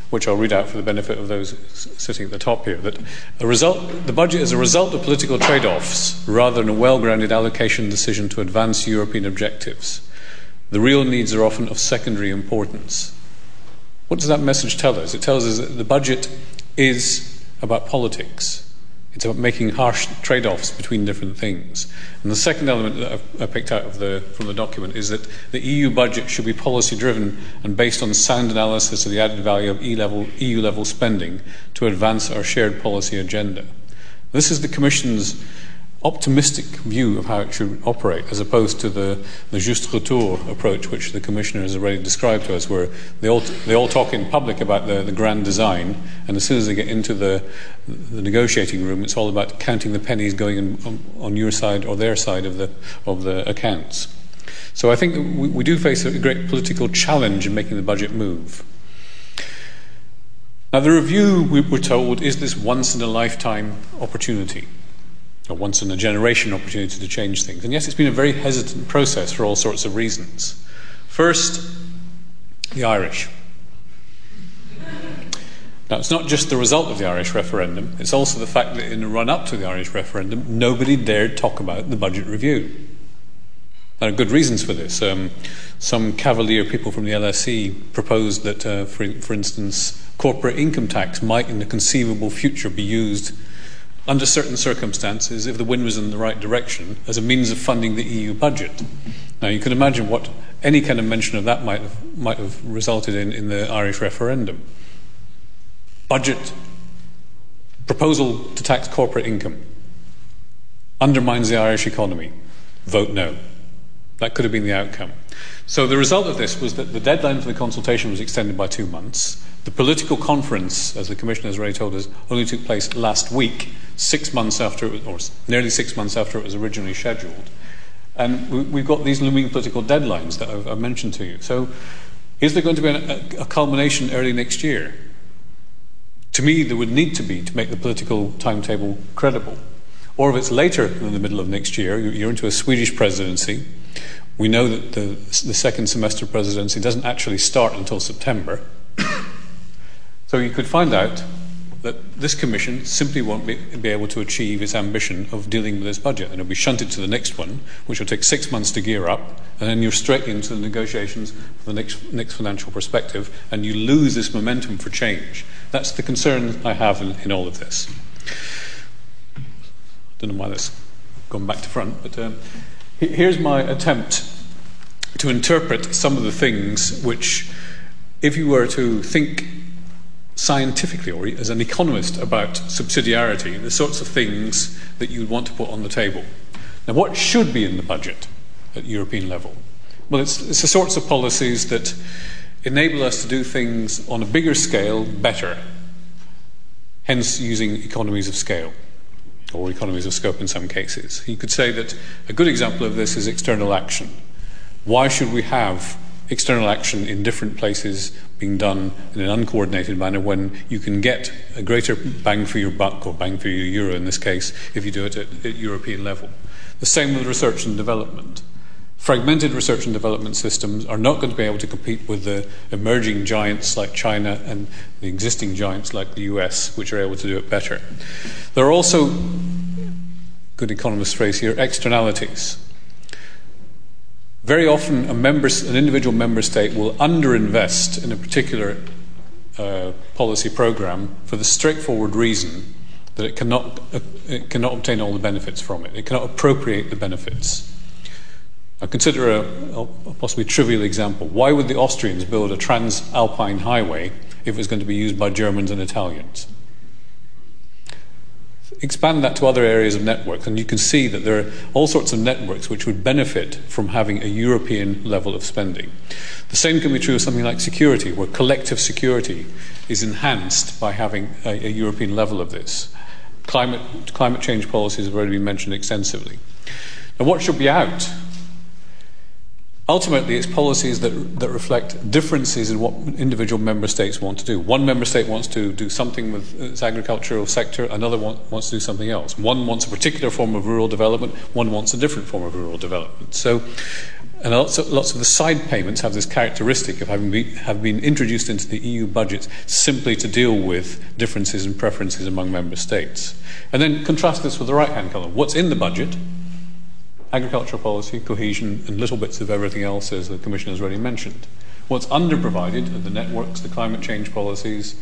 which 0.10 0.28
I'll 0.28 0.36
read 0.36 0.54
out 0.54 0.68
for 0.68 0.78
the 0.78 0.84
benefit 0.84 1.18
of 1.18 1.28
those 1.28 1.58
sitting 1.74 2.26
at 2.26 2.32
the 2.32 2.40
top 2.40 2.66
here. 2.66 2.78
That 2.78 2.98
result, 3.42 4.06
the 4.06 4.14
budget 4.14 4.42
is 4.42 4.52
a 4.52 4.58
result 4.58 4.94
of 4.94 5.04
political 5.04 5.38
trade 5.40 5.66
offs 5.66 6.26
rather 6.28 6.62
than 6.62 6.70
a 6.70 6.74
well 6.74 7.00
grounded 7.00 7.32
allocation 7.32 7.90
decision 7.90 8.30
to 8.30 8.42
advance 8.42 8.88
European 8.88 9.26
objectives. 9.26 10.08
The 10.70 10.80
real 10.80 11.04
needs 11.04 11.34
are 11.34 11.44
often 11.44 11.68
of 11.68 11.80
secondary 11.80 12.30
importance. 12.30 13.16
What 14.08 14.20
does 14.20 14.30
that 14.30 14.40
message 14.40 14.78
tell 14.78 15.00
us? 15.00 15.14
It 15.14 15.22
tells 15.22 15.46
us 15.46 15.60
that 15.60 15.76
the 15.78 15.84
budget 15.84 16.30
is 16.78 17.31
about 17.62 17.86
politics. 17.86 18.68
It's 19.14 19.26
about 19.26 19.38
making 19.38 19.70
harsh 19.72 20.08
trade 20.22 20.46
offs 20.46 20.72
between 20.72 21.04
different 21.04 21.38
things. 21.38 21.92
And 22.24 22.32
the 22.32 22.36
second 22.36 22.70
element 22.70 22.96
that 22.98 23.20
I 23.42 23.46
picked 23.46 23.72
out 23.72 23.94
the, 23.94 24.24
from 24.34 24.48
the 24.48 24.54
document 24.54 24.96
is 24.96 25.10
that 25.10 25.28
the 25.52 25.60
EU 25.60 25.90
budget 25.90 26.30
should 26.30 26.46
be 26.46 26.54
policy 26.54 26.96
driven 26.96 27.38
and 27.64 27.76
based 27.76 28.02
on 28.02 28.14
sound 28.14 28.52
analysis 28.52 29.06
of 29.06 29.12
the 29.12 29.20
added 29.20 29.40
value 29.40 29.70
of 29.70 29.84
EU 29.84 30.62
level 30.62 30.86
spending 30.86 31.42
to 31.74 31.88
advance 31.88 32.32
our 32.32 32.44
shared 32.44 32.82
policy 32.82 33.18
agenda. 33.18 33.66
This 34.32 34.50
is 34.50 34.62
the 34.62 34.70
Commission's 34.70 35.44
optimistic 36.04 36.66
view 36.66 37.20
of 37.20 37.26
how 37.26 37.42
it 37.42 37.54
should 37.54 37.80
operate, 37.86 38.26
as 38.32 38.40
opposed 38.40 38.80
to 38.80 38.90
the, 38.90 39.24
the 39.52 39.60
juste 39.60 39.94
retour 39.94 40.40
approach, 40.50 40.90
which 40.90 41.12
the 41.12 41.20
Commissioner 41.20 41.62
has 41.62 41.76
already 41.76 42.02
described 42.02 42.46
to 42.46 42.56
us, 42.56 42.68
where 42.70 42.88
they 43.22 43.30
all, 43.30 43.42
they 43.68 43.76
all 43.76 43.88
talk 43.88 44.12
in 44.12 44.28
public 44.30 44.62
about 44.62 44.88
the, 44.88 45.04
the 45.04 45.12
grand 45.12 45.46
design, 45.46 45.96
and 46.28 46.36
as 46.36 46.44
soon 46.44 46.58
as 46.58 46.66
they 46.66 46.74
get 46.74 46.88
into 46.88 47.14
the, 47.14 47.44
the 47.88 48.22
negotiating 48.22 48.84
room, 48.84 49.04
it's 49.04 49.16
all 49.16 49.30
about 49.30 49.60
counting 49.60 49.94
the 49.94 50.00
pennies 50.00 50.34
going 50.34 50.58
in, 50.58 50.86
on, 50.86 51.00
on 51.20 51.38
your 51.38 51.52
side 51.52 51.86
or 51.86 51.96
their 51.96 52.16
side 52.16 52.46
of 52.46 52.58
the, 52.58 52.72
of 53.06 53.22
the 53.22 53.48
accounts. 53.48 54.16
So 54.74 54.92
I 54.92 54.96
think 54.96 55.16
we, 55.38 55.50
we 55.50 55.64
do 55.64 55.78
face 55.78 56.04
a 56.04 56.18
great 56.18 56.48
political 56.48 56.90
challenge 56.90 57.46
in 57.46 57.54
making 57.54 57.78
the 57.78 57.84
budget 57.84 58.12
move. 58.12 58.64
Now, 60.74 60.80
the 60.80 60.92
review, 60.92 61.44
we 61.44 61.62
were 61.62 61.80
told, 61.80 62.24
is 62.24 62.40
this 62.40 62.56
once 62.56 62.96
in 62.96 63.02
a 63.02 63.08
lifetime 63.08 63.76
opportunity 64.00 64.68
a 65.52 65.54
once 65.54 65.82
in 65.82 65.92
a 65.92 65.98
generation 65.98 66.54
opportunity 66.54 67.00
to 67.00 67.08
change 67.08 67.44
things. 67.44 67.64
And 67.64 67.72
yes, 67.72 67.86
it's 67.86 67.96
been 67.96 68.08
a 68.08 68.12
very 68.12 68.32
hesitant 68.32 68.88
process 68.88 69.32
for 69.32 69.46
all 69.46 69.56
sorts 69.56 69.86
of 69.86 69.96
reasons. 69.96 70.66
First, 71.08 71.78
the 72.74 72.86
Irish. 72.86 73.30
Now, 75.90 75.98
it's 75.98 76.10
not 76.10 76.28
just 76.28 76.50
the 76.50 76.56
result 76.56 76.88
of 76.88 76.98
the 76.98 77.06
Irish 77.06 77.36
referendum, 77.36 77.98
it's 78.00 78.14
also 78.14 78.40
the 78.40 78.48
fact 78.48 78.76
that 78.76 78.90
in 78.90 79.02
the 79.02 79.08
run 79.08 79.30
up 79.30 79.46
to 79.48 79.58
the 79.58 79.66
Irish 79.66 79.94
referendum, 79.94 80.58
nobody 80.58 80.96
dared 80.96 81.36
talk 81.36 81.60
about 81.60 81.90
the 81.90 81.98
budget 81.98 82.26
review. 82.28 82.88
There 84.00 84.08
are 84.08 84.14
good 84.14 84.32
reasons 84.32 84.64
for 84.64 84.74
this. 84.74 85.02
Um, 85.02 85.30
some 85.80 86.14
cavalier 86.14 86.64
people 86.64 86.92
from 86.92 87.04
the 87.04 87.12
LSE 87.12 87.92
proposed 87.94 88.44
that, 88.44 88.66
uh, 88.66 88.86
for, 88.86 89.12
for 89.12 89.34
instance, 89.34 90.02
corporate 90.18 90.58
income 90.58 90.88
tax 90.88 91.22
might, 91.22 91.50
in 91.50 91.60
the 91.60 91.66
conceivable 91.66 92.30
future, 92.30 92.70
be 92.70 92.82
used 92.82 93.36
under 94.08 94.26
certain 94.26 94.58
circumstances, 94.58 95.46
if 95.46 95.58
the 95.58 95.64
wind 95.64 95.84
was 95.84 95.98
in 95.98 96.12
the 96.12 96.18
right 96.18 96.40
direction, 96.40 96.98
as 97.08 97.18
a 97.18 97.22
means 97.22 97.52
of 97.52 97.58
funding 97.58 97.96
the 97.96 98.04
EU 98.04 98.34
budget. 98.34 98.84
Now, 99.42 99.48
you 99.48 99.60
can 99.60 99.72
imagine 99.72 100.10
what 100.10 100.30
any 100.64 100.82
kind 100.82 101.00
of 101.00 101.06
mention 101.06 101.38
of 101.38 101.44
that 101.46 101.64
might 101.64 101.82
have, 101.82 102.18
might 102.18 102.38
have 102.38 102.64
resulted 102.66 103.16
in 103.16 103.32
in 103.32 103.50
the 103.50 103.70
Irish 103.72 104.02
referendum. 104.02 104.64
Budget, 106.08 106.54
proposal 107.88 108.44
to 108.56 108.64
tax 108.64 108.88
corporate 108.88 109.26
income, 109.26 109.62
undermines 111.00 111.50
the 111.50 111.58
Irish 111.58 111.88
economy. 111.88 112.32
Vote 112.86 113.12
no. 113.12 113.36
That 114.22 114.36
could 114.36 114.46
have 114.46 114.52
been 114.52 114.66
the 114.66 114.74
outcome. 114.74 115.14
So 115.66 115.88
the 115.88 115.98
result 115.98 116.28
of 116.28 116.38
this 116.38 116.62
was 116.62 116.76
that 116.76 116.94
the 116.94 117.00
deadline 117.00 117.42
for 117.42 117.48
the 117.48 117.56
consultation 117.56 118.12
was 118.12 118.20
extended 118.20 118.56
by 118.56 118.68
two 118.68 118.86
months. 118.86 119.44
The 119.64 119.72
political 119.72 120.16
conference, 120.16 120.96
as 120.96 121.08
the 121.08 121.16
Commissioner 121.16 121.48
has 121.48 121.58
already 121.58 121.74
told 121.74 121.96
us, 121.96 122.08
only 122.30 122.46
took 122.46 122.64
place 122.64 122.94
last 122.94 123.32
week, 123.32 123.70
six 123.96 124.32
months 124.32 124.62
after 124.62 124.86
it 124.86 125.04
was, 125.04 125.32
or 125.32 125.34
nearly 125.48 125.72
six 125.72 125.98
months 125.98 126.16
after 126.16 126.38
it 126.38 126.44
was 126.44 126.54
originally 126.54 126.94
scheduled. 126.94 127.50
And 128.16 128.72
we, 128.72 128.82
have 128.82 128.88
got 128.88 129.04
these 129.04 129.24
looming 129.24 129.50
political 129.50 129.82
deadlines 129.82 130.38
that 130.38 130.50
I've, 130.50 130.68
I've, 130.68 130.78
mentioned 130.78 131.16
to 131.16 131.26
you. 131.26 131.42
So, 131.42 131.70
is 132.40 132.54
there 132.54 132.62
going 132.62 132.76
to 132.76 132.82
be 132.84 132.90
a, 132.90 133.42
a 133.42 133.46
culmination 133.46 134.12
early 134.12 134.34
next 134.34 134.64
year? 134.64 134.94
To 136.34 136.44
me, 136.44 136.62
there 136.62 136.78
would 136.78 136.92
need 136.92 137.16
to 137.16 137.24
be 137.24 137.42
to 137.42 137.58
make 137.58 137.72
the 137.72 137.76
political 137.76 138.34
timetable 138.34 139.00
credible. 139.16 139.58
Or 140.16 140.30
if 140.30 140.36
it's 140.36 140.52
later 140.52 140.88
than 140.88 141.12
the 141.12 141.20
middle 141.20 141.40
of 141.40 141.50
next 141.50 141.76
year, 141.80 141.98
you're 141.98 142.30
into 142.30 142.46
a 142.46 142.52
Swedish 142.52 142.96
presidency. 142.96 143.66
We 144.42 144.48
know 144.48 144.68
that 144.68 144.94
the, 144.94 145.02
the 145.46 145.54
second 145.54 145.86
semester 145.86 146.26
presidency 146.26 146.80
doesn't 146.80 147.06
actually 147.06 147.38
start 147.38 147.74
until 147.74 148.00
September. 148.00 148.62
so 150.26 150.38
you 150.40 150.50
could 150.50 150.66
find 150.66 150.96
out 150.96 151.24
that 151.84 152.14
this 152.16 152.34
commission 152.34 152.84
simply 152.84 153.22
won't 153.22 153.46
be, 153.46 153.58
be, 153.58 153.90
able 153.90 154.08
to 154.08 154.20
achieve 154.20 154.64
its 154.64 154.74
ambition 154.74 155.28
of 155.32 155.48
dealing 155.52 155.76
with 155.76 155.84
this 155.84 156.00
budget. 156.00 156.32
And 156.32 156.40
it'll 156.40 156.50
be 156.50 156.56
shunted 156.56 156.90
to 156.90 157.02
the 157.02 157.08
next 157.08 157.38
one, 157.38 157.60
which 157.86 158.00
will 158.00 158.08
take 158.08 158.24
six 158.24 158.52
months 158.52 158.72
to 158.72 158.82
gear 158.82 159.08
up, 159.08 159.20
and 159.60 159.70
then 159.70 159.84
you're 159.84 159.92
straight 159.92 160.24
into 160.24 160.56
the 160.56 160.60
negotiations 160.60 161.34
for 161.60 161.66
the 161.66 161.74
next, 161.74 162.12
next 162.12 162.34
financial 162.34 162.72
perspective, 162.72 163.30
and 163.52 163.64
you 163.64 163.76
lose 163.76 164.16
this 164.16 164.34
momentum 164.34 164.80
for 164.80 164.90
change. 164.90 165.46
That's 165.70 165.92
the 165.92 166.02
concern 166.02 166.60
I 166.66 166.74
have 166.74 167.00
in, 167.00 167.12
in 167.24 167.32
all 167.32 167.48
of 167.48 167.60
this. 167.60 167.88
I 169.38 169.42
don't 170.18 170.32
know 170.32 170.42
why 170.42 170.50
that's 170.50 170.76
gone 171.30 171.46
back 171.46 171.58
to 171.58 171.70
front, 171.70 172.02
but 172.02 172.18
um, 172.18 172.40
here's 173.08 173.40
my 173.40 173.62
attempt 173.62 174.24
to 175.18 175.30
interpret 175.30 175.96
some 175.96 176.18
of 176.18 176.24
the 176.24 176.32
things 176.32 177.04
which, 177.04 177.50
if 178.22 178.38
you 178.38 178.48
were 178.48 178.68
to 178.68 179.02
think 179.02 179.46
scientifically 180.36 181.12
or 181.12 181.28
as 181.28 181.50
an 181.50 181.62
economist 181.62 182.18
about 182.18 182.54
subsidiarity, 182.54 183.60
the 183.62 183.72
sorts 183.72 184.02
of 184.02 184.08
things 184.08 184.80
that 185.00 185.10
you'd 185.10 185.30
want 185.30 185.48
to 185.48 185.54
put 185.54 185.70
on 185.70 185.84
the 185.84 185.90
table. 185.90 186.24
Now, 186.88 186.94
what 186.94 187.18
should 187.18 187.54
be 187.54 187.66
in 187.66 187.78
the 187.78 187.84
budget 187.84 188.28
at 188.76 188.86
European 188.86 189.28
level? 189.28 189.56
Well, 190.10 190.22
it's, 190.22 190.42
it's 190.42 190.62
the 190.62 190.68
sorts 190.68 190.96
of 190.96 191.08
policies 191.08 191.70
that 191.70 191.96
enable 192.64 193.04
us 193.04 193.24
to 193.24 193.28
do 193.28 193.44
things 193.44 194.08
on 194.10 194.22
a 194.22 194.26
bigger 194.26 194.54
scale 194.54 195.04
better, 195.06 195.58
hence 197.04 197.40
using 197.40 197.76
economies 197.78 198.28
of 198.28 198.36
scale 198.36 198.74
or 199.54 199.70
economies 199.70 200.06
of 200.06 200.14
scope 200.14 200.42
in 200.42 200.48
some 200.48 200.68
cases. 200.68 201.24
You 201.28 201.38
could 201.38 201.52
say 201.52 201.72
that 201.72 201.98
a 202.30 202.34
good 202.34 202.48
example 202.48 202.86
of 202.86 202.96
this 202.96 203.18
is 203.18 203.28
external 203.28 203.74
action. 203.74 204.10
Why 204.86 205.08
should 205.08 205.32
we 205.32 205.44
have 205.44 205.98
external 206.30 206.70
action 206.70 207.08
in 207.08 207.24
different 207.24 207.58
places 207.58 208.12
being 208.40 208.58
done 208.58 208.92
in 209.14 209.22
an 209.22 209.30
uncoordinated 209.30 209.98
manner 209.98 210.20
when 210.20 210.58
you 210.70 210.80
can 210.80 211.02
get 211.02 211.32
a 211.56 211.62
greater 211.62 211.96
bang 211.96 212.46
for 212.46 212.58
your 212.58 212.72
buck 212.72 213.06
or 213.06 213.14
bang 213.14 213.38
for 213.38 213.50
your 213.50 213.66
euro 213.66 213.94
in 213.94 214.06
this 214.06 214.18
case 214.18 214.54
if 214.74 214.86
you 214.86 214.92
do 214.92 215.06
it 215.06 215.18
at, 215.18 215.28
at 215.46 215.56
European 215.56 216.04
level. 216.04 216.30
The 216.80 216.86
same 216.86 217.14
with 217.14 217.28
research 217.28 217.66
and 217.66 217.76
development. 217.78 218.42
Fragmented 219.02 219.54
research 219.54 219.86
and 219.86 219.94
development 219.96 220.36
systems 220.36 220.86
are 220.86 220.96
not 220.96 221.16
going 221.16 221.32
to 221.32 221.36
be 221.36 221.42
able 221.42 221.58
to 221.58 221.66
compete 221.66 222.08
with 222.08 222.24
the 222.24 222.48
emerging 222.70 223.26
giants 223.26 223.76
like 223.76 223.96
China 223.96 224.40
and 224.46 224.68
the 225.00 225.08
existing 225.08 225.56
giants 225.56 225.92
like 225.92 226.14
the 226.14 226.22
US, 226.34 226.78
which 226.78 226.94
are 226.94 227.00
able 227.00 227.16
to 227.16 227.26
do 227.26 227.36
it 227.36 227.50
better. 227.50 227.82
There 228.54 228.64
are 228.64 228.72
also, 228.72 229.10
good 230.56 230.70
economist 230.70 231.16
phrase 231.16 231.40
here, 231.40 231.60
externalities. 231.60 232.64
Very 234.44 234.68
often, 234.68 235.10
a 235.10 235.16
member, 235.16 235.50
an 235.66 235.76
individual 235.76 236.16
member 236.16 236.44
state 236.44 236.76
will 236.76 236.94
underinvest 236.94 238.04
in 238.04 238.12
a 238.12 238.16
particular 238.16 238.78
uh, 239.58 239.94
policy 240.14 240.48
program 240.48 241.16
for 241.26 241.38
the 241.38 241.44
straightforward 241.44 242.16
reason 242.16 242.76
that 243.16 243.26
it 243.26 243.36
cannot, 243.36 243.80
uh, 243.96 244.00
it 244.28 244.52
cannot 244.52 244.74
obtain 244.74 245.02
all 245.02 245.12
the 245.12 245.18
benefits 245.18 245.60
from 245.60 245.88
it. 245.88 245.96
It 245.96 246.06
cannot 246.06 246.24
appropriate 246.24 246.92
the 246.92 246.96
benefits. 246.96 247.71
Now, 248.82 248.88
consider 248.88 249.32
a, 249.32 249.42
a 249.82 250.14
possibly 250.16 250.44
trivial 250.44 250.82
example. 250.82 251.28
Why 251.28 251.52
would 251.52 251.68
the 251.68 251.76
Austrians 251.76 252.26
build 252.26 252.52
a 252.52 252.58
trans-Alpine 252.58 253.60
highway 253.60 254.08
if 254.44 254.56
it 254.56 254.58
was 254.58 254.68
going 254.68 254.80
to 254.80 254.86
be 254.86 254.96
used 254.96 255.20
by 255.20 255.30
Germans 255.30 255.70
and 255.70 255.80
Italians? 255.80 256.48
expand 258.82 259.24
that 259.24 259.36
to 259.36 259.46
other 259.46 259.64
areas 259.64 259.96
of 259.96 260.04
networks, 260.04 260.48
and 260.48 260.58
you 260.58 260.66
can 260.66 260.78
see 260.78 261.08
that 261.08 261.24
there 261.24 261.40
are 261.40 261.52
all 261.74 261.88
sorts 261.88 262.14
of 262.14 262.20
networks 262.20 262.70
which 262.70 262.86
would 262.86 263.04
benefit 263.04 263.56
from 263.68 263.90
having 263.90 264.24
a 264.24 264.28
European 264.28 265.04
level 265.04 265.36
of 265.36 265.44
spending. 265.44 265.92
The 266.50 266.56
same 266.56 266.80
can 266.82 266.92
be 266.92 267.00
true 267.00 267.16
of 267.16 267.22
something 267.22 267.44
like 267.44 267.60
security, 267.60 268.12
where 268.12 268.28
collective 268.28 268.80
security 268.80 269.46
is 269.88 270.04
enhanced 270.04 270.80
by 270.80 270.94
having 270.94 271.30
a, 271.46 271.52
a 271.66 271.70
European 271.70 272.16
level 272.16 272.42
of 272.42 272.52
this. 272.52 272.94
Climate, 273.44 274.14
climate 274.14 274.42
change 274.42 274.70
policies 274.72 275.06
have 275.06 275.16
already 275.16 275.34
been 275.34 275.44
mentioned 275.44 275.74
extensively. 275.74 276.40
Now, 277.20 277.26
what 277.26 277.42
should 277.42 277.60
be 277.60 277.70
out 277.70 278.10
Ultimately, 279.90 280.38
it's 280.38 280.48
policies 280.48 281.00
that, 281.00 281.10
that 281.40 281.50
reflect 281.50 282.10
differences 282.10 282.70
in 282.70 282.80
what 282.80 282.94
individual 283.20 283.60
member 283.60 283.88
states 283.88 284.22
want 284.22 284.40
to 284.40 284.46
do. 284.46 284.60
One 284.60 284.86
member 284.86 285.06
state 285.06 285.28
wants 285.28 285.48
to 285.50 285.74
do 285.74 285.90
something 285.90 286.32
with 286.32 286.62
its 286.62 286.84
agricultural 286.84 287.46
sector, 287.48 287.86
another 287.86 288.18
one 288.18 288.38
wants 288.52 288.70
to 288.70 288.76
do 288.76 288.80
something 288.80 289.10
else. 289.10 289.38
One 289.38 289.66
wants 289.66 289.86
a 289.86 289.90
particular 289.90 290.30
form 290.30 290.56
of 290.56 290.68
rural 290.68 290.88
development, 290.88 291.36
one 291.54 291.72
wants 291.72 291.94
a 291.94 291.98
different 291.98 292.28
form 292.28 292.44
of 292.44 292.56
rural 292.56 292.78
development. 292.78 293.34
So, 293.34 293.62
and 294.44 294.54
lots 294.54 294.78
of, 294.78 294.92
lots 294.92 295.12
of 295.14 295.20
the 295.20 295.26
side 295.26 295.64
payments 295.64 296.02
have 296.02 296.14
this 296.14 296.26
characteristic 296.26 297.02
of 297.02 297.08
having 297.08 297.32
been, 297.32 297.48
have 297.58 297.82
been 297.82 298.00
introduced 298.00 298.50
into 298.50 298.68
the 298.68 298.80
EU 298.80 299.08
budget 299.08 299.48
simply 299.66 300.16
to 300.16 300.28
deal 300.28 300.58
with 300.58 301.04
differences 301.18 301.66
and 301.66 301.78
preferences 301.78 302.28
among 302.28 302.52
member 302.52 302.76
states. 302.76 303.40
And 303.74 303.82
then 303.82 304.06
contrast 304.06 304.44
this 304.44 304.58
with 304.58 304.68
the 304.68 304.74
right 304.74 304.90
hand 304.90 305.12
column. 305.12 305.36
What's 305.36 305.56
in 305.56 305.70
the 305.70 305.76
budget? 305.76 306.16
Agricultural 307.34 307.82
policy, 307.82 308.20
cohesion, 308.20 308.84
and 308.88 309.00
little 309.00 309.18
bits 309.18 309.42
of 309.42 309.50
everything 309.50 309.84
else, 309.84 310.12
as 310.12 310.30
the 310.30 310.38
Commission 310.38 310.72
has 310.72 310.82
already 310.82 310.98
mentioned. 310.98 311.48
What's 311.88 312.06
underprovided 312.08 312.94
are 312.96 313.00
the 313.00 313.10
networks, 313.10 313.62
the 313.62 313.70
climate 313.70 314.02
change 314.02 314.34
policies, 314.34 314.96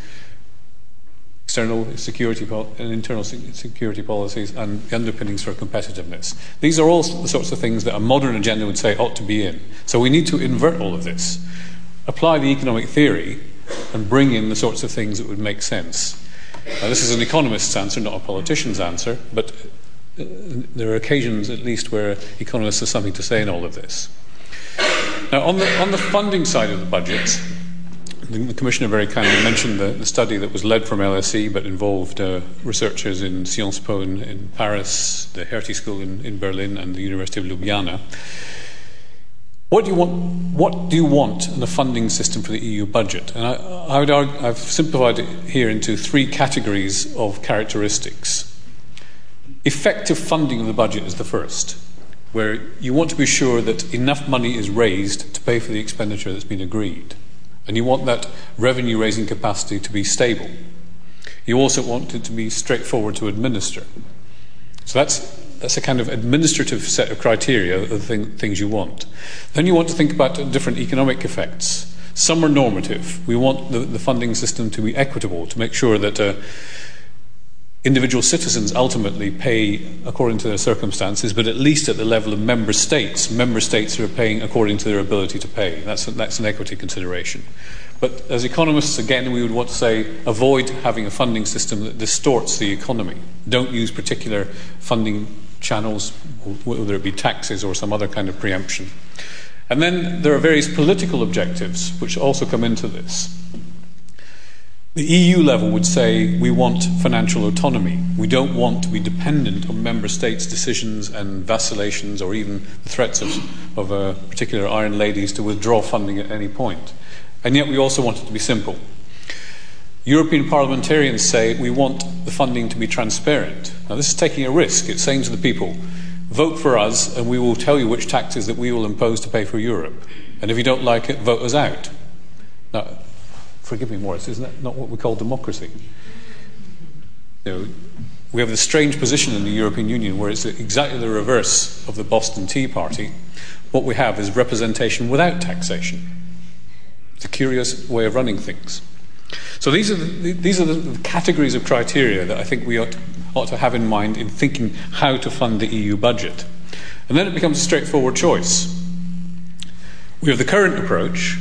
external 1.45 1.97
security 1.97 2.47
and 2.77 2.91
internal 2.91 3.23
security 3.23 4.03
policies, 4.03 4.55
and 4.55 4.83
the 4.83 4.95
underpinnings 4.95 5.41
for 5.41 5.53
competitiveness. 5.53 6.35
These 6.59 6.79
are 6.79 6.87
all 6.87 7.01
the 7.01 7.27
sorts 7.27 7.51
of 7.51 7.57
things 7.57 7.85
that 7.85 7.95
a 7.95 7.99
modern 7.99 8.35
agenda 8.35 8.67
would 8.67 8.77
say 8.77 8.95
ought 8.97 9.15
to 9.15 9.23
be 9.23 9.43
in. 9.43 9.59
So 9.87 9.99
we 9.99 10.11
need 10.11 10.27
to 10.27 10.37
invert 10.37 10.79
all 10.79 10.93
of 10.93 11.03
this, 11.03 11.43
apply 12.05 12.37
the 12.37 12.51
economic 12.51 12.87
theory, 12.87 13.39
and 13.93 14.07
bring 14.07 14.33
in 14.33 14.49
the 14.49 14.55
sorts 14.55 14.83
of 14.83 14.91
things 14.91 15.17
that 15.17 15.27
would 15.27 15.39
make 15.39 15.63
sense. 15.63 16.23
Now, 16.65 16.87
this 16.87 17.03
is 17.03 17.11
an 17.11 17.21
economist's 17.21 17.75
answer, 17.75 17.99
not 17.99 18.13
a 18.13 18.19
politician's 18.19 18.79
answer, 18.79 19.17
but 19.33 19.51
there 20.19 20.91
are 20.91 20.95
occasions 20.95 21.49
at 21.49 21.59
least 21.59 21.91
where 21.91 22.17
economists 22.39 22.81
have 22.81 22.89
something 22.89 23.13
to 23.13 23.23
say 23.23 23.41
in 23.41 23.49
all 23.49 23.65
of 23.65 23.75
this. 23.75 24.09
Now, 25.31 25.41
on 25.41 25.57
the, 25.57 25.81
on 25.81 25.91
the 25.91 25.97
funding 25.97 26.45
side 26.45 26.69
of 26.71 26.79
the 26.79 26.85
budget, 26.85 27.39
the 28.29 28.53
Commissioner 28.53 28.87
very 28.87 29.07
kindly 29.07 29.43
mentioned 29.43 29.79
the, 29.79 29.87
the, 29.87 30.05
study 30.05 30.37
that 30.37 30.51
was 30.51 30.63
led 30.63 30.87
from 30.87 30.99
LSE 30.99 31.51
but 31.51 31.65
involved 31.65 32.21
uh, 32.21 32.41
researchers 32.63 33.21
in 33.21 33.45
Sciences 33.45 33.79
Po 33.79 34.01
in, 34.01 34.21
in, 34.21 34.49
Paris, 34.49 35.25
the 35.33 35.45
Hertie 35.45 35.73
School 35.73 35.99
in, 35.99 36.23
in, 36.25 36.37
Berlin, 36.37 36.77
and 36.77 36.95
the 36.95 37.01
University 37.01 37.39
of 37.39 37.45
Ljubljana. 37.45 37.99
What 39.69 39.85
do 39.85 39.91
you 39.91 39.97
want? 39.97 40.11
What 40.53 40.89
do 40.89 40.95
you 40.95 41.05
want 41.05 41.47
in 41.47 41.59
the 41.59 41.67
funding 41.67 42.09
system 42.09 42.41
for 42.41 42.51
the 42.51 42.59
EU 42.59 42.85
budget? 42.85 43.35
And 43.35 43.45
I, 43.45 43.53
I 43.53 43.99
would 43.99 44.09
argue, 44.09 44.35
I've 44.39 44.57
simplified 44.57 45.19
it 45.19 45.27
here 45.45 45.69
into 45.69 45.95
three 45.95 46.25
categories 46.25 47.15
of 47.15 47.43
characteristics. 47.43 48.48
Effective 49.65 50.17
funding 50.17 50.61
of 50.61 50.67
the 50.67 50.73
budget 50.73 51.03
is 51.03 51.15
the 51.15 51.23
first, 51.23 51.77
where 52.31 52.55
you 52.79 52.93
want 52.93 53.09
to 53.09 53.15
be 53.15 53.25
sure 53.25 53.61
that 53.61 53.93
enough 53.93 54.27
money 54.27 54.55
is 54.55 54.69
raised 54.69 55.33
to 55.33 55.41
pay 55.41 55.59
for 55.59 55.71
the 55.71 55.79
expenditure 55.79 56.31
that's 56.31 56.43
been 56.43 56.61
agreed 56.61 57.15
and 57.69 57.77
you 57.77 57.83
want 57.83 58.07
that 58.07 58.27
revenue 58.57 58.97
raising 58.97 59.27
capacity 59.27 59.79
to 59.79 59.93
be 59.93 60.03
stable. 60.03 60.49
You 61.45 61.59
also 61.59 61.83
want 61.83 62.15
it 62.15 62.23
to 62.23 62.31
be 62.31 62.49
straightforward 62.49 63.15
to 63.17 63.27
administer. 63.27 63.83
So 64.85 64.97
that's, 64.97 65.19
that's 65.59 65.77
a 65.77 65.81
kind 65.81 66.01
of 66.01 66.09
administrative 66.09 66.81
set 66.81 67.11
of 67.11 67.19
criteria 67.19 67.79
of 67.83 67.89
the 67.89 67.99
thing, 67.99 68.31
things 68.37 68.59
you 68.59 68.67
want. 68.67 69.05
Then 69.53 69.67
you 69.67 69.75
want 69.75 69.87
to 69.89 69.93
think 69.93 70.11
about 70.11 70.33
different 70.51 70.79
economic 70.79 71.23
effects. 71.23 71.95
Some 72.15 72.43
are 72.43 72.49
normative. 72.49 73.25
We 73.27 73.35
want 73.35 73.71
the, 73.71 73.79
the 73.79 73.99
funding 73.99 74.33
system 74.33 74.71
to 74.71 74.81
be 74.81 74.95
equitable, 74.95 75.45
to 75.45 75.59
make 75.59 75.75
sure 75.75 75.99
that 75.99 76.19
uh, 76.19 76.33
individual 77.85 78.21
citizens 78.21 78.75
ultimately 78.75 79.31
pay 79.31 79.81
according 80.05 80.37
to 80.39 80.49
their 80.49 80.57
circumstances, 80.57 81.31
but 81.31 81.47
at 81.47 81.55
least 81.55 81.87
at 81.87 81.95
the 81.95 82.03
level 82.03 82.33
of 82.33 82.39
member 82.39 82.73
states, 82.73 83.31
member 83.31 83.61
states 83.61 83.97
are 83.99 84.07
paying 84.07 84.41
according 84.41 84.77
to 84.77 84.85
their 84.85 84.99
ability 84.99 85.39
to 85.39 85.47
pay. 85.47 85.79
That's, 85.81 86.07
a, 86.07 86.11
that's 86.11 86.39
an 86.39 86.45
equity 86.45 86.75
consideration. 86.75 87.43
But 88.01 88.29
as 88.29 88.43
economists, 88.43 88.97
again, 88.97 89.31
we 89.31 89.41
would 89.41 89.51
want 89.51 89.69
to 89.69 89.75
say 89.75 90.17
avoid 90.25 90.69
having 90.69 91.05
a 91.05 91.11
funding 91.11 91.45
system 91.45 91.81
that 91.85 91.97
distorts 91.97 92.57
the 92.57 92.71
economy. 92.71 93.17
Don't 93.47 93.71
use 93.71 93.91
particular 93.91 94.45
funding 94.79 95.27
channels, 95.59 96.11
whether 96.65 96.95
it 96.95 97.03
be 97.03 97.11
taxes 97.11 97.63
or 97.63 97.75
some 97.75 97.93
other 97.93 98.07
kind 98.07 98.29
of 98.29 98.39
preemption. 98.39 98.89
And 99.69 99.81
then 99.81 100.21
there 100.21 100.33
are 100.33 100.39
various 100.39 100.73
political 100.73 101.21
objectives 101.21 101.97
which 102.01 102.17
also 102.17 102.45
come 102.45 102.63
into 102.63 102.87
this. 102.87 103.35
The 104.95 105.05
EU 105.05 105.43
level 105.43 105.69
would 105.69 105.85
say 105.85 106.39
we 106.39 106.49
want 106.49 106.83
financial 106.83 107.47
autonomy. 107.47 108.03
We 108.17 108.25
don't 108.25 108.55
want 108.55 108.83
to 108.83 108.89
be 108.89 108.99
dependent 108.99 109.69
on 109.69 109.83
member 109.83 110.07
states' 110.07 110.47
decisions 110.47 111.11
and 111.11 111.45
vacillations 111.45 112.23
or 112.23 112.33
even 112.33 112.63
the 112.83 112.89
threats 112.89 113.21
of, 113.21 113.77
of 113.77 113.91
uh, 113.91 114.13
particular 114.29 114.67
iron 114.67 114.97
ladies 114.97 115.31
to 115.33 115.43
withdraw 115.43 115.83
funding 115.83 116.17
at 116.17 116.31
any 116.31 116.47
point. 116.47 116.93
And 117.43 117.55
yet 117.55 117.67
we 117.67 117.77
also 117.77 118.01
want 118.01 118.17
it 118.17 118.25
to 118.25 118.33
be 118.33 118.39
simple. 118.39 118.79
European 120.05 120.49
parliamentarians 120.49 121.23
say 121.23 121.59
we 121.61 121.69
want 121.69 122.03
the 122.25 122.31
funding 122.31 122.67
to 122.69 122.75
be 122.75 122.87
transparent. 122.87 123.71
Now, 123.87 123.95
this 123.95 124.07
is 124.07 124.15
taking 124.15 124.43
a 124.43 124.51
risk. 124.51 124.89
It's 124.89 125.03
saying 125.03 125.21
to 125.23 125.29
the 125.29 125.37
people, 125.37 125.77
vote 126.29 126.57
for 126.57 126.79
us 126.79 127.15
and 127.15 127.29
we 127.29 127.37
will 127.37 127.55
tell 127.55 127.77
you 127.77 127.87
which 127.87 128.07
taxes 128.07 128.47
that 128.47 128.57
we 128.57 128.71
will 128.71 128.85
impose 128.85 129.19
to 129.19 129.29
pay 129.29 129.45
for 129.45 129.59
Europe. 129.59 130.03
And 130.41 130.49
if 130.49 130.57
you 130.57 130.63
don't 130.63 130.83
like 130.83 131.11
it, 131.11 131.19
vote 131.19 131.43
us 131.43 131.53
out. 131.53 131.91
Now, 132.73 132.97
forgive 133.69 133.91
me, 133.91 133.97
Morris, 133.97 134.27
isn't 134.27 134.43
that 134.43 134.63
not 134.63 134.73
what 134.73 134.89
we 134.89 134.97
call 134.97 135.13
democracy? 135.13 135.69
You 137.45 137.51
know, 137.51 137.67
we 138.31 138.41
have 138.41 138.49
this 138.49 138.61
strange 138.61 138.99
position 138.99 139.35
in 139.35 139.43
the 139.43 139.51
European 139.51 139.87
Union 139.87 140.17
where 140.17 140.31
it's 140.31 140.43
exactly 140.43 140.97
the 140.97 141.07
reverse 141.07 141.87
of 141.87 141.95
the 141.95 142.03
Boston 142.03 142.47
Tea 142.47 142.67
Party. 142.67 143.11
What 143.69 143.83
we 143.83 143.93
have 143.93 144.19
is 144.19 144.35
representation 144.35 145.07
without 145.07 145.39
taxation. 145.39 146.01
It's 147.15 147.25
a 147.25 147.29
curious 147.29 147.87
way 147.87 148.05
of 148.05 148.15
running 148.15 148.39
things. 148.39 148.81
So 149.59 149.69
these 149.69 149.91
are 149.91 149.95
the, 149.95 150.31
these 150.31 150.59
are 150.59 150.65
the 150.65 150.97
categories 151.03 151.53
of 151.53 151.63
criteria 151.63 152.25
that 152.25 152.37
I 152.37 152.43
think 152.43 152.65
we 152.65 152.79
ought 152.79 152.97
ought 153.35 153.49
to 153.49 153.57
have 153.57 153.75
in 153.75 153.85
mind 153.85 154.17
in 154.17 154.27
thinking 154.27 154.73
how 154.93 155.15
to 155.17 155.29
fund 155.29 155.59
the 155.59 155.67
EU 155.67 155.95
budget. 155.95 156.43
And 157.07 157.15
then 157.15 157.27
it 157.27 157.35
becomes 157.35 157.59
a 157.59 157.61
straightforward 157.61 158.15
choice. 158.15 158.75
We 160.21 160.29
have 160.29 160.39
the 160.39 160.45
current 160.45 160.83
approach, 160.83 161.37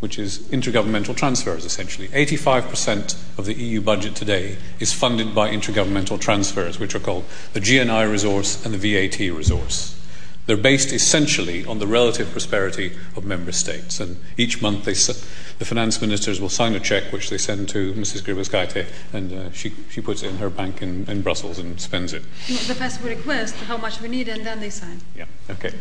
which 0.00 0.18
is 0.18 0.38
intergovernmental 0.50 1.16
transfers, 1.16 1.64
essentially. 1.64 2.08
85% 2.08 3.16
of 3.38 3.46
the 3.46 3.54
EU 3.54 3.80
budget 3.80 4.14
today 4.14 4.56
is 4.78 4.92
funded 4.92 5.34
by 5.34 5.50
intergovernmental 5.50 6.20
transfers, 6.20 6.78
which 6.78 6.94
are 6.94 7.00
called 7.00 7.24
the 7.52 7.60
GNI 7.60 8.10
resource 8.10 8.64
and 8.64 8.72
the 8.72 8.78
VAT 8.78 9.18
resource. 9.18 9.94
They're 10.46 10.56
based 10.56 10.94
essentially 10.94 11.66
on 11.66 11.78
the 11.78 11.86
relative 11.86 12.30
prosperity 12.30 12.92
of 13.16 13.24
member 13.24 13.52
states. 13.52 14.00
And 14.00 14.16
each 14.38 14.62
month, 14.62 14.84
they, 14.84 14.94
the 14.94 15.64
finance 15.66 16.00
ministers 16.00 16.40
will 16.40 16.48
sign 16.48 16.74
a 16.74 16.80
cheque 16.80 17.12
which 17.12 17.28
they 17.28 17.36
send 17.36 17.68
to 17.70 17.92
Mrs. 17.92 18.22
Grybauskaite, 18.22 18.86
and 19.12 19.30
uh, 19.30 19.52
she, 19.52 19.74
she 19.90 20.00
puts 20.00 20.22
it 20.22 20.30
in 20.30 20.38
her 20.38 20.48
bank 20.48 20.80
in, 20.80 21.04
in 21.06 21.20
Brussels 21.20 21.58
and 21.58 21.78
spends 21.78 22.14
it. 22.14 22.22
The 22.46 22.74
first 22.74 23.02
we 23.02 23.10
request 23.10 23.56
how 23.56 23.76
much 23.76 24.00
we 24.00 24.08
need, 24.08 24.28
and 24.28 24.46
then 24.46 24.60
they 24.60 24.70
sign. 24.70 25.02
Yeah, 25.14 25.26
okay. 25.50 25.72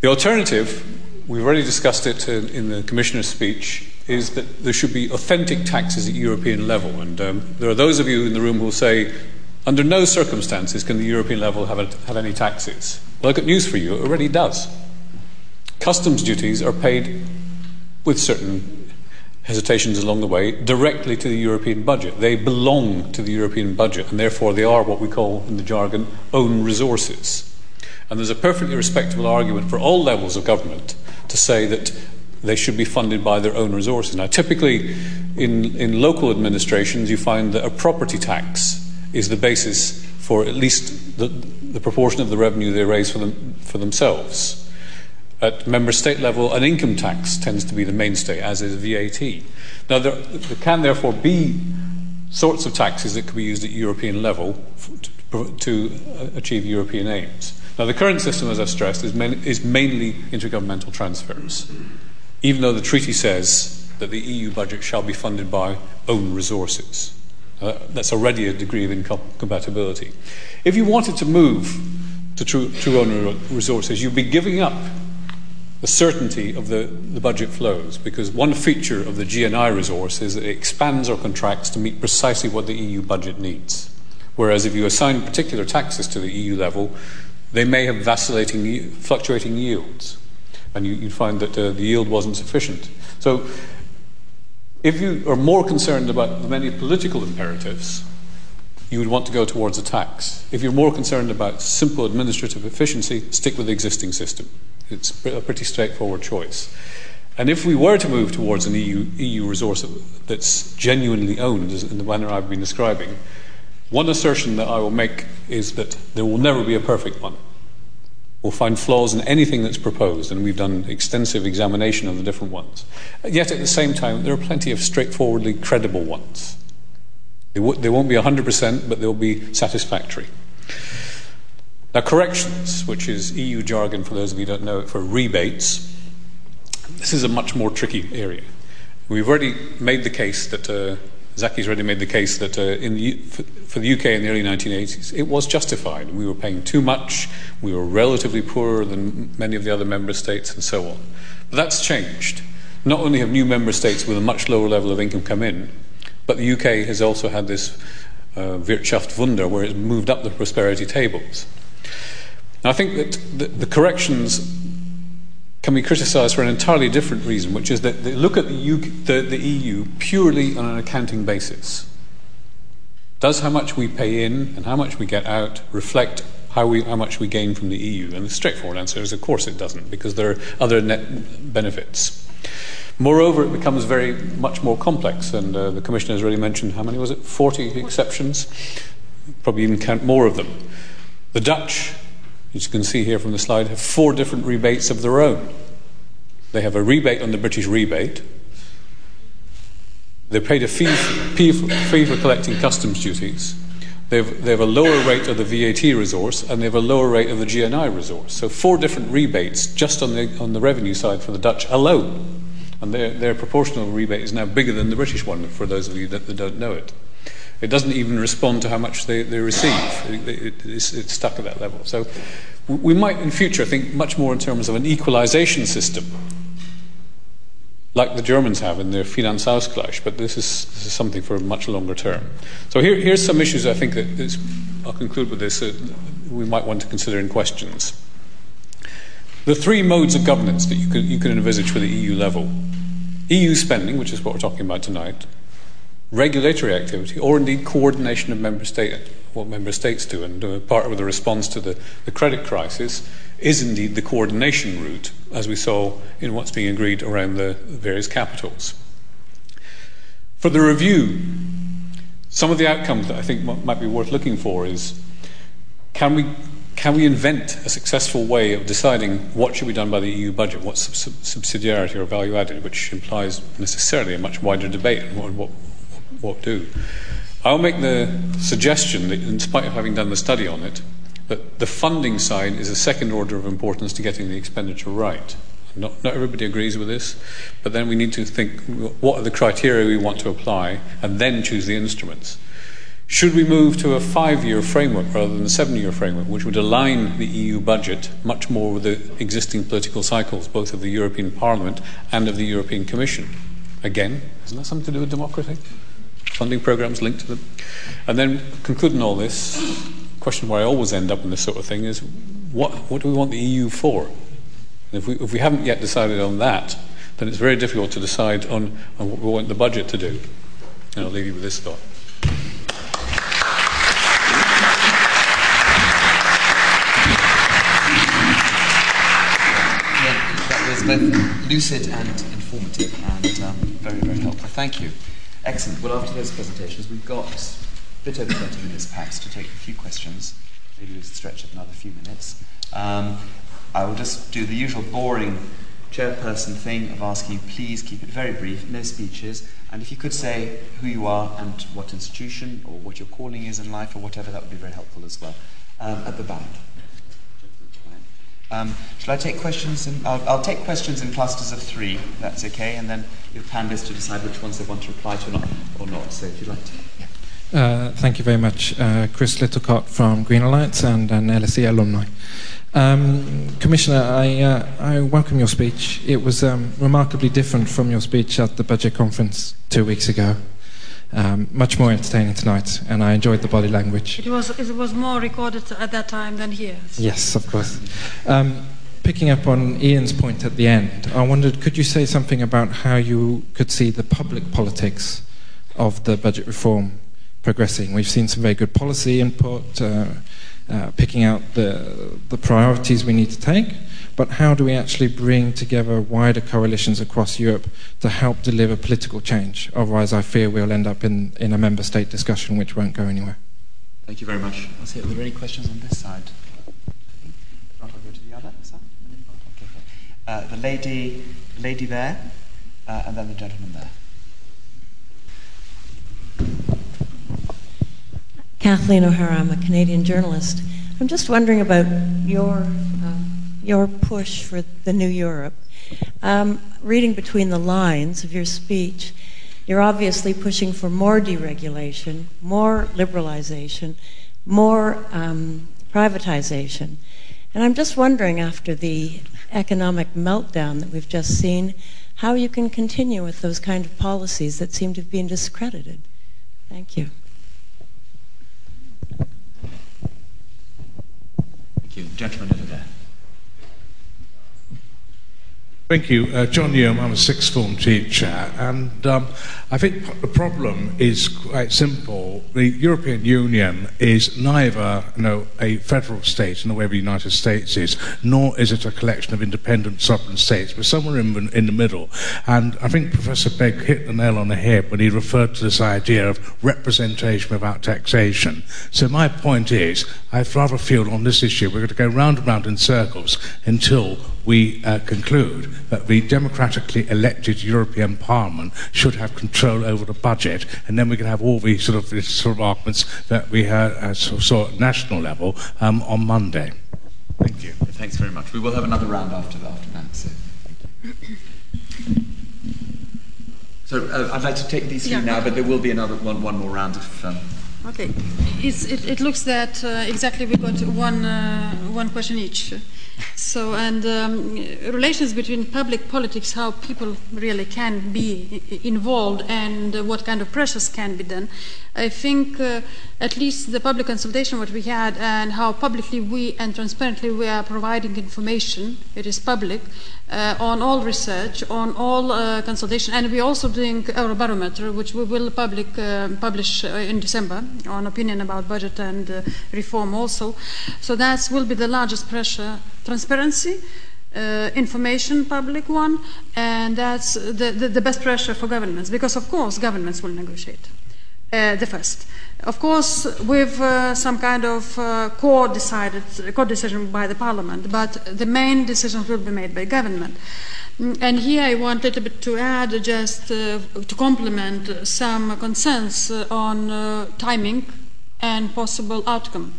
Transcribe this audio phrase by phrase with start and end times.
[0.00, 0.82] the alternative
[1.28, 6.08] we've already discussed it in the Commissioner's speech, is that there should be authentic taxes
[6.08, 7.00] at European level.
[7.02, 9.12] And um, there are those of you in the room who will say,
[9.66, 13.04] under no circumstances can the European level have, a, have any taxes.
[13.20, 14.74] Well, I've got news for you, it already does.
[15.78, 17.22] Customs duties are paid
[18.04, 18.90] with certain
[19.42, 22.20] hesitations along the way directly to the European budget.
[22.20, 25.62] They belong to the European budget, and therefore they are what we call in the
[25.62, 27.54] jargon own resources.
[28.08, 30.94] And there's a perfectly respectable argument for all levels of government
[31.28, 31.92] to say that
[32.42, 34.16] they should be funded by their own resources.
[34.16, 34.94] Now, typically
[35.36, 40.54] in, in local administrations, you find that a property tax is the basis for at
[40.54, 44.70] least the, the proportion of the revenue they raise for, them, for themselves.
[45.40, 49.42] At member state level, an income tax tends to be the mainstay, as is VAT.
[49.88, 51.60] Now, there, there can therefore be
[52.30, 54.62] sorts of taxes that could be used at European level
[55.30, 55.90] to, to
[56.34, 57.58] achieve European aims.
[57.78, 61.70] Now, the current system, as I've stressed, is, main, is mainly intergovernmental transfers,
[62.42, 65.76] even though the treaty says that the EU budget shall be funded by
[66.08, 67.14] own resources.
[67.60, 70.12] Uh, that's already a degree of incompatibility.
[70.64, 71.80] If you wanted to move
[72.36, 74.74] to true, true own resources, you'd be giving up
[75.80, 80.34] the certainty of the, the budget flows, because one feature of the GNI resource is
[80.34, 83.94] that it expands or contracts to meet precisely what the EU budget needs.
[84.34, 86.92] Whereas if you assign particular taxes to the EU level,
[87.52, 90.18] they may have vacillating, fluctuating yields,
[90.74, 92.90] and you, would find that uh, the yield wasn't sufficient.
[93.18, 93.46] So,
[94.82, 98.04] if you are more concerned about the many political imperatives,
[98.90, 100.46] you would want to go towards a tax.
[100.52, 104.48] If you're more concerned about simple administrative efficiency, stick with the existing system.
[104.88, 106.74] It's a pretty straightforward choice.
[107.36, 109.84] And if we were to move towards an EU, EU resource
[110.26, 113.16] that's genuinely owned, in the manner I've been describing,
[113.90, 117.36] one assertion that I will make is that there will never be a perfect one.
[118.42, 122.52] We'll find flaws in anything that's proposed, and we've done extensive examination of the different
[122.52, 122.84] ones.
[123.24, 126.56] Yet at the same time, there are plenty of straightforwardly credible ones.
[127.54, 130.26] They, w- they won't be 100%, but they'll be satisfactory.
[131.94, 135.00] Now, corrections, which is EU jargon for those of you who don't know it, for
[135.00, 135.96] rebates,
[136.98, 138.42] this is a much more tricky area.
[139.08, 140.96] We've already made the case that, uh,
[141.38, 143.12] Zaki's already made the case that uh, the,
[143.66, 146.12] for, the UK in the early 1980s, it was justified.
[146.14, 147.28] We were paying too much,
[147.62, 150.98] we were relatively poorer than many of the other member states, and so on.
[151.50, 152.42] But that's changed.
[152.84, 155.70] Not only have new member states with a much lower level of income come in,
[156.26, 157.78] but the UK has also had this
[158.36, 161.46] uh, Wirtschaftswunder where it's moved up the prosperity tables.
[162.64, 164.38] Now, I think that the, the corrections
[165.68, 168.72] can be criticised for an entirely different reason, which is that they look at the,
[168.72, 171.86] UK, the, the EU purely on an accounting basis.
[173.20, 176.80] Does how much we pay in and how much we get out reflect how, we,
[176.84, 178.14] how much we gain from the EU?
[178.14, 182.26] And the straightforward answer is, of course, it doesn't, because there are other net benefits.
[182.98, 186.82] Moreover, it becomes very much more complex, and uh, the Commissioner has already mentioned how
[186.82, 187.18] many was it?
[187.18, 188.46] 40 exceptions?
[189.42, 190.48] Probably even count more of them.
[191.34, 191.92] The Dutch
[192.54, 195.52] as you can see here from the slide, have four different rebates of their own.
[196.52, 198.22] They have a rebate on the British rebate.
[200.30, 203.54] They're paid a fee, fee for collecting customs duties.
[204.08, 206.80] They have, they have, a lower rate of the VAT resource and they have a
[206.80, 208.32] lower rate of the GNI resource.
[208.32, 212.42] So, four different rebates just on the, on the revenue side for the Dutch alone.
[212.80, 215.96] And their, their proportional rebate is now bigger than the British one, for those of
[215.96, 216.92] you that, that don't know it.
[217.60, 219.72] It doesn't even respond to how much they, they receive.
[220.08, 221.84] It, it, it's, it's, stuck at that level.
[221.84, 222.06] So
[222.68, 226.04] we might in future think much more in terms of an equalization system,
[227.94, 231.40] like the Germans have in their Finanzausgleich, but this is, this is something for a
[231.40, 232.30] much longer term.
[232.68, 234.38] So here, here's some issues I think that
[234.86, 235.72] I'll conclude with this uh,
[236.30, 238.00] we might want to consider in questions.
[239.46, 242.48] The three modes of governance that you can, you can envisage for the EU level
[243.28, 245.26] EU spending, which is what we're talking about tonight,
[246.10, 248.98] regulatory activity, or indeed coordination of member state,
[249.34, 250.24] what member states do.
[250.24, 254.82] And uh, part of the response to the, the credit crisis is indeed the coordination
[254.82, 258.74] route, as we saw in what's being agreed around the various capitals.
[260.38, 261.20] For the review,
[262.28, 265.00] some of the outcomes that I think might be worth looking for is
[265.94, 266.26] can we
[266.76, 270.30] can we invent a successful way of deciding what should be done by the EU
[270.30, 275.50] budget, what's subsidiarity or value added, which implies necessarily a much wider debate on what,
[276.20, 276.66] what do.
[277.44, 280.82] I'll make the suggestion that, in spite of having done the study on it,
[281.28, 285.36] that the funding side is a second order of importance to getting the expenditure right.
[285.76, 287.20] Not, not everybody agrees with this,
[287.62, 288.60] but then we need to think
[289.00, 292.38] what are the criteria we want to apply and then choose the instruments.
[293.06, 296.44] Should we move to a five year framework rather than a seven year framework, which
[296.44, 300.90] would align the EU budget much more with the existing political cycles, both of the
[300.90, 301.80] European Parliament
[302.12, 303.28] and of the European Commission?
[303.82, 305.56] Again, isn't that something to do with democracy?
[306.32, 307.44] Funding programs linked to them.
[308.06, 309.56] And then concluding all this,
[310.20, 312.02] question where I always end up in this sort of thing is
[312.52, 314.10] what, what do we want the EU for?
[314.92, 316.76] If we, if we haven't yet decided on that,
[317.18, 320.20] then it's very difficult to decide on, on what we want the budget to do.
[320.96, 321.78] And I'll leave you with this thought.
[330.48, 334.48] that was both lucid and informative and um, very, very helpful.
[334.48, 334.90] Thank you.
[335.44, 335.82] Excellent.
[335.82, 339.50] Well, after those presentations, we've got a bit over 30 minutes perhaps to take a
[339.50, 340.34] few questions.
[340.78, 342.42] Maybe we'll stretch it another few minutes.
[342.72, 343.18] Um,
[343.74, 345.38] I will just do the usual boring
[345.90, 349.96] chairperson thing of asking you please keep it very brief, no speeches, and if you
[349.96, 353.96] could say who you are and what institution or what your calling is in life
[353.96, 355.34] or whatever, that would be very helpful as well.
[355.80, 356.42] Um, at the back.
[358.50, 359.86] Um, shall I take questions?
[359.86, 363.86] In, I'll, I'll, take questions in clusters of three, that's okay, and then your panelists
[363.88, 365.48] to decide which ones they want to reply to or not.
[365.80, 366.12] Or not.
[366.12, 366.72] So if you'd like to.
[366.98, 367.06] Yeah.
[367.60, 368.78] Uh, thank you very much.
[368.78, 372.04] Uh, Chris Littlecott from Green Alliance and an LSE alumni.
[372.74, 376.02] Um, Commissioner, I, uh, I, welcome your speech.
[376.06, 380.36] It was um, remarkably different from your speech at the budget conference two weeks ago.
[381.10, 384.18] Um, much more entertaining tonight, and I enjoyed the body language.
[384.18, 386.76] It was, it was more recorded at that time than here.
[386.98, 387.80] Yes, of course.
[388.26, 388.66] Um,
[389.04, 392.68] picking up on Ian's point at the end, I wondered could you say something about
[392.68, 395.22] how you could see the public politics
[395.76, 397.00] of the budget reform
[397.42, 397.94] progressing?
[397.94, 400.08] We've seen some very good policy input, uh,
[400.70, 403.68] uh, picking out the, the priorities we need to take,
[404.16, 407.68] but how do we actually bring together wider coalitions across Europe
[408.00, 409.70] to help deliver political change?
[409.74, 413.04] Otherwise, I fear we'll end up in, in a member state discussion which won't go
[413.04, 413.38] anywhere.
[414.06, 414.68] Thank you very much.
[414.80, 416.22] I'll see, are there any questions on this side?
[417.80, 418.80] I'll go to the other side.
[419.56, 419.70] Okay.
[420.26, 421.22] Uh, the lady,
[421.60, 422.32] lady there,
[422.88, 423.90] uh, and then the gentleman there.
[428.58, 430.62] Kathleen O'Hara, I'm a Canadian journalist.
[431.00, 431.86] I'm just wondering about
[432.24, 432.66] your
[433.04, 433.18] uh,
[433.62, 435.54] your push for the new Europe.
[436.22, 439.14] Um, reading between the lines of your speech,
[439.66, 443.94] you're obviously pushing for more deregulation, more liberalization,
[444.44, 446.96] more um, privatization.
[447.54, 449.20] And I'm just wondering, after the
[449.52, 451.74] economic meltdown that we've just seen,
[452.16, 456.00] how you can continue with those kind of policies that seem to have been discredited.
[456.68, 457.10] Thank you.
[461.98, 462.16] Thank you.
[462.16, 462.84] Gentleman over there.
[465.88, 466.26] Thank you.
[466.26, 469.26] Uh, John Newham, I'm a sixth form teacher, and um,
[469.70, 472.44] I think the problem is quite simple.
[472.52, 477.30] The European Union is neither you know, a federal state in the way the United
[477.30, 480.76] States is, nor is it a collection of independent sovereign states.
[480.76, 482.10] We're somewhere in, in the middle.
[482.46, 485.64] And I think Professor Begg hit the nail on the head when he referred to
[485.64, 488.62] this idea of representation without taxation.
[488.90, 492.36] So my point is, I rather feel on this issue we're going to go round
[492.36, 499.14] and round in circles until we uh, conclude that the democratically elected European Parliament should
[499.16, 502.56] have control over the budget, and then we can have all these sort of, sort
[502.56, 506.72] of arguments that we had uh, saw at national level um, on Monday.
[507.38, 507.72] Thank you.
[507.72, 508.52] Thanks very much.
[508.52, 510.14] We will have another round after, after that.
[510.14, 510.28] So,
[513.84, 515.20] so uh, I'd like to take these three yeah.
[515.20, 517.24] now, but there will be another one, one more round if.
[517.24, 517.38] Um,
[517.86, 518.10] Okay.
[518.60, 522.74] It, it, looks that uh, exactly we got one, uh, one question each.
[523.34, 524.54] So, and um,
[524.92, 530.52] relations between public politics, how people really can be involved, and uh, what kind of
[530.52, 531.48] pressures can be done.
[531.94, 532.80] I think uh,
[533.20, 537.48] at least the public consultation what we had and how publicly we and transparently we
[537.48, 539.80] are providing information, it is public,
[540.30, 545.24] uh, on all research, on all uh, consultation, and we're also doing Eurobarometer, which we
[545.24, 549.42] will public, uh, publish uh, in December on opinion about budget and
[549.72, 550.54] reform also.
[551.00, 552.78] So that will be the largest pressure,
[553.08, 553.74] transparency,
[554.36, 556.18] uh, information public one,
[556.54, 560.88] and that's the, the, the, best pressure for governments, because of course governments will negotiate.
[561.50, 562.26] Uh, the first.
[562.64, 566.22] Of course, with uh, some kind of uh, core decided,
[566.54, 570.36] core decision by the parliament, but the main decisions will be made by government.
[571.00, 573.78] Mm, and here I want a little bit to add, just uh,
[574.08, 577.86] to complement some concerns on uh, timing
[578.40, 579.74] and possible outcome.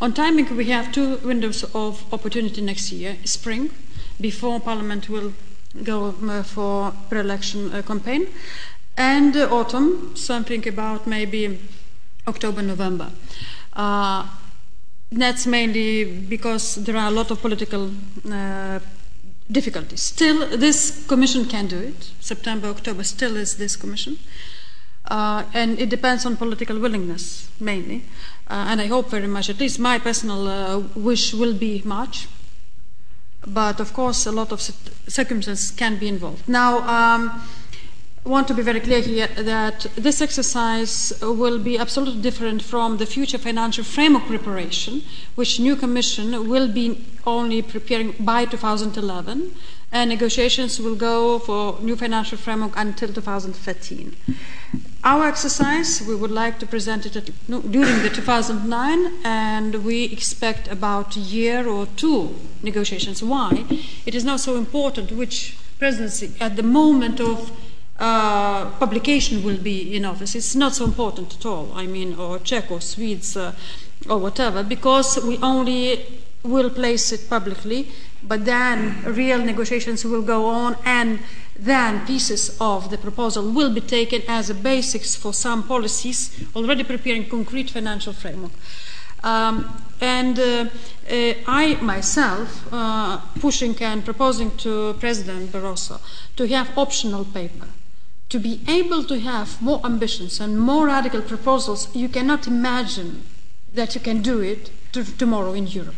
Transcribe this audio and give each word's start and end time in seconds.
On 0.00 0.12
timing, 0.12 0.56
we 0.56 0.66
have 0.66 0.92
two 0.92 1.16
windows 1.18 1.64
of 1.74 2.04
opportunity 2.12 2.60
next 2.60 2.92
year: 2.92 3.16
spring, 3.24 3.70
before 4.20 4.60
Parliament 4.60 5.08
will 5.08 5.32
go 5.82 6.12
for 6.42 6.92
pre-election 7.08 7.82
campaign, 7.82 8.28
and 8.96 9.36
uh, 9.36 9.48
autumn, 9.50 10.16
something 10.16 10.66
about 10.68 11.06
maybe 11.06 11.58
October, 12.26 12.62
November. 12.62 13.10
Uh, 13.72 14.26
that's 15.12 15.46
mainly 15.46 16.04
because 16.04 16.76
there 16.76 16.96
are 16.96 17.08
a 17.08 17.10
lot 17.10 17.30
of 17.30 17.40
political 17.40 17.90
uh, 18.30 18.80
difficulties. 19.50 20.02
Still, 20.02 20.56
this 20.56 21.06
commission 21.06 21.44
can 21.44 21.66
do 21.68 21.78
it. 21.78 22.10
September, 22.20 22.68
October 22.68 23.04
still 23.04 23.36
is 23.36 23.56
this 23.56 23.76
commission. 23.76 24.18
Uh, 25.08 25.44
and 25.54 25.78
it 25.78 25.88
depends 25.88 26.26
on 26.26 26.36
political 26.36 26.78
willingness 26.78 27.48
mainly. 27.60 28.02
Uh, 28.48 28.66
and 28.68 28.80
I 28.80 28.86
hope 28.86 29.10
very 29.10 29.26
much, 29.26 29.50
at 29.50 29.58
least 29.58 29.78
my 29.78 29.98
personal 29.98 30.48
uh, 30.48 30.78
wish 30.94 31.32
will 31.32 31.54
be 31.54 31.82
March. 31.84 32.28
But 33.46 33.80
of 33.80 33.92
course, 33.92 34.26
a 34.26 34.32
lot 34.32 34.50
of 34.52 34.60
circumstances 34.60 35.70
can 35.70 35.98
be 35.98 36.08
involved. 36.08 36.48
Now, 36.48 36.78
um, 36.88 37.42
want 38.26 38.48
to 38.48 38.54
be 38.54 38.62
very 38.62 38.80
clear 38.80 39.00
here 39.00 39.28
that 39.28 39.86
this 39.94 40.20
exercise 40.20 41.12
will 41.22 41.60
be 41.60 41.78
absolutely 41.78 42.20
different 42.20 42.60
from 42.60 42.96
the 42.96 43.06
future 43.06 43.38
financial 43.38 43.84
framework 43.84 44.26
preparation, 44.26 45.02
which 45.36 45.60
new 45.60 45.76
commission 45.76 46.48
will 46.48 46.66
be 46.66 47.04
only 47.24 47.62
preparing 47.62 48.14
by 48.18 48.44
2011, 48.44 49.54
and 49.92 50.10
negotiations 50.10 50.80
will 50.80 50.96
go 50.96 51.38
for 51.38 51.78
new 51.80 51.94
financial 51.94 52.36
framework 52.36 52.72
until 52.76 53.12
2013. 53.12 54.16
Our 55.06 55.28
exercise, 55.28 56.02
we 56.02 56.16
would 56.16 56.32
like 56.32 56.58
to 56.58 56.66
present 56.66 57.06
it 57.06 57.14
at, 57.14 57.30
no, 57.46 57.60
during 57.60 58.02
the 58.02 58.10
2009, 58.10 59.12
and 59.22 59.84
we 59.84 60.02
expect 60.02 60.66
about 60.66 61.14
a 61.14 61.20
year 61.20 61.68
or 61.68 61.86
two 61.94 62.34
negotiations. 62.60 63.22
Why? 63.22 63.64
It 64.04 64.16
is 64.16 64.24
not 64.24 64.40
so 64.40 64.56
important 64.56 65.12
which 65.12 65.56
presidency 65.78 66.32
at 66.40 66.56
the 66.56 66.64
moment 66.64 67.20
of 67.20 67.52
uh, 68.00 68.68
publication 68.80 69.44
will 69.44 69.58
be 69.58 69.94
in 69.94 70.04
office. 70.04 70.34
It's 70.34 70.56
not 70.56 70.74
so 70.74 70.84
important 70.84 71.36
at 71.36 71.46
all. 71.46 71.70
I 71.72 71.86
mean, 71.86 72.16
or 72.16 72.40
Czech 72.40 72.72
or 72.72 72.80
Swedes 72.80 73.36
uh, 73.36 73.54
or 74.10 74.18
whatever, 74.18 74.64
because 74.64 75.24
we 75.24 75.38
only 75.38 76.04
will 76.42 76.70
place 76.70 77.12
it 77.12 77.30
publicly, 77.30 77.92
but 78.24 78.44
then 78.44 79.04
real 79.04 79.38
negotiations 79.38 80.04
will 80.04 80.22
go 80.22 80.46
on, 80.46 80.76
and 80.84 81.20
then 81.58 82.06
pieces 82.06 82.56
of 82.60 82.90
the 82.90 82.98
proposal 82.98 83.50
will 83.50 83.72
be 83.72 83.80
taken 83.80 84.22
as 84.28 84.50
a 84.50 84.54
basis 84.54 85.16
for 85.16 85.32
some 85.32 85.62
policies 85.62 86.44
already 86.54 86.84
preparing 86.84 87.28
concrete 87.28 87.70
financial 87.70 88.12
framework. 88.12 88.52
Um, 89.22 89.82
and 90.00 90.38
uh, 90.38 90.66
uh, 91.10 91.34
I 91.46 91.78
myself 91.80 92.72
uh, 92.72 93.18
pushing 93.40 93.74
and 93.82 94.04
proposing 94.04 94.56
to 94.58 94.94
President 95.00 95.50
Barroso 95.50 96.00
to 96.36 96.46
have 96.48 96.76
optional 96.76 97.24
paper 97.24 97.66
to 98.28 98.38
be 98.38 98.60
able 98.68 99.04
to 99.04 99.20
have 99.20 99.62
more 99.62 99.80
ambitions 99.84 100.40
and 100.40 100.58
more 100.58 100.86
radical 100.86 101.22
proposals, 101.22 101.94
you 101.94 102.08
cannot 102.08 102.46
imagine 102.46 103.24
that 103.72 103.94
you 103.94 104.00
can 104.00 104.20
do 104.20 104.40
it 104.40 104.70
to, 104.92 105.04
tomorrow 105.16 105.52
in 105.52 105.66
Europe. 105.66 105.94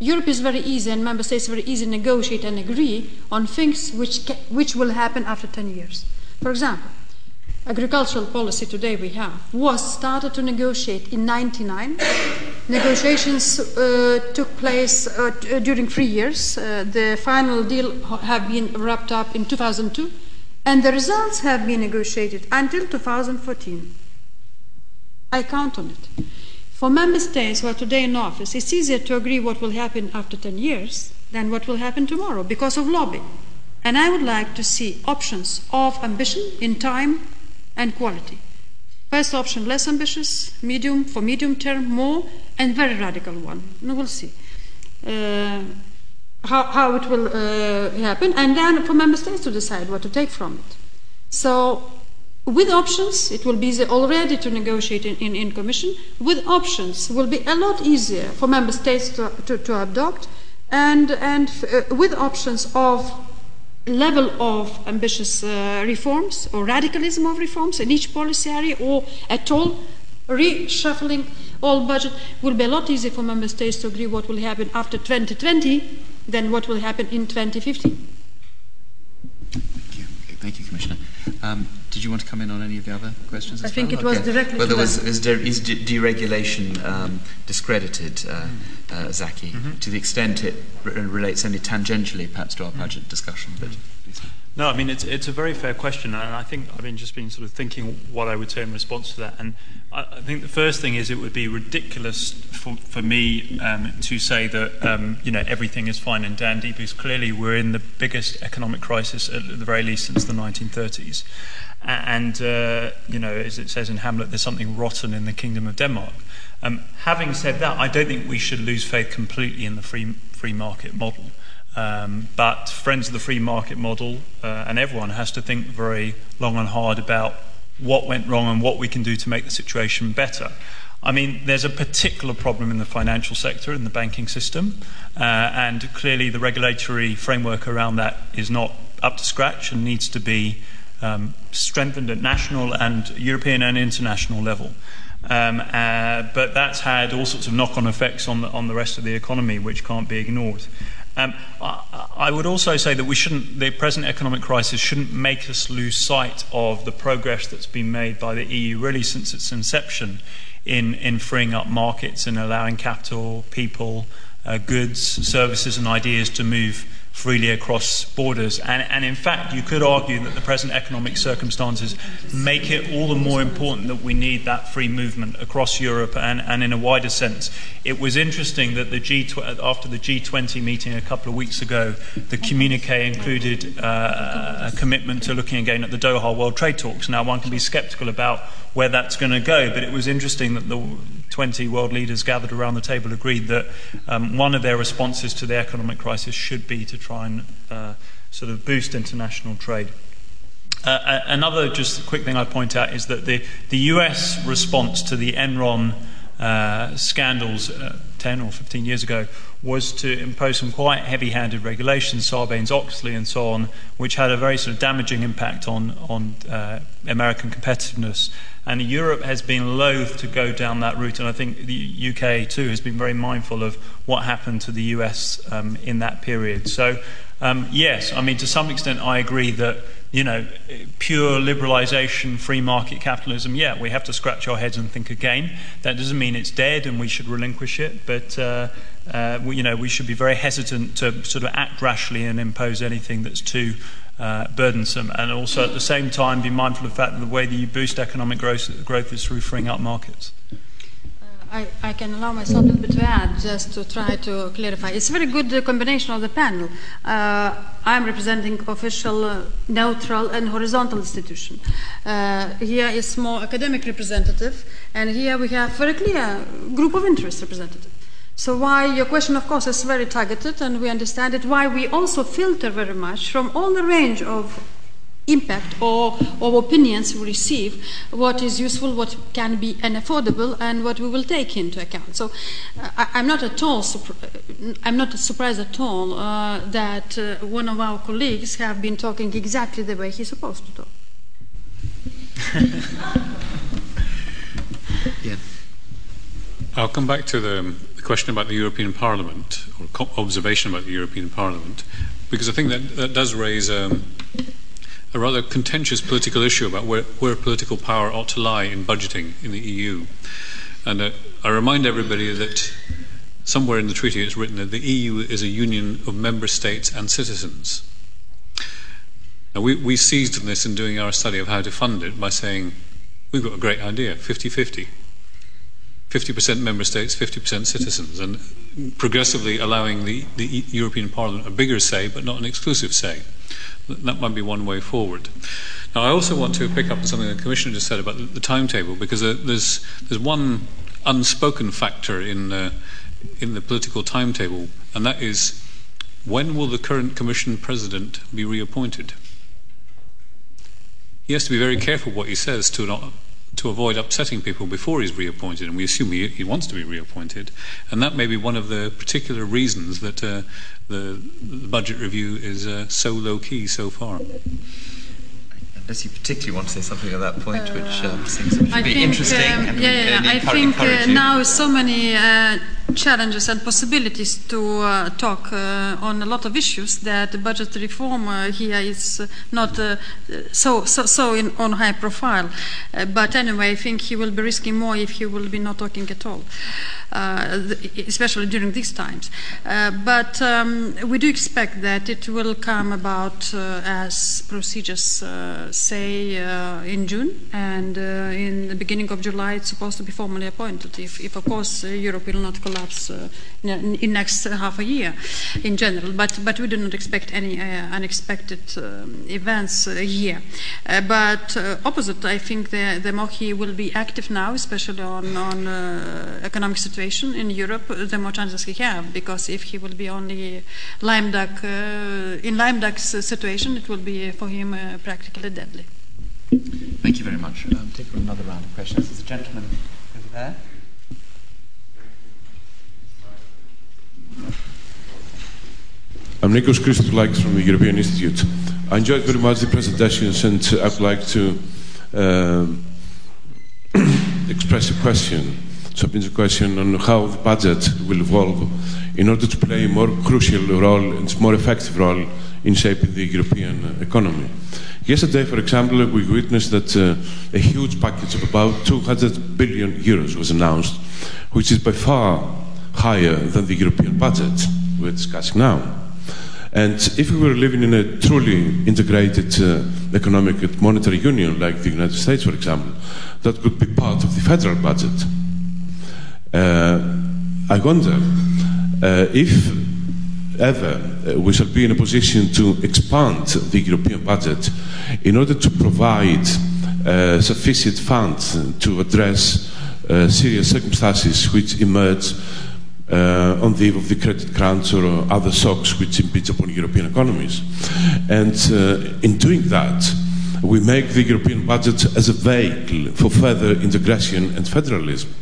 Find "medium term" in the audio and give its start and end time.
41.22-41.86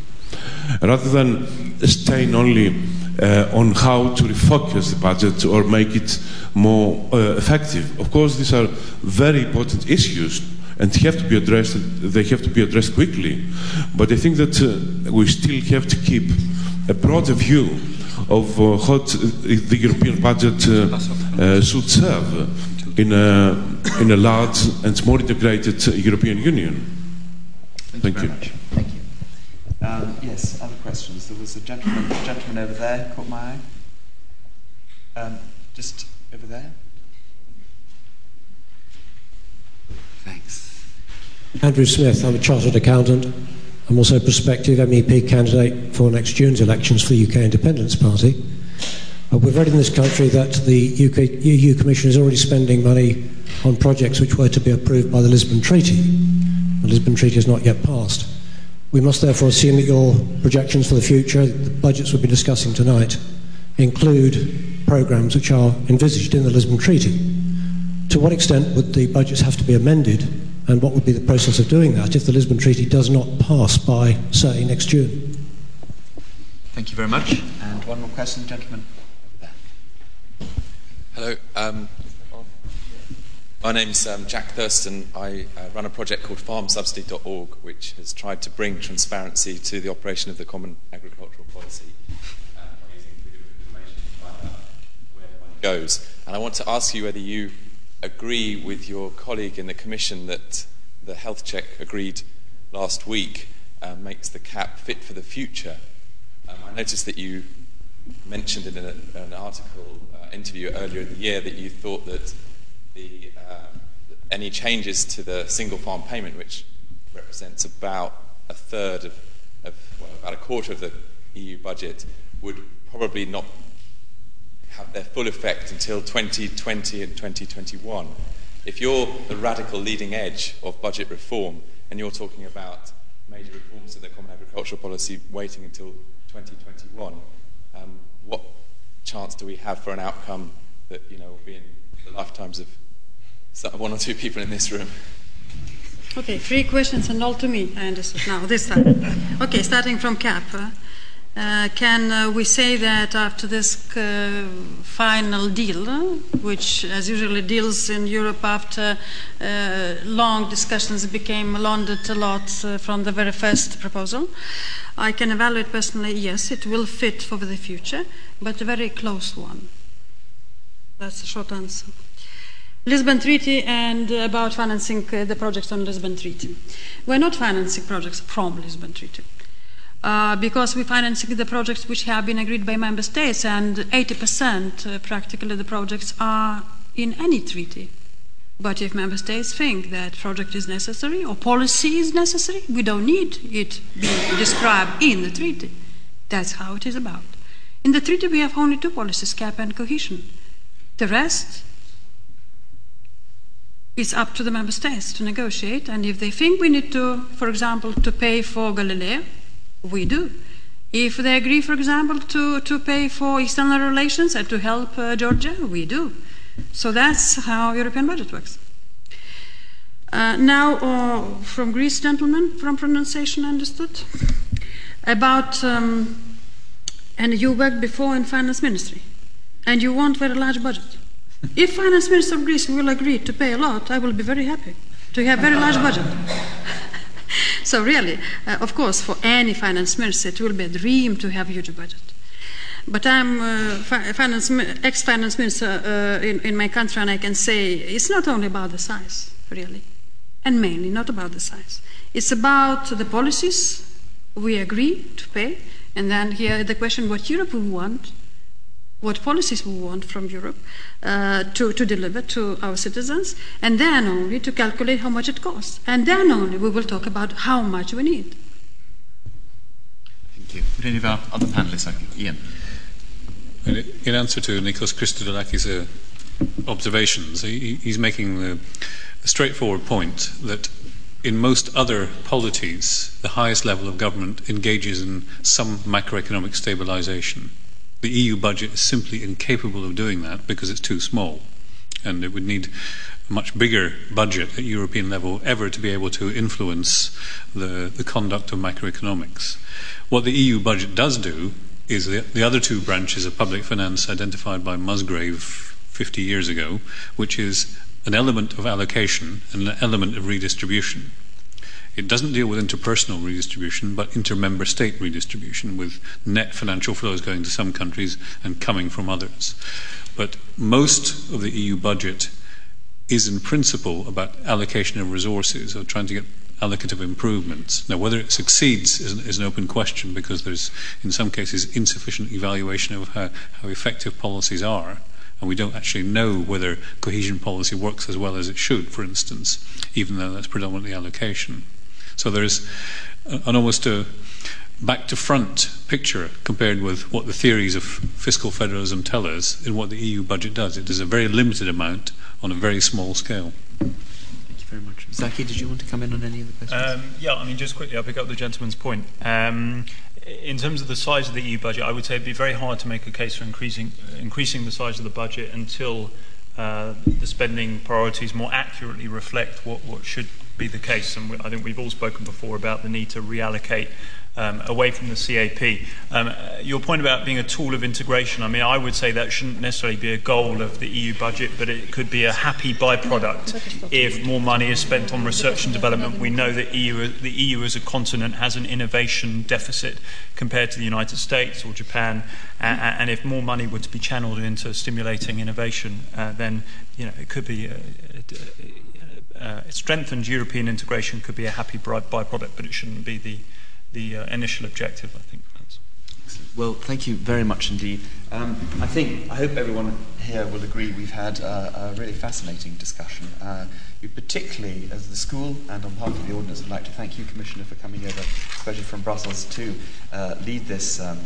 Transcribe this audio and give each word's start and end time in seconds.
rather 0.80 1.08
than 1.10 1.46
staying 1.86 2.34
only 2.34 2.74
uh, 3.20 3.48
on 3.52 3.72
how 3.72 4.14
to 4.14 4.22
refocus 4.24 4.90
the 4.94 5.00
budget 5.00 5.44
or 5.44 5.64
make 5.64 5.94
it 5.94 6.18
more 6.54 7.08
uh, 7.12 7.36
effective. 7.36 7.98
Of 8.00 8.10
course, 8.10 8.36
these 8.36 8.52
are 8.52 8.66
very 9.02 9.44
important 9.44 9.90
issues 9.90 10.42
and 10.78 10.94
have 10.96 11.18
to 11.18 11.24
be 11.24 11.36
addressed. 11.36 11.76
They 12.00 12.24
have 12.24 12.42
to 12.42 12.48
be 12.48 12.62
addressed 12.62 12.94
quickly. 12.94 13.44
But 13.96 14.10
I 14.12 14.16
think 14.16 14.36
that 14.36 14.60
uh, 14.60 15.12
we 15.12 15.26
still 15.26 15.60
have 15.76 15.86
to 15.88 15.96
keep 15.96 16.30
a 16.88 16.94
broader 16.94 17.34
view 17.34 17.68
of 18.28 18.58
uh, 18.58 18.76
what 18.78 19.06
the 19.08 19.76
European 19.76 20.20
budget 20.20 20.66
uh, 20.68 20.96
uh, 21.42 21.60
should 21.60 21.88
serve 21.88 22.98
in 22.98 23.12
a, 23.12 23.56
in 24.00 24.10
a 24.10 24.16
large 24.16 24.58
and 24.84 25.06
more 25.06 25.20
integrated 25.20 25.86
European 25.86 26.38
Union. 26.38 26.84
Thank, 28.00 28.18
Thank 28.18 28.46
you. 28.46 28.61
Um, 29.84 30.16
yes, 30.22 30.62
other 30.62 30.74
questions. 30.82 31.28
There 31.28 31.38
was 31.38 31.56
a 31.56 31.60
gentleman, 31.60 32.04
a 32.04 32.24
gentleman 32.24 32.62
over 32.62 32.74
there 32.74 33.12
caught 33.16 33.28
my 33.28 33.36
eye. 33.36 33.58
Um, 35.16 35.38
just 35.74 36.06
over 36.32 36.46
there. 36.46 36.72
Thanks. 40.24 40.86
Andrew 41.62 41.84
Smith. 41.84 42.24
I'm 42.24 42.36
a 42.36 42.38
chartered 42.38 42.76
accountant. 42.76 43.26
I'm 43.90 43.98
also 43.98 44.16
a 44.16 44.20
prospective 44.20 44.78
MEP 44.78 45.28
candidate 45.28 45.94
for 45.94 46.10
next 46.10 46.34
June's 46.34 46.60
elections 46.60 47.02
for 47.02 47.10
the 47.10 47.26
UK 47.26 47.36
Independence 47.36 47.96
Party. 47.96 48.40
Uh, 49.32 49.38
we've 49.38 49.56
read 49.56 49.66
in 49.66 49.76
this 49.76 49.94
country 49.94 50.28
that 50.28 50.52
the 50.64 50.92
UK, 51.10 51.44
EU 51.44 51.74
Commission 51.74 52.08
is 52.08 52.16
already 52.16 52.36
spending 52.36 52.84
money 52.84 53.28
on 53.64 53.76
projects 53.76 54.20
which 54.20 54.36
were 54.36 54.48
to 54.48 54.60
be 54.60 54.70
approved 54.70 55.10
by 55.10 55.20
the 55.20 55.28
Lisbon 55.28 55.60
Treaty. 55.60 56.00
The 56.82 56.88
Lisbon 56.88 57.16
Treaty 57.16 57.34
has 57.34 57.48
not 57.48 57.62
yet 57.62 57.82
passed. 57.82 58.28
We 58.92 59.00
must 59.00 59.22
therefore 59.22 59.48
assume 59.48 59.76
that 59.76 59.82
your 59.82 60.14
projections 60.42 60.86
for 60.86 60.94
the 60.94 61.00
future, 61.02 61.46
the 61.46 61.70
budgets 61.70 62.12
we'll 62.12 62.20
be 62.20 62.28
discussing 62.28 62.74
tonight, 62.74 63.18
include 63.78 64.84
programmes 64.86 65.34
which 65.34 65.50
are 65.50 65.74
envisaged 65.88 66.34
in 66.34 66.44
the 66.44 66.50
Lisbon 66.50 66.76
Treaty. 66.76 67.18
To 68.10 68.20
what 68.20 68.32
extent 68.32 68.76
would 68.76 68.92
the 68.92 69.06
budgets 69.06 69.40
have 69.40 69.56
to 69.56 69.64
be 69.64 69.72
amended, 69.72 70.22
and 70.68 70.82
what 70.82 70.92
would 70.92 71.06
be 71.06 71.12
the 71.12 71.26
process 71.26 71.58
of 71.58 71.68
doing 71.68 71.94
that 71.94 72.14
if 72.14 72.26
the 72.26 72.32
Lisbon 72.32 72.58
Treaty 72.58 72.84
does 72.84 73.08
not 73.08 73.26
pass 73.38 73.78
by, 73.78 74.18
say, 74.30 74.62
next 74.66 74.90
June? 74.90 75.38
Thank 76.72 76.90
you 76.90 76.96
very 76.96 77.08
much. 77.08 77.42
And 77.62 77.84
one 77.84 78.00
more 78.00 78.10
question, 78.10 78.46
gentlemen. 78.46 78.84
Hello. 81.14 81.34
Um, 81.56 81.88
my 83.62 83.70
name's 83.70 84.08
um, 84.08 84.26
Jack 84.26 84.52
Thurston. 84.52 85.08
I 85.14 85.46
uh, 85.56 85.68
run 85.72 85.86
a 85.86 85.90
project 85.90 86.24
called 86.24 86.40
farmsubsidy.org, 86.40 87.48
which 87.62 87.92
has 87.92 88.12
tried 88.12 88.42
to 88.42 88.50
bring 88.50 88.80
transparency 88.80 89.56
to 89.56 89.80
the 89.80 89.88
operation 89.88 90.32
of 90.32 90.38
the 90.38 90.44
Common 90.44 90.78
Agricultural 90.92 91.46
Policy 91.54 91.92
uh, 92.10 92.62
using 92.92 93.10
information 93.60 93.94
to 93.94 94.26
find 94.26 94.50
where 95.14 95.26
the 95.26 95.40
money 95.40 95.54
goes. 95.60 96.12
And 96.26 96.34
I 96.34 96.40
want 96.40 96.54
to 96.54 96.68
ask 96.68 96.92
you 96.92 97.04
whether 97.04 97.20
you 97.20 97.52
agree 98.02 98.56
with 98.56 98.88
your 98.88 99.10
colleague 99.10 99.60
in 99.60 99.68
the 99.68 99.74
Commission 99.74 100.26
that 100.26 100.66
the 101.04 101.14
health 101.14 101.44
check 101.44 101.64
agreed 101.78 102.22
last 102.72 103.06
week 103.06 103.48
uh, 103.80 103.94
makes 103.94 104.28
the 104.28 104.40
CAP 104.40 104.76
fit 104.76 105.04
for 105.04 105.12
the 105.12 105.22
future. 105.22 105.76
Um, 106.48 106.56
I 106.66 106.74
noticed 106.74 107.06
that 107.06 107.16
you 107.16 107.44
mentioned 108.26 108.66
in 108.66 108.76
an, 108.76 109.12
an 109.14 109.32
article 109.32 110.00
uh, 110.12 110.26
interview 110.32 110.70
earlier 110.70 111.02
in 111.02 111.10
the 111.10 111.20
year 111.20 111.40
that 111.40 111.54
you 111.54 111.70
thought 111.70 112.06
that 112.06 112.34
the, 112.94 113.31
any 114.32 114.50
changes 114.50 115.04
to 115.04 115.22
the 115.22 115.46
single 115.46 115.78
farm 115.78 116.02
payment, 116.02 116.36
which 116.36 116.64
represents 117.14 117.64
about 117.64 118.20
a 118.48 118.54
third 118.54 119.04
of, 119.04 119.18
of 119.62 119.74
well, 120.00 120.10
about 120.20 120.32
a 120.32 120.36
quarter 120.36 120.72
of 120.72 120.80
the 120.80 120.90
EU 121.34 121.58
budget, 121.58 122.06
would 122.40 122.56
probably 122.90 123.24
not 123.24 123.44
have 124.70 124.92
their 124.92 125.04
full 125.04 125.28
effect 125.28 125.70
until 125.70 126.00
2020 126.00 127.02
and 127.02 127.12
2021. 127.12 128.08
If 128.64 128.80
you're 128.80 129.06
the 129.28 129.36
radical 129.36 129.78
leading 129.78 130.14
edge 130.14 130.56
of 130.62 130.80
budget 130.80 131.10
reform 131.10 131.62
and 131.90 131.98
you're 131.98 132.10
talking 132.10 132.46
about 132.46 132.92
major 133.28 133.52
reforms 133.52 133.94
to 133.94 134.00
the 134.00 134.08
common 134.08 134.30
agricultural 134.30 134.80
policy 134.80 135.20
waiting 135.30 135.64
until 135.64 135.92
2021, 136.28 137.14
um, 137.74 137.98
what 138.24 138.40
chance 139.04 139.34
do 139.34 139.44
we 139.44 139.56
have 139.56 139.78
for 139.80 139.92
an 139.92 139.98
outcome 139.98 140.52
that 140.88 141.02
you 141.10 141.18
know 141.18 141.30
will 141.30 141.40
be 141.44 141.56
in 141.56 141.62
the 142.06 142.12
lifetimes 142.12 142.58
of 142.60 142.68
one 143.76 143.92
or 143.92 143.98
two 143.98 144.14
people 144.14 144.42
in 144.42 144.50
this 144.50 144.72
room? 144.72 144.88
Okay, 146.16 146.38
three 146.38 146.64
questions 146.64 147.08
and 147.08 147.22
all 147.22 147.34
to 147.34 147.48
me. 147.48 147.72
I 147.76 147.86
understood 147.86 148.26
now 148.26 148.46
this 148.46 148.68
time. 148.68 148.84
Okay, 149.40 149.62
starting 149.62 149.98
from 149.98 150.16
CAP. 150.16 150.42
Uh, 150.54 150.70
uh, 151.34 151.68
can 151.74 152.12
uh, 152.12 152.30
we 152.30 152.44
say 152.44 152.76
that 152.76 153.14
after 153.14 153.46
this 153.46 153.96
uh, 153.96 154.46
final 154.82 155.48
deal, 155.48 155.86
which 156.42 156.84
as 156.84 157.08
usually 157.08 157.40
deals 157.40 157.88
in 157.88 158.06
Europe 158.06 158.44
after 158.44 158.98
uh, 159.40 159.94
long 160.04 160.50
discussions 160.50 161.06
became 161.06 161.54
laundered 161.54 162.08
a 162.10 162.14
lot 162.14 162.64
uh, 162.64 162.76
from 162.76 163.04
the 163.04 163.12
very 163.12 163.32
first 163.32 163.80
proposal, 163.80 164.28
I 164.98 165.12
can 165.12 165.30
evaluate 165.30 165.72
personally, 165.72 166.12
yes, 166.12 166.50
it 166.50 166.66
will 166.66 166.84
fit 166.84 167.22
for 167.22 167.38
the 167.38 167.56
future, 167.56 168.04
but 168.42 168.60
a 168.60 168.64
very 168.66 168.90
close 168.90 169.34
one. 169.34 169.68
That's 170.98 171.22
a 171.22 171.26
short 171.26 171.50
answer. 171.50 171.86
Lisbon 172.84 173.20
Treaty 173.20 173.62
and 173.62 174.10
about 174.10 174.54
financing 174.54 175.06
uh, 175.12 175.24
the 175.24 175.36
projects 175.36 175.70
on 175.70 175.84
Lisbon 175.84 176.16
Treaty. 176.16 176.56
We're 177.06 177.18
not 177.18 177.36
financing 177.36 177.84
projects 177.84 178.18
from 178.18 178.60
Lisbon 178.60 178.92
Treaty. 178.92 179.22
Uh, 180.02 180.34
because 180.34 180.74
we're 180.74 180.82
financing 180.82 181.36
the 181.36 181.46
projects 181.46 181.88
which 181.88 182.02
have 182.04 182.26
been 182.26 182.40
agreed 182.40 182.66
by 182.66 182.76
member 182.76 183.02
states, 183.02 183.44
and 183.44 183.76
80% 183.76 184.84
uh, 184.84 184.98
practically 184.98 185.54
the 185.54 185.62
projects 185.62 186.12
are 186.18 186.64
in 186.96 187.14
any 187.20 187.40
treaty. 187.40 187.88
But 188.58 188.82
if 188.82 188.96
member 188.96 189.16
states 189.16 189.54
think 189.54 189.90
that 189.90 190.18
project 190.18 190.56
is 190.56 190.66
necessary 190.66 191.24
or 191.24 191.36
policy 191.36 191.98
is 191.98 192.12
necessary, 192.12 192.62
we 192.68 192.82
don't 192.82 193.06
need 193.06 193.38
it 193.44 193.80
being 194.00 194.36
described 194.36 195.00
in 195.00 195.22
the 195.22 195.30
treaty. 195.30 195.70
That's 196.30 196.52
how 196.52 196.74
it 196.74 196.84
is 196.84 196.96
about. 196.96 197.22
In 197.84 197.92
the 197.92 198.00
treaty, 198.00 198.26
we 198.26 198.40
have 198.40 198.58
only 198.58 198.76
two 198.76 198.90
policies, 198.90 199.34
CAP 199.34 199.60
and 199.60 199.76
cohesion. 199.76 200.24
The 200.96 201.06
rest 201.06 201.62
is 203.96 204.14
up 204.14 204.34
to 204.34 204.42
the 204.42 204.50
member 204.50 204.72
states 204.72 205.12
to 205.12 205.22
negotiate, 205.22 205.88
and 205.88 206.06
if 206.06 206.18
they 206.18 206.30
think 206.30 206.60
we 206.60 206.68
need 206.68 206.90
to, 206.92 207.22
for 207.36 207.48
example, 207.48 207.92
to 207.92 208.10
pay 208.10 208.40
for 208.42 208.72
Galileo, 208.72 209.22
we 209.82 210.04
do. 210.04 210.30
If 210.92 211.16
they 211.16 211.36
agree, 211.36 211.60
for 211.60 211.72
example, 211.72 212.18
to, 212.18 212.60
to 212.60 212.78
pay 212.78 213.08
for 213.08 213.40
external 213.40 213.78
relations 213.78 214.34
and 214.34 214.48
to 214.48 214.58
help 214.58 214.98
uh, 214.98 215.16
Georgia, 215.16 215.54
we 215.66 215.84
do. 215.84 216.12
So 216.72 216.92
that's 216.92 217.36
how 217.44 217.72
European 217.72 218.06
budget 218.06 218.32
works. 218.32 218.58
Uh, 220.12 220.36
now, 220.36 220.76
uh, 220.76 221.42
from 221.42 221.72
Greece, 221.72 222.00
gentlemen, 222.00 222.58
from 222.58 222.76
pronunciation 222.76 223.44
understood, 223.44 224.02
about, 225.04 225.64
um, 225.64 226.36
and 227.16 227.40
you 227.40 227.52
worked 227.52 227.80
before 227.80 228.14
in 228.14 228.24
finance 228.24 228.62
ministry, 228.62 229.00
and 229.66 229.82
you 229.82 229.92
want 229.92 230.18
very 230.18 230.34
large 230.34 230.62
budget. 230.62 230.98
If 231.56 231.76
finance 231.76 232.08
minister 232.08 232.36
of 232.36 232.44
Greece 232.44 232.68
will 232.68 232.88
agree 232.88 233.18
to 233.18 233.32
pay 233.32 233.52
a 233.52 233.58
lot, 233.58 233.90
I 233.90 233.98
will 233.98 234.12
be 234.12 234.22
very 234.22 234.46
happy 234.46 234.74
to 235.12 235.24
have 235.24 235.40
very 235.40 235.56
large 235.56 235.76
budget. 235.76 236.06
so 237.64 237.82
really, 237.82 238.18
uh, 238.46 238.58
of 238.60 238.74
course, 238.74 239.00
for 239.00 239.16
any 239.22 239.54
finance 239.54 239.98
minister, 239.98 240.28
it 240.28 240.40
will 240.40 240.52
be 240.52 240.64
a 240.64 240.68
dream 240.68 241.16
to 241.16 241.30
have 241.30 241.48
huge 241.48 241.74
budget. 241.76 242.00
But 242.88 243.06
I'm 243.06 243.40
uh, 243.40 243.76
finance, 243.78 244.50
ex-finance 244.82 245.38
minister 245.38 245.66
uh, 245.84 246.24
in, 246.24 246.40
in 246.40 246.56
my 246.56 246.68
country, 246.68 247.00
and 247.00 247.10
I 247.10 247.18
can 247.18 247.34
say 247.34 247.74
it's 247.74 248.10
not 248.10 248.26
only 248.26 248.48
about 248.48 248.70
the 248.70 248.78
size, 248.78 249.32
really, 249.50 249.82
and 250.44 250.60
mainly 250.60 250.90
not 250.90 251.08
about 251.08 251.32
the 251.32 251.40
size. 251.40 251.80
It's 252.12 252.32
about 252.32 252.86
the 252.86 253.04
policies 253.04 253.88
we 254.34 254.58
agree 254.58 255.04
to 255.16 255.28
pay, 255.28 255.58
and 255.94 256.10
then 256.10 256.32
here 256.32 256.64
the 256.64 256.74
question: 256.74 257.08
what 257.08 257.30
Europe 257.30 257.52
will 257.52 257.60
want 257.60 258.12
what 259.02 259.20
policies 259.22 259.66
we 259.66 259.74
want 259.74 260.04
from 260.04 260.26
Europe 260.26 260.56
uh, 261.02 261.44
to, 261.54 261.72
to 261.72 261.84
deliver 261.84 262.22
to 262.22 262.56
our 262.62 262.76
citizens, 262.76 263.34
and 263.60 263.78
then 263.78 264.06
only 264.06 264.40
to 264.40 264.52
calculate 264.52 265.00
how 265.00 265.10
much 265.10 265.28
it 265.28 265.42
costs. 265.42 265.80
And 265.86 266.06
then 266.06 266.30
only 266.30 266.56
we 266.56 266.70
will 266.70 266.84
talk 266.84 267.04
about 267.04 267.32
how 267.32 267.60
much 267.62 267.92
we 267.92 268.04
need. 268.04 268.36
Thank 270.36 270.54
you. 270.54 270.62
Would 270.76 270.86
any 270.86 270.96
of 270.96 271.04
our 271.04 271.20
other 271.32 271.46
panelists 271.46 271.86
like 271.86 271.96
Ian? 272.16 272.38
In 274.04 274.14
answer 274.14 274.40
to 274.40 274.60
Nikos 274.60 274.94
Christodoulakis' 274.94 275.66
uh, 275.66 276.70
observations, 276.70 277.42
he, 277.42 277.76
he's 277.76 277.98
making 277.98 278.40
the, 278.40 278.58
the 279.20 279.28
straightforward 279.28 279.84
point 279.84 280.30
that 280.42 280.68
in 281.24 281.36
most 281.38 281.74
other 281.76 282.08
polities, 282.24 283.16
the 283.22 283.28
highest 283.30 283.64
level 283.64 283.88
of 283.88 283.98
government 283.98 284.48
engages 284.48 285.00
in 285.00 285.24
some 285.42 285.78
macroeconomic 285.78 286.54
stabilization. 286.54 287.50
The 288.02 288.10
EU 288.10 288.36
budget 288.36 288.74
is 288.74 288.80
simply 288.80 289.22
incapable 289.22 289.84
of 289.84 289.94
doing 289.94 290.22
that 290.22 290.46
because 290.46 290.70
it's 290.70 290.80
too 290.80 290.98
small. 290.98 291.40
And 292.04 292.24
it 292.24 292.32
would 292.32 292.44
need 292.44 292.68
a 293.30 293.32
much 293.32 293.56
bigger 293.56 293.94
budget 294.10 294.58
at 294.58 294.64
European 294.64 295.08
level 295.08 295.40
ever 295.44 295.70
to 295.70 295.80
be 295.80 295.90
able 295.90 296.10
to 296.10 296.28
influence 296.34 297.16
the, 297.54 297.92
the 297.94 298.02
conduct 298.02 298.50
of 298.50 298.58
macroeconomics. 298.58 299.56
What 300.08 300.24
the 300.24 300.32
EU 300.32 300.58
budget 300.58 300.96
does 300.96 301.16
do 301.16 301.52
is 301.86 302.06
the, 302.06 302.20
the 302.22 302.42
other 302.42 302.58
two 302.58 302.80
branches 302.80 303.24
of 303.24 303.38
public 303.38 303.62
finance 303.62 304.10
identified 304.10 304.64
by 304.64 304.76
Musgrave 304.76 305.42
50 305.42 306.22
years 306.22 306.48
ago, 306.48 306.80
which 307.14 307.38
is 307.38 307.78
an 308.04 308.14
element 308.14 308.58
of 308.58 308.66
allocation 308.66 309.42
and 309.52 309.68
an 309.68 309.76
element 309.80 310.16
of 310.16 310.26
redistribution. 310.26 311.12
It 311.94 312.08
doesn't 312.08 312.32
deal 312.32 312.46
with 312.46 312.58
interpersonal 312.58 313.22
redistribution, 313.22 313.94
but 313.94 314.16
inter-member 314.16 314.64
state 314.64 314.98
redistribution, 314.98 315.76
with 315.76 316.00
net 316.24 316.54
financial 316.54 316.94
flows 316.94 317.20
going 317.20 317.42
to 317.42 317.50
some 317.50 317.72
countries 317.72 318.16
and 318.42 318.60
coming 318.60 318.88
from 318.88 319.10
others. 319.10 319.54
But 320.16 320.36
most 320.56 321.30
of 321.30 321.42
the 321.42 321.50
EU 321.50 321.76
budget 321.76 322.30
is 323.08 323.28
in 323.28 323.40
principle 323.40 324.08
about 324.08 324.34
allocation 324.46 325.00
of 325.02 325.12
resources 325.12 325.76
or 325.76 325.84
trying 325.84 326.06
to 326.06 326.14
get 326.14 326.24
allocative 326.62 327.02
improvements. 327.02 327.86
Now, 327.88 327.98
whether 327.98 328.18
it 328.18 328.32
succeeds 328.32 329.00
is, 329.00 329.26
is, 329.26 329.38
an 329.38 329.44
open 329.44 329.68
question 329.68 330.14
because 330.14 330.44
there's, 330.44 330.70
in 331.02 331.12
some 331.12 331.30
cases, 331.30 331.76
insufficient 331.76 332.32
evaluation 332.32 332.94
of 332.94 333.08
how, 333.08 333.28
how 333.60 333.68
effective 333.68 334.18
policies 334.18 334.62
are. 334.62 334.98
And 335.40 335.48
we 335.48 335.56
don't 335.56 335.74
actually 335.74 336.04
know 336.04 336.40
whether 336.40 336.78
cohesion 337.00 337.38
policy 337.40 337.74
works 337.74 338.08
as 338.08 338.16
well 338.16 338.36
as 338.36 338.48
it 338.48 338.56
should, 338.56 338.88
for 338.88 339.02
instance, 339.02 339.62
even 339.94 340.16
though 340.16 340.32
that's 340.32 340.46
predominantly 340.46 340.94
allocation. 340.94 341.64
So 342.16 342.30
there's 342.30 342.68
an 343.24 343.56
almost 343.56 343.86
a 343.86 344.06
back 344.80 345.06
to 345.08 345.16
front 345.16 345.70
picture 345.86 346.30
compared 346.44 346.82
with 346.82 347.12
what 347.12 347.26
the 347.26 347.32
theories 347.32 347.74
of 347.74 347.84
fiscal 347.84 348.50
federalism 348.50 349.02
tell 349.02 349.26
us 349.26 349.64
and 349.64 349.76
what 349.76 349.90
the 349.90 349.96
EU 349.96 350.22
budget 350.22 350.54
does. 350.54 350.76
It 350.76 350.90
is 350.90 350.98
a 350.98 351.04
very 351.04 351.28
limited 351.28 351.68
amount 351.68 352.10
on 352.42 352.50
a 352.50 352.54
very 352.54 352.80
small 352.80 353.14
scale. 353.14 353.52
Thank 353.78 353.92
you 354.60 354.66
very 354.66 354.82
much. 354.82 355.06
Zaki, 355.12 355.44
did 355.44 355.60
you 355.60 355.68
want 355.68 355.80
to 355.80 355.86
come 355.86 356.02
in 356.02 356.12
on 356.12 356.24
any 356.24 356.40
of 356.40 356.48
the 356.48 356.66
questions? 356.66 356.82
Um, 356.82 357.14
yeah, 357.20 357.34
I 357.34 357.44
mean, 357.44 357.56
just 357.56 357.76
quickly, 357.76 357.96
I'll 357.96 358.02
pick 358.02 358.18
up 358.18 358.26
the 358.26 358.34
gentleman's 358.34 358.74
point. 358.74 359.04
Um, 359.22 359.86
in 360.26 360.56
terms 360.56 360.80
of 360.80 360.88
the 360.88 360.96
size 360.96 361.28
of 361.28 361.34
the 361.34 361.42
EU 361.42 361.58
budget, 361.58 361.84
I 361.84 361.92
would 361.92 362.04
say 362.04 362.16
it'd 362.16 362.24
be 362.24 362.32
very 362.32 362.54
hard 362.54 362.78
to 362.80 362.88
make 362.88 363.06
a 363.06 363.10
case 363.10 363.36
for 363.36 363.44
increasing, 363.44 363.92
increasing 364.18 364.64
the 364.64 364.70
size 364.72 364.98
of 364.98 365.04
the 365.04 365.10
budget 365.10 365.52
until 365.52 366.10
uh, 366.56 366.94
the 367.06 367.26
spending 367.26 367.80
priorities 367.80 368.34
more 368.34 368.52
accurately 368.52 369.08
reflect 369.08 369.64
what, 369.64 369.84
what 369.84 370.04
should 370.04 370.28
be 370.58 370.68
the 370.68 370.78
case. 370.78 371.16
And 371.16 371.40
I 371.42 371.50
think 371.50 371.64
we've 371.64 371.78
all 371.78 371.90
spoken 371.90 372.24
before 372.24 372.56
about 372.56 372.82
the 372.82 372.88
need 372.88 373.10
to 373.10 373.22
reallocate 373.22 373.88
um, 374.36 374.62
away 374.66 374.90
from 374.90 375.08
the 375.08 375.14
CAP. 375.14 375.86
Um, 376.10 376.32
your 376.62 376.80
point 376.80 377.00
about 377.00 377.24
being 377.24 377.38
a 377.38 377.42
tool 377.42 377.74
of 377.74 377.84
integration, 377.84 378.42
I 378.42 378.48
mean, 378.48 378.62
I 378.62 378.78
would 378.78 378.94
say 378.94 379.12
that 379.12 379.32
shouldn't 379.32 379.60
necessarily 379.60 379.98
be 379.98 380.12
a 380.12 380.18
goal 380.18 380.62
of 380.62 380.78
the 380.78 380.88
EU 380.88 381.14
budget, 381.14 381.50
but 381.58 381.68
it 381.68 381.92
could 381.92 382.08
be 382.08 382.24
a 382.24 382.32
happy 382.32 382.72
byproduct 382.72 383.92
if 383.92 384.24
more 384.24 384.40
money 384.40 384.70
is 384.70 384.80
spent 384.80 385.12
on 385.12 385.24
research 385.24 385.64
and 385.64 385.74
development. 385.74 386.18
We 386.18 386.30
know 386.30 386.52
that 386.52 386.74
EU, 386.74 387.08
the 387.08 387.30
EU 387.30 387.62
as 387.62 387.76
a 387.76 387.80
continent 387.80 388.36
has 388.36 388.56
an 388.56 388.64
innovation 388.64 389.42
deficit 389.42 389.98
compared 390.34 390.70
to 390.72 390.78
the 390.78 390.84
United 390.84 391.16
States 391.16 391.64
or 391.64 391.72
Japan, 391.72 392.22
and, 392.58 392.80
and 392.80 393.10
if 393.10 393.24
more 393.24 393.42
money 393.42 393.66
were 393.66 393.80
to 393.80 393.90
be 393.90 393.98
channeled 393.98 394.38
into 394.38 394.72
stimulating 394.72 395.40
innovation, 395.40 396.00
uh, 396.16 396.32
then 396.32 396.62
you 396.96 397.06
know 397.06 397.12
it 397.20 397.28
could 397.28 397.46
be. 397.46 397.68
Uh, 397.68 397.74
uh, 399.42 399.62
strengthened 399.68 400.28
European 400.28 400.68
integration 400.68 401.20
could 401.20 401.34
be 401.34 401.46
a 401.46 401.50
happy 401.50 401.78
byproduct, 401.78 402.50
but 402.56 402.64
it 402.64 402.72
shouldn't 402.72 403.04
be 403.04 403.18
the 403.18 403.38
the 403.92 404.16
uh, 404.16 404.34
initial 404.34 404.64
objective. 404.66 405.14
I 405.14 405.18
think 405.18 405.42
that's. 405.58 405.78
Well, 406.56 406.74
thank 406.74 407.06
you 407.06 407.14
very 407.14 407.44
much 407.44 407.70
indeed. 407.70 408.00
Um, 408.30 408.56
I 408.80 408.86
think, 408.86 409.30
I 409.30 409.34
hope 409.34 409.56
everyone 409.56 409.98
here 410.20 410.46
will 410.46 410.62
agree 410.62 410.92
we've 410.92 411.10
had 411.10 411.40
a, 411.40 411.92
a 411.94 412.00
really 412.00 412.12
fascinating 412.12 412.74
discussion. 412.74 413.26
Uh, 413.42 413.66
we 414.00 414.08
particularly, 414.08 414.88
as 414.90 415.08
the 415.10 415.16
school 415.16 415.56
and 415.68 415.84
on 415.84 415.92
behalf 415.94 416.08
of 416.08 416.26
the 416.26 416.34
audience, 416.34 416.60
would 416.60 416.70
like 416.70 416.84
to 416.84 416.90
thank 416.90 417.18
you, 417.18 417.24
Commissioner, 417.26 417.64
for 417.64 417.74
coming 417.76 418.04
over, 418.04 418.20
especially 418.56 418.82
from 418.82 419.02
Brussels, 419.02 419.44
to 419.46 419.74
uh, 420.12 420.34
lead 420.46 420.66
this 420.66 421.00
um, 421.00 421.18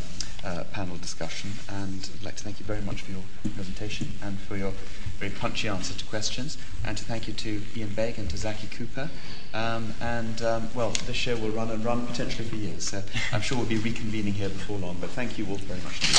uh, 0.44 0.64
panel 0.72 0.96
discussion. 0.96 1.50
And 1.68 2.08
I'd 2.18 2.24
like 2.24 2.36
to 2.36 2.44
thank 2.44 2.58
you 2.58 2.66
very 2.66 2.82
much 2.82 3.02
for 3.02 3.12
your 3.12 3.22
presentation 3.54 4.08
and 4.22 4.38
for 4.38 4.56
your 4.56 4.72
very 5.18 5.32
punchy 5.32 5.68
answer 5.68 5.94
to 5.94 6.04
questions. 6.04 6.58
And 6.84 6.96
to 6.96 7.04
thank 7.04 7.26
you 7.26 7.34
to 7.34 7.62
Ian 7.76 7.90
Begg 7.90 8.18
and 8.18 8.28
to 8.30 8.36
Zaki 8.36 8.68
Cooper. 8.68 9.10
Um, 9.54 9.94
and, 10.00 10.42
um, 10.42 10.68
well, 10.74 10.90
this 11.06 11.16
show 11.16 11.36
will 11.36 11.50
run 11.50 11.70
and 11.70 11.84
run 11.84 12.06
potentially 12.06 12.48
for 12.48 12.56
years. 12.56 12.88
So 12.88 13.02
I'm 13.32 13.40
sure 13.40 13.58
we'll 13.58 13.66
be 13.66 13.78
reconvening 13.78 14.34
here 14.34 14.48
before 14.48 14.78
long. 14.78 14.96
But 15.00 15.10
thank 15.10 15.38
you 15.38 15.46
all 15.46 15.56
very 15.56 15.80
much. 15.80 16.12